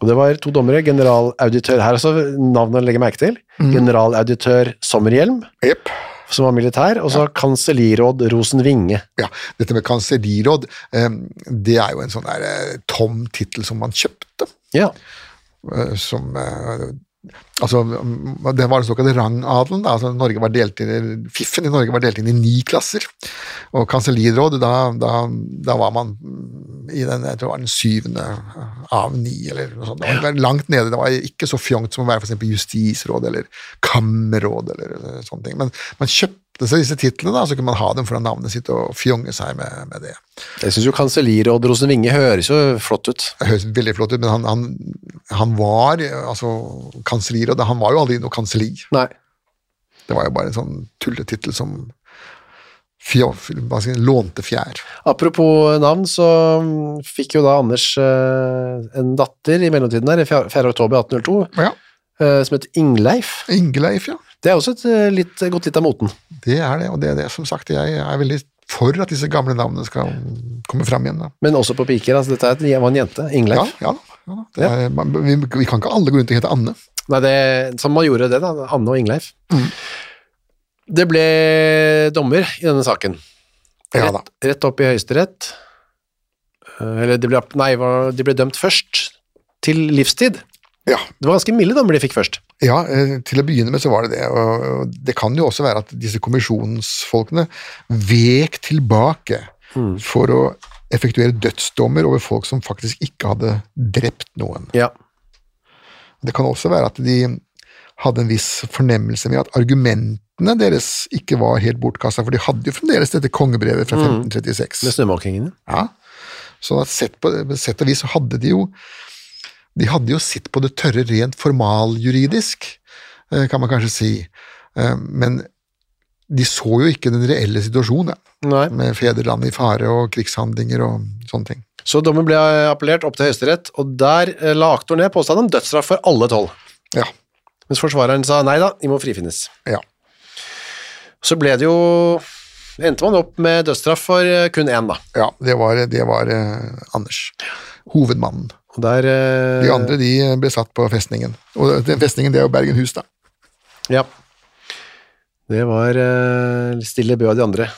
Og 0.00 0.08
det 0.08 0.16
var 0.16 0.36
to 0.40 0.52
dommere, 0.52 0.84
generalauditør 0.84 1.80
her 1.80 1.96
også, 1.96 2.14
navnet 2.36 2.80
å 2.80 2.84
legge 2.84 3.00
merke 3.02 3.20
til, 3.20 3.36
generalauditør 3.60 4.74
Sommerhjelm, 4.84 5.42
Jepp. 5.64 5.92
Som 6.34 6.46
var 6.46 6.54
militær, 6.56 7.00
og 7.02 7.12
så 7.14 7.26
kanselliråd 7.36 8.26
Rosenvinge. 8.32 9.00
Ja, 9.20 9.28
dette 9.60 9.76
med 9.76 9.86
kanselliråd, 9.86 10.66
eh, 10.96 11.10
det 11.50 11.78
er 11.82 11.94
jo 11.94 12.04
en 12.04 12.12
sånn 12.12 12.28
der 12.28 12.46
eh, 12.46 12.78
tom 12.90 13.24
tittel 13.34 13.66
som 13.66 13.80
man 13.82 13.94
kjøpte. 13.94 14.48
Ja, 14.76 14.90
eh, 15.72 15.94
som 16.00 16.32
Altså, 17.60 17.82
mm, 17.84 18.38
det 18.56 18.66
var 18.70 18.80
den 18.80 18.88
såkalte 18.88 19.12
rangadelen. 19.12 19.82
Da. 19.84 19.92
Altså, 19.92 20.12
Norge 20.16 20.40
var 20.40 20.52
delt 20.54 20.80
inn, 20.80 21.26
Fiffen 21.32 21.68
i 21.68 21.72
Norge 21.72 21.92
var 21.92 22.00
delt 22.00 22.20
inn 22.22 22.30
i 22.32 22.36
ni 22.36 22.54
klasser. 22.64 23.04
Og 23.76 23.84
kansellirrådet, 23.90 24.60
da, 24.62 24.72
da, 24.96 25.12
da 25.68 25.76
var 25.80 25.92
man 25.96 26.14
mm, 26.16 26.88
i 26.96 27.04
den, 27.04 27.26
jeg 27.28 27.38
tror 27.38 27.50
det 27.50 27.52
var 27.52 27.64
den 27.64 27.74
syvende 27.74 28.26
av 28.96 29.16
ni, 29.18 29.36
eller 29.52 29.74
noe 29.76 29.90
sånt. 29.90 30.06
Det 30.06 30.24
var 30.24 30.40
langt 30.40 30.72
nede. 30.72 30.88
Det 30.92 31.02
var 31.02 31.18
ikke 31.18 31.50
så 31.50 31.60
fjongt 31.60 31.94
som 31.94 32.06
å 32.06 32.10
være 32.10 32.22
for 32.22 32.30
eksempel 32.30 32.54
justisråd 32.54 33.28
eller 33.28 33.50
kammerråd 33.84 34.72
eller 34.76 34.96
sånne 35.26 35.44
ting. 35.44 35.60
Men 35.60 35.74
man 36.00 36.10
kjøpte 36.10 36.40
seg 36.60 36.82
disse 36.82 36.96
titlene, 36.98 37.32
da, 37.32 37.46
så 37.48 37.56
kunne 37.56 37.70
man 37.70 37.78
ha 37.78 37.92
dem 37.96 38.08
foran 38.08 38.26
navnet 38.26 38.52
sitt 38.52 38.68
og 38.72 38.90
fjonge 38.98 39.32
seg 39.32 39.54
med, 39.56 39.86
med 39.92 40.02
det. 40.04 40.16
jeg 40.60 40.74
synes 40.74 40.88
jo 40.90 40.92
kanselliråd 40.96 41.68
Rosen 41.70 41.88
Vinge 41.88 42.12
høres 42.12 42.50
jo 42.50 42.58
flott 42.82 43.08
ut. 43.08 43.30
Det 43.40 43.48
høres 43.48 43.64
veldig 43.78 43.94
flott 43.96 44.12
ut, 44.12 44.20
men 44.20 44.28
han, 44.28 44.44
han, 44.44 44.66
han 45.38 45.54
var 45.56 46.02
altså 46.20 46.52
kanselliråd, 47.08 47.62
han 47.64 47.80
var 47.80 47.96
jo 47.96 48.02
aldri 48.02 48.20
noe 48.20 48.34
kanselli. 48.34 48.74
Nei. 48.92 49.08
Det 50.10 50.18
var 50.18 50.26
jo 50.26 50.34
bare 50.34 50.50
en 50.50 50.58
sånn 50.58 50.76
tulletittel 51.00 51.54
som 51.54 51.78
si, 53.00 53.94
lånte 53.96 54.44
fjær. 54.44 54.80
Apropos 55.08 55.78
navn, 55.80 56.06
så 56.08 56.26
fikk 57.06 57.38
jo 57.38 57.44
da 57.46 57.58
Anders 57.60 57.92
eh, 58.00 58.88
en 59.00 59.14
datter 59.18 59.62
i 59.62 59.70
mellomtiden 59.72 60.10
her, 60.10 60.20
i 60.22 60.28
4. 60.28 60.72
oktober 60.74 61.00
1802, 61.00 61.38
Ja, 61.62 61.72
eh, 62.20 62.42
som 62.44 62.58
het 62.58 62.68
Ingleif. 62.76 63.44
Ingleif, 63.48 64.10
ja. 64.10 64.18
Det 64.40 64.52
er 64.52 64.56
også 64.56 64.72
et 64.76 64.84
eh, 64.88 65.08
litt, 65.12 65.42
gått 65.52 65.68
litt 65.68 65.76
av 65.76 65.84
moten. 65.84 66.12
Det 66.44 66.56
er 66.58 66.80
det, 66.80 66.88
og 66.92 67.00
det 67.02 67.10
er 67.12 67.18
det 67.18 67.26
som 67.32 67.44
sagt, 67.48 67.72
jeg 67.74 67.98
er 68.00 68.20
veldig 68.20 68.40
for 68.70 68.94
at 69.02 69.10
disse 69.10 69.28
gamle 69.30 69.56
navnene 69.58 69.82
skal 69.86 70.12
komme 70.70 70.86
fram 70.86 71.06
igjen. 71.06 71.18
Da. 71.24 71.30
Men 71.44 71.58
også 71.58 71.74
på 71.78 71.86
piker, 71.88 72.16
altså 72.20 72.36
dette 72.36 72.52
er 72.70 72.80
var 72.80 72.92
en 72.92 73.00
jente, 73.02 73.26
Ingleif. 73.36 73.74
ja, 73.82 73.90
ja, 73.90 74.36
ja. 74.62 74.68
Er, 74.70 74.84
man, 74.94 75.10
vi, 75.26 75.34
vi 75.42 75.66
kan 75.68 75.82
ikke 75.82 75.90
alle 75.92 76.12
gå 76.14 76.20
rundt 76.20 76.30
og 76.30 76.38
hete 76.38 76.52
Anne. 76.54 76.76
Nei, 77.10 77.20
det, 77.24 77.34
som 77.82 77.92
man 77.96 78.06
gjorde 78.06 78.28
det 78.30 78.38
da, 78.44 78.52
Anne 78.70 78.92
og 78.94 79.00
Ingleif. 79.00 79.32
Mm. 79.50 79.66
Det 81.00 81.06
ble 81.10 81.24
dommer 82.14 82.46
i 82.60 82.66
denne 82.68 82.84
saken. 82.86 83.16
Ja 83.94 84.06
da. 84.14 84.20
Rett, 84.22 84.30
rett 84.52 84.66
opp 84.68 84.80
i 84.82 84.86
høyesterett. 84.86 85.50
Eh, 86.78 87.02
Eller 87.04 87.18
de 87.18 87.30
ble, 87.30 87.42
nei, 87.58 87.72
de 88.14 88.26
ble 88.26 88.36
dømt 88.38 88.58
først 88.58 89.08
til 89.66 89.82
livstid. 89.90 90.38
Ja, 90.88 90.98
Det 91.18 91.26
var 91.28 91.36
ganske 91.40 91.54
milde 91.54 91.74
dommer 91.76 91.98
de 91.98 92.02
fikk 92.02 92.14
først. 92.16 92.40
Ja, 92.60 92.82
eh, 92.84 93.18
til 93.24 93.40
å 93.40 93.46
begynne 93.46 93.72
med 93.72 93.82
så 93.82 93.92
var 93.92 94.04
det 94.04 94.18
det. 94.18 94.26
Og 94.28 94.90
det 94.92 95.16
kan 95.18 95.36
jo 95.36 95.48
også 95.48 95.64
være 95.64 95.84
at 95.84 95.94
disse 95.96 96.20
kommisjonsfolkene 96.22 97.46
vek 97.88 98.60
tilbake 98.66 99.40
for 100.02 100.32
å 100.34 100.40
effektuere 100.90 101.36
dødsdommer 101.38 102.06
over 102.08 102.22
folk 102.22 102.48
som 102.48 102.62
faktisk 102.64 103.02
ikke 103.06 103.34
hadde 103.34 103.54
drept 103.76 104.28
noen. 104.40 104.66
Ja. 104.74 104.90
Det 106.20 106.34
kan 106.36 106.48
også 106.48 106.72
være 106.72 106.90
at 106.90 106.98
de 107.00 107.20
hadde 108.00 108.24
en 108.24 108.30
viss 108.30 108.48
fornemmelse 108.72 109.30
med 109.30 109.42
at 109.42 109.52
argumentene 109.58 110.56
deres 110.58 111.06
ikke 111.14 111.38
var 111.40 111.60
helt 111.62 111.80
bortkasta, 111.82 112.24
for 112.24 112.34
de 112.34 112.40
hadde 112.42 112.68
jo 112.68 112.76
fremdeles 112.76 113.12
dette 113.12 113.32
kongebrevet 113.32 113.88
fra 113.88 114.00
1536. 114.00 114.84
Med 114.88 114.96
snømåkingene. 114.96 115.52
Ja. 115.68 115.86
Så 116.60 116.80
sett 116.88 117.16
på 117.20 117.32
på 117.48 117.56
sett 117.56 117.80
og 117.80 117.88
vis 117.88 118.02
så 118.02 118.10
hadde 118.12 118.40
de 118.40 118.52
jo 118.52 118.66
De 119.78 119.86
hadde 119.88 120.10
jo 120.12 120.18
sitt 120.22 120.50
på 120.52 120.60
det 120.64 120.74
tørre 120.80 121.04
rent 121.08 121.36
formaljuridisk, 121.38 122.66
eh, 123.32 123.46
kan 123.48 123.60
man 123.62 123.70
kanskje 123.70 123.90
si. 123.90 124.12
Eh, 124.76 124.96
Men 124.96 125.42
de 126.30 126.44
så 126.46 126.80
jo 126.82 126.86
ikke 126.90 127.10
den 127.10 127.26
reelle 127.26 127.58
situasjonen, 127.62 128.14
Nei. 128.46 128.68
med 128.68 128.94
fedrelandet 128.96 129.48
i 129.50 129.54
fare 129.54 129.88
og 129.90 130.10
krigshandlinger 130.14 130.80
og 130.86 131.00
sånne 131.30 131.46
ting. 131.46 131.64
Så 131.84 132.02
dommen 132.04 132.26
ble 132.28 132.36
appellert 132.70 133.04
opp 133.04 133.16
til 133.16 133.26
høyesterett, 133.26 133.70
og 133.80 133.96
der 133.98 134.34
eh, 134.38 134.54
la 134.54 134.74
aktor 134.76 134.96
ned 134.96 135.10
påstand 135.12 135.38
om 135.40 135.48
dødsstraff 135.50 135.86
for 135.90 135.98
alle 136.06 136.28
tolv. 136.28 136.50
Ja. 136.94 137.06
Mens 137.68 137.80
forsvareren 137.82 138.24
sa 138.26 138.42
nei 138.42 138.58
da, 138.58 138.72
de 138.80 138.88
må 138.90 138.98
frifinnes. 139.00 139.48
ja. 139.66 139.80
Så 141.22 141.36
ble 141.36 141.52
det 141.60 141.66
jo 141.66 142.20
Endte 142.80 143.04
man 143.04 143.18
opp 143.18 143.34
med 143.36 143.66
dødsstraff 143.68 144.00
for 144.08 144.24
eh, 144.24 144.48
kun 144.48 144.70
én, 144.72 144.86
da. 144.88 144.94
Ja, 145.12 145.26
det 145.44 145.52
var, 145.60 145.76
det 145.90 146.04
var 146.08 146.30
eh, 146.32 146.78
Anders. 146.96 147.18
Hovedmannen. 147.92 148.48
Og 148.76 148.82
der 148.84 149.06
eh, 149.10 149.64
De 149.66 149.72
andre 149.74 149.98
de 150.00 150.12
ble 150.40 150.50
satt 150.52 150.70
på 150.76 150.86
festningen. 150.92 151.34
Og 151.58 151.80
den 151.86 152.00
festningen 152.02 152.34
det 152.34 152.42
er 152.42 152.46
jo 152.46 152.54
Bergenhus, 152.54 152.94
da. 152.96 153.02
Ja. 153.90 154.04
Det 155.50 155.64
var 155.66 155.98
eh, 155.98 156.78
Stille 156.86 157.18
Bø 157.18 157.32
av 157.32 157.38
de 157.38 157.46
andre. 157.46 157.70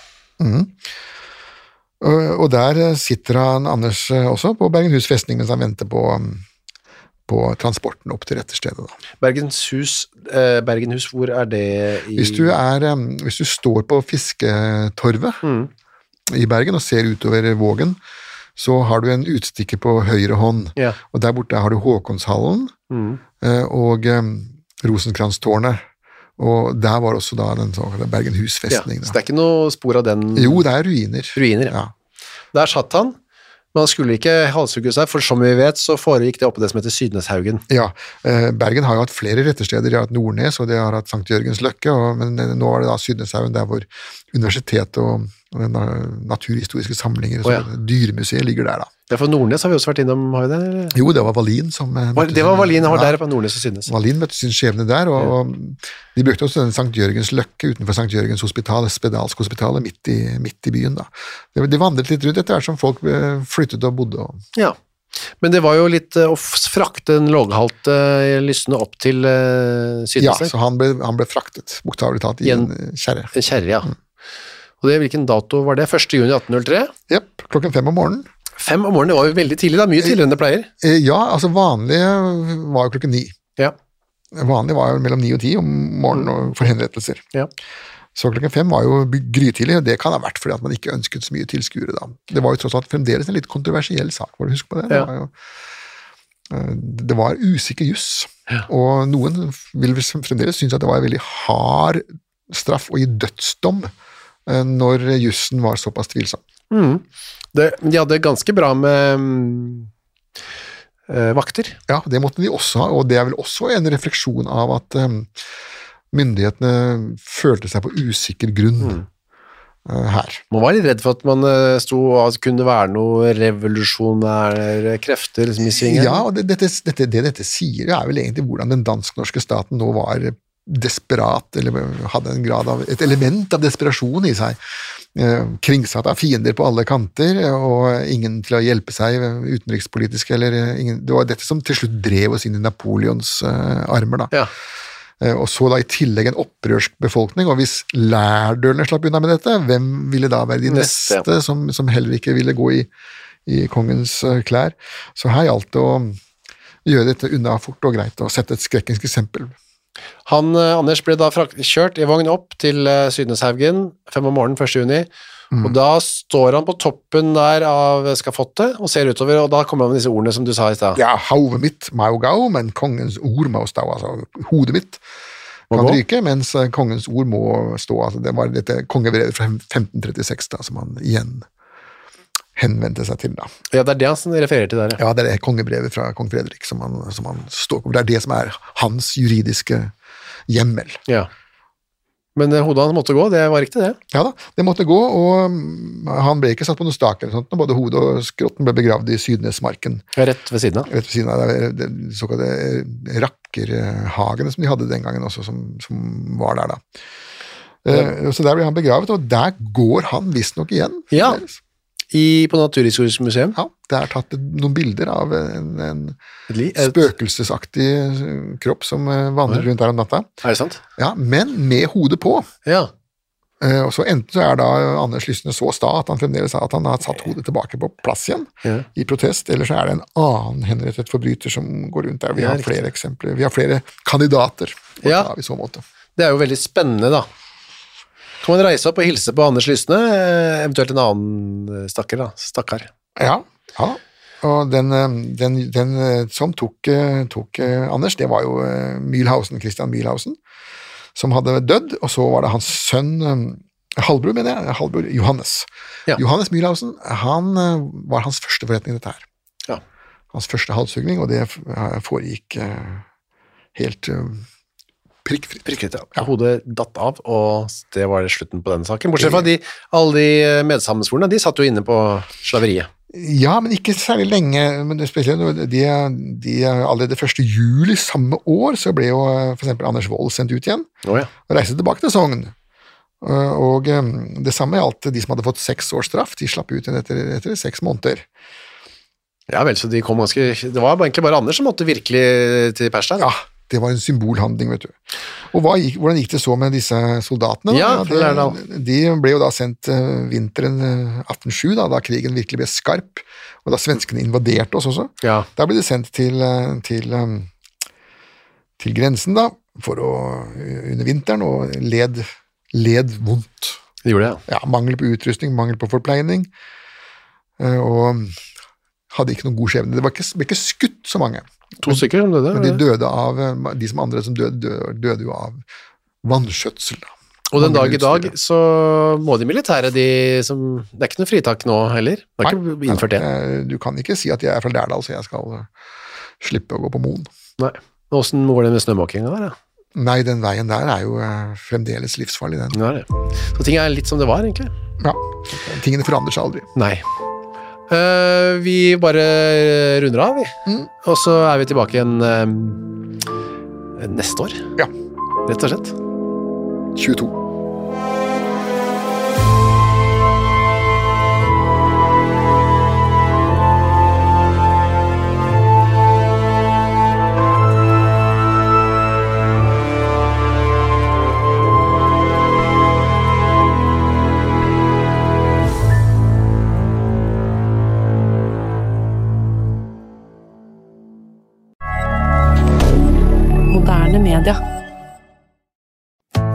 Og, 2.03 2.23
og 2.43 2.49
der 2.53 2.81
sitter 2.99 3.39
han 3.39 3.69
Anders 3.71 4.09
eh, 4.11 4.27
også 4.27 4.57
på 4.59 4.71
Bergenhus 4.73 5.07
festning 5.11 5.39
mens 5.41 5.53
han 5.53 5.63
venter 5.63 5.87
på, 5.89 6.03
mm, 6.19 6.33
på 7.31 7.45
transporten 7.63 8.15
opp 8.15 8.27
til 8.27 8.41
rette 8.41 8.59
stedet. 8.59 8.89
Bergenhus, 9.23 10.09
eh, 10.29 10.59
Bergenhus, 10.67 11.09
hvor 11.13 11.31
er 11.31 11.47
det 11.49 11.69
i 12.11 12.19
Hvis 12.19 12.35
du, 12.35 12.49
er, 12.51 12.89
eh, 12.91 13.07
hvis 13.23 13.39
du 13.43 13.47
står 13.49 13.87
på 13.89 14.03
Fisketorvet 14.03 15.47
i 16.39 16.49
Bergen 16.51 16.79
og 16.79 16.83
ser 16.83 17.07
utover 17.07 17.53
Vågen, 17.59 17.95
så 18.57 18.83
har 18.85 19.01
du 19.01 19.09
en 19.13 19.25
utstikker 19.25 19.79
på 19.81 20.03
høyre 20.05 20.37
hånd, 20.37 20.73
Ja. 20.77 20.93
og 21.15 21.21
der 21.21 21.33
borte 21.33 21.57
har 21.61 21.71
du 21.71 21.77
Håkonshallen 21.81 22.69
Mm. 22.93 23.19
eh, 23.43 23.65
og 23.71 24.05
eh, 24.07 24.23
Rosenkrantz-tårnet. 24.85 25.79
Og 26.43 26.75
der 26.81 26.99
var 27.01 27.15
også 27.15 27.37
da 27.39 27.53
den 27.55 27.73
såkalte 27.77 28.09
Bergenhus 28.11 28.57
Ja, 28.65 28.81
så 28.83 28.89
det 28.89 29.17
er 29.17 29.23
ikke 29.27 29.37
noe 29.37 29.71
spor 29.71 29.97
av 30.01 30.05
den 30.05 30.35
Jo, 30.37 30.63
det 30.65 30.73
er 30.73 30.83
ruiner. 30.89 31.23
ruiner. 31.37 31.71
Ja. 31.71 31.85
Der 32.55 32.67
satt 32.67 32.93
han, 32.93 33.13
men 33.75 33.81
han 33.85 33.87
skulle 33.89 34.17
ikke 34.19 34.51
halshugge 34.53 34.93
seg, 34.93 35.09
for 35.09 35.21
som 35.21 35.39
vi 35.41 35.53
vet 35.55 35.77
så 35.81 35.95
foregikk 35.97 36.39
det 36.41 36.49
oppe 36.49 36.61
det 36.61 36.71
som 36.73 36.81
heter 36.81 36.91
Sydneshaugen. 36.93 37.61
Ja, 37.71 37.93
eh, 38.25 38.51
Bergen 38.51 38.85
har 38.85 38.95
jo 38.97 39.01
hatt 39.05 39.11
flere 39.15 39.45
rettesteder. 39.45 39.89
De 39.89 39.95
har 39.97 40.07
hatt 40.07 40.11
Nordnes 40.13 40.59
og 40.61 40.69
de 40.69 40.75
har 40.77 40.93
hatt 40.93 41.09
Sankt 41.09 41.29
Jørgens 41.31 41.61
Løkke, 41.63 41.93
og, 41.93 42.17
men 42.19 42.35
nå 42.37 42.75
er 42.77 42.81
det 42.81 42.89
da 42.91 42.97
Sydneshaugen, 42.99 43.53
der 43.55 43.65
hvor 43.69 43.85
universitetet 44.35 44.99
og, 44.99 45.29
naturhistoriske 45.53 46.95
samlinger, 46.97 47.43
Oh, 47.45 47.53
ja. 47.53 47.63
Dyremuseet 47.89 48.45
ligger 48.45 48.65
der, 48.65 48.83
da. 48.85 48.89
Ja, 49.13 49.19
for 49.21 49.29
Nordnes 49.29 49.63
har 49.65 49.73
vi 49.73 49.77
også 49.77 49.91
vært 49.91 50.03
innom, 50.05 50.23
har 50.33 50.47
vi 50.47 50.51
det? 50.53 50.61
eller? 50.69 50.95
Jo, 50.97 51.11
det 51.13 51.25
var 51.27 51.35
Wallin 51.37 51.73
som 51.75 51.97
eh, 52.01 52.13
Det 52.33 52.45
var 52.47 52.57
Wallin, 52.57 52.87
ja, 52.87 52.93
der 53.03 53.19
på 53.21 53.29
Nordnes 53.29 53.57
og 53.59 53.65
Sydnes. 53.65 53.91
Wallin 53.93 54.21
møtte 54.23 54.37
sin 54.37 54.55
skjebne 54.55 54.87
der, 54.89 55.11
og, 55.13 55.51
ja. 55.53 55.91
de 56.17 56.25
brukte 56.25 56.47
også 56.49 56.63
den 56.63 56.73
Sankt 56.73 56.97
Jørgens 56.97 57.33
Løkke 57.37 57.75
utenfor 57.75 57.99
Sankt 57.99 58.15
Jørgens 58.17 58.45
hospital, 58.47 58.89
Spedalskhospitalet, 58.93 59.85
midt 59.85 60.13
i, 60.13 60.21
midt 60.41 60.71
i 60.71 60.75
byen. 60.79 60.97
da. 61.01 61.09
De, 61.53 61.67
de 61.69 61.83
vandret 61.83 62.09
litt 62.13 62.25
rundt 62.25 62.41
etter 62.41 62.57
hvert 62.57 62.71
som 62.71 62.81
folk 62.81 63.05
eh, 63.05 63.43
flyttet 63.45 63.85
og 63.85 64.01
bodde. 64.01 64.25
Og, 64.25 64.49
Ja. 64.61 64.73
Men 65.45 65.53
det 65.53 65.61
var 65.61 65.77
jo 65.77 65.89
litt 65.93 66.17
eh, 66.17 66.31
å 66.31 66.37
frakte 66.39 67.19
den 67.19 67.29
låghalte 67.33 67.95
lysne 68.45 68.79
opp 68.81 68.97
til 69.03 69.27
eh, 69.29 70.05
ja, 70.23 70.33
så 70.39 70.61
han 70.63 70.79
ble, 70.81 70.95
han 71.03 71.19
ble 71.19 71.27
fraktet, 71.29 71.81
bokstavelig 71.85 72.23
talt, 72.25 72.41
i 72.41 72.53
en 72.55 72.71
eh, 72.73 72.95
kjerre. 72.97 73.27
En 73.29 73.45
kjerre, 73.45 73.69
ja. 73.75 73.83
Og 74.83 74.91
det, 74.91 74.99
hvilken 75.05 75.27
dato 75.31 75.63
var 75.67 75.79
det? 75.79 75.87
1. 75.87 76.17
juni 76.19 76.33
1803? 76.35 76.83
Jepp, 77.15 77.45
klokken 77.53 77.75
fem 77.75 77.87
om 77.91 77.95
morgenen. 77.95 78.25
Fem 78.63 78.83
om 78.85 78.93
morgenen, 78.95 79.13
det 79.15 79.19
var 79.21 79.31
jo 79.31 79.37
veldig 79.39 79.59
tidlig 79.59 79.79
da, 79.81 79.87
mye 79.91 80.03
tidligere 80.05 80.27
enn 80.29 80.35
det 80.35 80.41
pleier. 80.41 80.65
Eh, 80.85 80.99
Ja, 81.03 81.21
altså 81.37 81.49
vanlig 81.55 82.01
var 82.75 82.89
jo 82.89 82.95
klokken 82.97 83.15
ni. 83.15 83.23
Ja. 83.61 83.73
Vanlig 84.33 84.75
var 84.77 84.95
jo 84.95 85.01
mellom 85.05 85.21
ni 85.23 85.33
og 85.37 85.41
ti 85.43 85.55
om 85.61 85.67
morgenen 86.03 86.53
for 86.59 86.69
henrettelser. 86.69 87.21
Ja. 87.37 87.47
Så 88.17 88.29
klokken 88.33 88.53
fem 88.53 88.69
var 88.73 88.85
jo 88.85 89.03
grytidlig, 89.09 89.79
og 89.79 89.87
det 89.87 89.97
kan 90.03 90.13
ha 90.13 90.21
vært 90.21 90.41
fordi 90.43 90.57
at 90.59 90.65
man 90.65 90.75
ikke 90.77 90.93
ønsket 90.93 91.25
så 91.25 91.33
mye 91.37 91.49
tilskuere 91.49 91.95
da. 91.97 92.11
Det 92.35 92.43
var 92.45 92.55
jo 92.57 92.61
tross 92.65 92.75
alt 92.77 92.91
fremdeles 92.93 93.31
en 93.31 93.39
litt 93.39 93.49
kontroversiell 93.49 94.11
sak, 94.13 94.35
var 94.37 94.51
du 94.51 94.53
huske 94.57 94.69
på 94.69 94.83
det? 94.83 94.91
Det 94.93 95.01
var, 95.09 95.17
jo, 95.23 95.29
eh, 96.59 96.73
det 97.09 97.17
var 97.23 97.41
usikker 97.41 97.89
juss, 97.89 98.11
og 98.69 99.07
noen 99.09 99.47
vil 99.81 99.97
fremdeles 100.03 100.59
synes 100.61 100.75
at 100.77 100.83
det 100.85 100.91
var 100.91 101.01
en 101.01 101.07
veldig 101.07 101.23
hard 101.25 102.03
straff 102.53 102.91
å 102.93 103.01
gi 103.01 103.07
dødsdom 103.09 103.81
når 104.47 105.05
jussen 105.23 105.63
var 105.63 105.77
såpass 105.79 106.09
tvilsom. 106.11 106.41
Mm. 106.73 106.97
Det, 107.55 107.69
de 107.85 107.99
hadde 108.01 108.19
ganske 108.25 108.55
bra 108.57 108.73
med 108.75 109.27
eh, 111.13 111.33
vakter. 111.37 111.69
Ja, 111.91 112.01
det 112.07 112.23
måtte 112.25 112.43
de 112.43 112.51
også 112.51 112.81
ha, 112.83 112.89
og 112.97 113.09
det 113.11 113.19
er 113.21 113.29
vel 113.29 113.39
også 113.41 113.71
en 113.75 113.91
refleksjon 113.93 114.49
av 114.51 114.73
at 114.81 114.97
øh, 115.03 115.19
myndighetene 116.17 117.17
følte 117.21 117.71
seg 117.73 117.85
på 117.87 117.95
usikker 118.03 118.55
grunn 118.57 118.85
Mm. 119.83 120.05
her. 120.15 120.37
Man 120.55 120.63
var 120.63 120.77
litt 120.77 120.85
redd 120.87 121.01
for 121.03 121.17
at 121.17 121.25
man 121.27 121.43
eh, 121.43 121.77
sto 121.83 121.97
at 122.23 122.37
kunne 122.45 122.63
være 122.63 122.93
noen 122.95 123.33
revolusjonære 123.35 124.93
krefter 125.03 125.49
liksom, 125.51 125.67
i 125.67 125.73
svingen. 125.75 126.05
Ja, 126.07 126.21
og 126.23 126.37
det, 126.37 126.45
dette, 126.47 126.69
dette, 126.87 127.09
det 127.11 127.25
dette 127.27 127.43
sier, 127.43 127.91
er 127.91 128.07
vel 128.07 128.21
egentlig 128.23 128.45
hvordan 128.47 128.71
den 128.77 128.85
dansk-norske 128.87 129.43
staten 129.43 129.83
nå 129.83 129.89
var 129.97 130.23
desperat, 130.67 131.57
eller 131.59 131.75
hadde 132.13 132.31
en 132.37 132.45
grad 132.45 132.69
av, 132.71 132.85
et 132.87 133.03
element 133.03 133.55
av 133.55 133.63
desperasjon 133.63 134.29
i 134.29 134.35
seg. 134.39 134.59
Eh, 135.19 135.43
Kringsatt 135.61 136.07
av 136.07 136.21
fiender 136.21 136.55
på 136.57 136.65
alle 136.65 136.85
kanter, 136.89 137.41
og 137.51 138.07
ingen 138.09 138.39
til 138.47 138.57
å 138.61 138.63
hjelpe 138.63 138.95
seg 138.95 139.19
utenrikspolitisk. 139.43 140.31
Eller 140.37 140.55
eh, 140.57 140.77
ingen, 140.85 141.01
det 141.07 141.17
var 141.17 141.27
dette 141.29 141.45
som 141.47 141.61
til 141.61 141.81
slutt 141.81 141.99
drev 142.05 142.39
oss 142.39 142.47
inn 142.47 142.57
i 142.61 142.63
Napoleons 142.63 143.41
eh, 143.49 143.83
armer. 143.93 144.25
da. 144.25 144.45
Ja. 144.45 144.47
Og 145.39 145.45
så 145.47 145.69
da 145.71 145.77
i 145.79 145.87
tillegg 145.87 146.33
en 146.33 146.39
opprørsk 146.43 146.97
befolkning, 147.03 147.47
og 147.47 147.61
hvis 147.61 147.85
lærdølene 147.95 148.83
slapp 148.89 149.05
unna 149.07 149.21
med 149.23 149.31
dette, 149.31 149.53
hvem 149.69 149.85
ville 150.11 150.27
da 150.33 150.41
være 150.51 150.65
de 150.65 150.73
Neste, 150.75 151.21
neste, 151.21 151.37
som, 151.47 151.69
som 151.71 151.91
heller 151.95 152.17
ikke 152.17 152.35
ville 152.35 152.57
gå 152.59 152.73
i, 152.75 152.81
i 153.47 153.61
kongens 153.71 154.17
klær? 154.49 154.75
Så 155.15 155.31
her 155.31 155.47
gjaldt 155.47 155.71
det 155.77 155.85
å 155.85 155.93
gjøre 156.91 157.13
dette 157.13 157.31
unna 157.39 157.55
fort 157.63 157.87
og 157.87 157.95
greit, 157.95 158.19
og 158.19 158.35
sette 158.35 158.59
et 158.59 158.67
skrekkens 158.67 158.99
eksempel. 158.99 159.47
Han, 160.33 160.55
eh, 160.57 160.79
Anders 160.79 161.03
ble 161.05 161.17
da 161.21 161.29
kjørt 161.31 162.01
i 162.01 162.09
vogn 162.09 162.31
opp 162.33 162.57
til 162.63 162.87
eh, 162.89 163.11
Sydneshaugen 163.13 163.91
fem 164.13 164.27
om 164.29 164.35
morgenen 164.39 164.59
1. 164.61 164.81
juni, 164.83 165.05
Mm. 165.53 165.67
og 165.69 165.75
da 165.77 165.99
står 166.01 166.55
han 166.57 166.65
på 166.65 166.73
toppen 166.81 167.35
der 167.37 167.61
av 167.69 168.07
skafottet 168.17 168.79
og 168.81 168.89
ser 168.89 169.11
utover, 169.13 169.37
og 169.43 169.51
da 169.53 169.67
kommer 169.69 169.85
han 169.85 169.93
med 169.93 170.01
disse 170.01 170.09
ordene 170.09 170.33
som 170.33 170.47
du 170.49 170.53
sa 170.57 170.71
i 170.73 170.79
stad. 170.79 170.97
Ja, 170.97 171.11
hodet 171.29 171.61
mitt 171.61 171.91
jo 171.93 172.21
gå, 172.23 172.33
men 172.55 172.71
kongens 172.73 173.19
ord 173.21 173.51
må 173.53 173.67
stå. 173.69 173.85
Altså, 173.85 174.15
hodet 174.49 174.79
mitt 174.79 174.97
kan 175.73 175.89
ryke, 175.89 176.23
mens 176.25 176.55
eh, 176.57 176.71
kongens 176.73 177.05
ord 177.09 177.29
må 177.29 177.43
stå. 177.77 177.99
Altså, 178.07 178.23
det 178.25 178.33
var 178.37 178.49
dette 178.53 178.79
kongebrevet 178.89 179.37
fra 179.37 179.51
1536 179.51 180.49
da, 180.55 180.63
som 180.65 180.81
han 180.81 180.97
igjen 181.05 181.43
henvendte 182.63 183.05
seg 183.09 183.19
til. 183.23 183.35
da. 183.39 183.51
Ja, 183.75 183.83
det 183.83 183.97
er 183.97 184.01
det 184.05 184.11
han 184.13 184.39
refererer 184.47 184.71
til 184.73 184.81
der, 184.81 184.95
ja. 184.97 185.03
Ja, 185.09 185.13
det 185.19 185.27
er 185.27 185.31
det 185.33 185.43
kongebrevet 185.45 185.95
fra 185.95 186.09
kong 186.17 186.31
Fredrik 186.33 186.65
som 186.69 186.81
han, 186.85 186.99
som 187.13 187.29
han 187.31 187.45
står 187.53 187.83
på. 187.85 187.93
Det 187.95 188.03
er 188.05 188.11
det 188.15 188.23
som 188.25 188.35
er 188.39 188.51
hans 188.83 189.13
juridiske 189.19 189.85
hjemmel. 190.51 190.91
ja. 191.11 191.29
Men 192.41 192.49
eh, 192.57 192.63
hodet 192.65 192.87
hans 192.87 192.95
måtte 192.97 193.13
gå, 193.13 193.27
det 193.29 193.43
var 193.53 193.61
riktig 193.61 193.83
det. 193.83 193.91
Ja 194.15 194.23
da, 194.25 194.31
det 194.57 194.65
måtte 194.65 194.87
gå, 194.89 194.97
og 194.97 195.51
mm, 195.53 196.07
han 196.25 196.41
ble 196.41 196.55
ikke 196.55 196.65
satt 196.65 196.79
på 196.79 196.87
noen 196.87 196.95
stake 196.97 197.27
eller 197.27 197.35
sånt, 197.43 197.53
både 197.61 197.77
hodet 197.77 198.01
og 198.01 198.23
skrotten 198.25 198.65
ble 198.65 198.73
begravd 198.79 199.11
i 199.13 199.19
Sydnesmarken, 199.21 199.99
Rett 200.17 200.49
ved 200.49 200.63
siden 200.65 200.81
av. 200.81 200.89
rett 200.89 201.05
ved 201.11 201.13
siden 201.13 201.29
av 201.29 201.43
det, 201.77 201.91
såkalte 202.17 202.49
rakkerhagene 203.27 204.55
som 204.55 204.65
de 204.65 204.71
hadde 204.71 204.89
den 204.89 205.05
gangen 205.05 205.27
også, 205.29 205.45
som, 205.45 205.61
som 205.85 206.01
var 206.41 206.57
der 206.63 206.73
da. 206.73 206.79
Ja. 207.93 208.33
Så 208.33 208.45
der 208.47 208.57
ble 208.57 208.65
han 208.65 208.77
begravet, 208.81 209.11
og 209.13 209.29
der 209.29 209.53
går 209.77 210.09
han 210.15 210.33
visstnok 210.33 210.73
igjen. 210.73 211.03
Ja. 211.13 211.35
I, 212.15 212.47
på 212.53 212.59
Naturhistorisk 212.61 213.21
museum. 213.25 213.55
Ja, 213.57 213.65
det 213.91 213.99
er 214.03 214.11
tatt 214.13 214.35
noen 214.39 214.75
bilder 214.77 215.09
av 215.13 215.33
en, 215.37 215.69
en 215.81 216.01
li- 216.53 216.73
spøkelsesaktig 216.77 217.87
eh, 217.93 218.41
kropp 218.63 218.85
som 218.85 219.07
eh, 219.09 219.31
vandrer 219.37 219.63
rundt 219.67 219.81
der 219.81 219.93
om 219.93 219.97
natta. 220.01 220.23
Er 220.45 220.53
det 220.55 220.59
sant? 220.61 220.81
Ja, 221.01 221.13
men 221.17 221.55
med 221.69 221.89
hodet 221.95 222.21
på. 222.23 222.39
Ja. 222.69 222.89
Eh, 223.63 223.81
Og 223.87 223.93
så 223.95 224.05
Enten 224.11 224.35
så 224.35 224.43
er 224.43 224.57
da 224.59 224.67
Anders 225.03 225.29
Lysne 225.29 225.53
så 225.55 225.71
sta 225.75 225.93
at 226.01 226.09
han 226.11 226.19
fremdeles 226.21 226.55
at 226.59 226.73
han 226.75 226.89
har 226.89 226.99
satt 227.05 227.21
hodet 227.27 227.45
tilbake 227.47 227.79
på 227.79 227.93
plass 228.03 228.27
igjen 228.29 228.47
Ja. 228.67 228.79
i 228.99 229.05
protest, 229.09 229.51
eller 229.55 229.69
så 229.69 229.79
er 229.79 229.87
det 229.87 229.99
en 229.99 230.07
annen 230.19 230.65
henrettet 230.69 231.09
forbryter 231.13 231.51
som 231.55 231.69
går 231.95 232.09
rundt 232.11 232.25
der. 232.27 232.35
Vi 232.35 232.45
har 232.49 232.59
flere 232.65 232.91
eksempler. 232.91 233.37
Vi 233.39 233.47
har 233.47 233.55
flere 233.55 233.83
kandidater 234.09 234.73
Ja. 235.07 235.25
i 235.39 235.43
så 235.47 235.55
måte. 235.57 235.85
Det 236.17 236.27
er 236.27 236.35
jo 236.35 236.43
veldig 236.43 236.59
spennende, 236.59 237.09
da. 237.15 237.23
Kan 238.43 238.57
man 238.57 238.65
reise 238.67 238.91
opp 238.91 238.99
og 238.99 239.07
hilse 239.07 239.33
på 239.35 239.45
Anders 239.47 239.69
Lysne, 239.71 239.99
eh, 240.11 240.63
eventuelt 240.65 240.91
en 240.91 241.01
annen 241.03 241.69
eh, 241.71 241.89
stakker, 241.91 242.19
da. 242.19 242.31
Stakkar. 242.39 242.89
Ja, 243.21 243.37
ja. 243.77 243.91
Og 244.49 244.73
den, 244.73 244.91
eh, 244.91 245.19
den, 245.39 245.59
den 245.71 245.93
som 246.35 246.55
tok, 246.59 246.91
tok 247.31 247.61
Anders, 247.63 248.19
det 248.19 248.27
var 248.33 248.43
jo 248.43 248.57
Mühlhausen, 248.99 249.63
Christian 249.63 249.93
Mühlhausen, 249.95 250.35
som 251.15 251.35
hadde 251.37 251.61
dødd, 251.69 251.95
og 252.01 252.11
så 252.11 252.27
var 252.33 252.43
det 252.43 252.55
hans 252.57 252.71
sønn 252.89 253.61
Halvbror, 253.93 254.33
mener 254.33 254.57
jeg. 254.57 254.75
Halvbror 254.79 255.05
Johannes. 255.13 255.51
Ja. 256.09 256.15
Johannes 256.17 256.49
Mühlhausen, 256.49 256.95
han 257.05 257.53
var 258.09 258.25
hans 258.25 258.39
første 258.41 258.65
forretning, 258.65 258.97
dette 258.97 259.13
her. 259.13 259.27
Ja. 259.69 259.77
Hans 260.33 260.49
første 260.49 260.73
halshugning, 260.73 261.21
og 261.21 261.29
det 261.29 261.45
foregikk 262.09 262.57
helt 263.77 264.09
eh, 265.23 265.61
prikkfritt. 265.65 265.95
ja. 265.95 266.03
ja. 266.17 266.25
Hodet 266.27 266.63
datt 266.67 266.99
av, 266.99 267.21
og 267.25 267.71
det 267.95 268.09
var 268.11 268.27
slutten 268.29 268.63
på 268.63 268.75
den 268.75 268.85
saken. 268.89 269.13
Bortsett 269.13 269.33
fra 269.35 269.45
de, 269.47 269.59
alle 269.95 270.17
de 270.19 270.27
eh, 270.43 270.65
medsammensvorne, 270.67 271.31
de 271.31 271.39
satt 271.43 271.59
jo 271.59 271.67
inne 271.69 271.85
på 271.87 271.99
slaveriet. 272.43 272.91
Ja, 273.13 273.59
men 273.61 273.75
ikke 273.77 273.93
særlig 273.93 274.31
lenge. 274.31 274.63
men 274.89 275.03
spesielt 275.07 275.43
de, 275.69 275.83
de, 276.41 276.55
Allerede 276.65 277.13
1. 277.13 277.43
juli 277.45 277.93
samme 278.01 278.39
år 278.49 278.79
så 278.81 278.95
ble 278.97 279.11
jo 279.11 279.21
f.eks. 279.53 279.75
Anders 279.85 280.09
Wold 280.09 280.33
sendt 280.33 280.55
ut 280.55 280.65
igjen 280.65 280.87
Å 281.05 281.19
ja. 281.21 281.27
og 281.29 281.59
reiste 281.59 281.77
tilbake 281.77 282.01
til 282.01 282.13
Sogn. 282.15 282.47
Eh, 283.29 283.53
Og 283.61 283.91
eh, 283.93 284.09
det 284.41 284.55
samme 284.57 284.81
gjaldt 284.81 285.11
de 285.13 285.21
som 285.23 285.35
hadde 285.35 285.45
fått 285.45 285.61
seks 285.61 285.93
års 285.93 286.09
straff. 286.09 286.33
De 286.41 286.49
slapp 286.49 286.73
ut 286.73 286.81
igjen 286.81 286.97
etter, 287.03 287.21
etter 287.37 287.59
seks 287.59 287.85
måneder. 287.85 288.25
ja 289.53 289.61
vel, 289.69 289.77
så 289.77 289.93
de 289.93 290.01
kom 290.01 290.17
ganske 290.23 290.49
Det 290.73 290.81
var 290.81 290.97
egentlig 290.97 291.27
bare 291.27 291.43
Anders 291.43 291.61
som 291.61 291.69
måtte 291.69 291.85
virkelig 291.85 292.75
til 292.81 292.91
pers 292.95 293.13
der. 293.13 293.27
Ja, 293.29 293.33
det 293.73 293.81
var 293.81 293.95
en 293.95 294.01
symbolhandling, 294.01 294.71
vet 294.75 294.85
du. 294.85 294.91
Og 295.57 295.67
gikk, 295.81 295.97
hvordan 296.01 296.19
gikk 296.21 296.35
det 296.35 296.41
så 296.43 296.57
med 296.61 296.75
disse 296.77 296.99
soldatene? 297.25 297.75
Ja, 297.77 297.91
da? 298.05 298.47
de, 298.53 298.81
de 298.85 298.99
ble 299.23 299.35
jo 299.35 299.41
da 299.43 299.49
sendt 299.55 299.89
eh, 299.93 300.29
vinteren 300.31 300.79
eh, 300.85 301.23
1807, 301.25 301.75
da, 301.79 301.89
da 301.93 302.03
krigen 302.05 302.37
virkelig 302.37 302.63
ble 302.63 302.69
skarp, 302.71 303.25
og 303.65 303.75
da 303.75 303.81
svenskene 303.81 304.23
invaderte 304.25 304.79
oss 304.79 304.89
også. 304.91 305.09
Ja. 305.25 305.43
Da 305.59 305.69
ble 305.69 305.79
de 305.79 305.87
sendt 305.87 306.13
til, 306.17 306.41
eh, 306.45 306.77
til, 306.87 307.13
eh, 307.17 307.91
til 308.83 308.97
grensen 308.97 309.39
da, 309.39 309.49
for 309.83 310.01
å, 310.05 310.13
under 310.57 311.09
vinteren, 311.09 311.45
og 311.47 311.77
led, 311.81 312.21
led 312.77 313.17
vondt. 313.25 313.75
De 314.03 314.13
gjorde 314.13 314.29
det, 314.29 314.33
ja. 314.51 314.59
Ja, 314.59 314.63
mangel 314.71 314.99
på 315.01 315.13
utrustning, 315.15 315.55
mangel 315.57 315.79
på 315.81 315.91
forpleining, 315.93 316.49
eh, 317.63 317.81
og 317.81 318.25
hadde 319.19 319.35
ikke 319.35 319.47
noen 319.49 319.57
god 319.59 319.73
skjebne. 319.75 319.97
Det 319.99 320.03
var 320.05 320.13
ikke, 320.15 320.29
ble 320.39 320.47
ikke 320.49 320.59
skutt 320.61 321.01
så 321.09 321.21
mange, 321.23 321.43
To 321.83 321.95
stykker 321.97 322.21
som 322.21 322.33
døde. 322.35 322.51
men 322.53 322.63
de 322.67 322.73
døde 322.85 323.09
av, 323.09 323.39
eh, 323.41 323.75
de 323.81 323.89
som 323.89 324.01
andre 324.05 324.23
som 324.23 324.35
døde, 324.37 324.59
døde, 324.61 324.93
døde 325.01 325.25
jo 325.25 325.33
av 325.33 325.55
vanskjøtsel. 326.29 327.01
da. 327.01 327.09
Og 327.53 327.61
den 327.61 327.73
dag 327.77 327.93
i 327.93 327.99
dag 328.01 328.27
så 328.41 328.57
må 329.21 329.39
de 329.39 329.45
militære, 329.49 329.91
de 329.93 330.41
som 330.45 330.61
Det 330.93 331.03
er 331.03 331.09
ikke 331.11 331.21
noe 331.21 331.29
fritak 331.29 331.65
nå 331.69 331.79
heller. 331.93 332.17
Det 332.17 332.47
er 332.47 332.53
ikke 332.53 332.87
innført 332.89 333.11
det. 333.13 333.21
Eh, 333.23 333.65
Du 333.69 333.79
kan 333.79 333.97
ikke 333.97 334.17
si 334.17 334.31
at 334.33 334.41
jeg 334.45 334.53
er 334.55 334.61
fra 334.61 334.71
Lærdal, 334.73 335.03
så 335.05 335.13
jeg 335.17 335.25
skal 335.25 335.59
eh, 335.59 335.65
slippe 336.41 336.77
å 336.77 336.81
gå 336.81 336.93
på 336.93 337.01
Moen. 337.03 337.25
Nei. 337.61 337.73
Åssen 338.13 338.47
går 338.47 338.65
det 338.65 338.73
med 338.73 338.81
snømåkinga 338.85 339.33
der, 339.33 339.49
da? 339.49 339.53
Nei, 339.97 340.23
den 340.23 340.41
veien 340.41 340.69
der 340.69 340.89
er 340.89 341.03
jo 341.05 341.17
fremdeles 341.57 342.17
livsfarlig, 342.21 342.59
den. 342.61 342.81
Ja, 342.81 342.93
det. 342.93 343.05
Så 343.57 343.65
ting 343.65 343.77
er 343.77 343.89
litt 343.93 344.07
som 344.09 344.19
det 344.21 344.29
var, 344.29 344.41
egentlig. 344.45 344.69
Ja, 345.05 345.13
Tingene 345.85 346.05
forandrer 346.05 346.33
seg 346.33 346.45
aldri. 346.45 346.61
Nei. 346.77 346.95
Eh, 347.93 348.59
vi 348.65 348.97
bare 348.97 349.25
runder 350.01 350.25
av, 350.25 350.39
vi. 350.41 350.47
Mm. 350.71 350.85
Og 351.13 351.19
så 351.21 351.37
er 351.51 351.61
vi 351.61 351.69
tilbake 351.69 351.99
igjen 351.99 352.15
uh, 352.25 352.47
neste 354.09 354.47
år. 354.47 354.57
Ja. 354.81 354.89
Rett 355.51 355.67
og 355.67 355.75
slett. 355.75 355.93
22. 357.03 357.29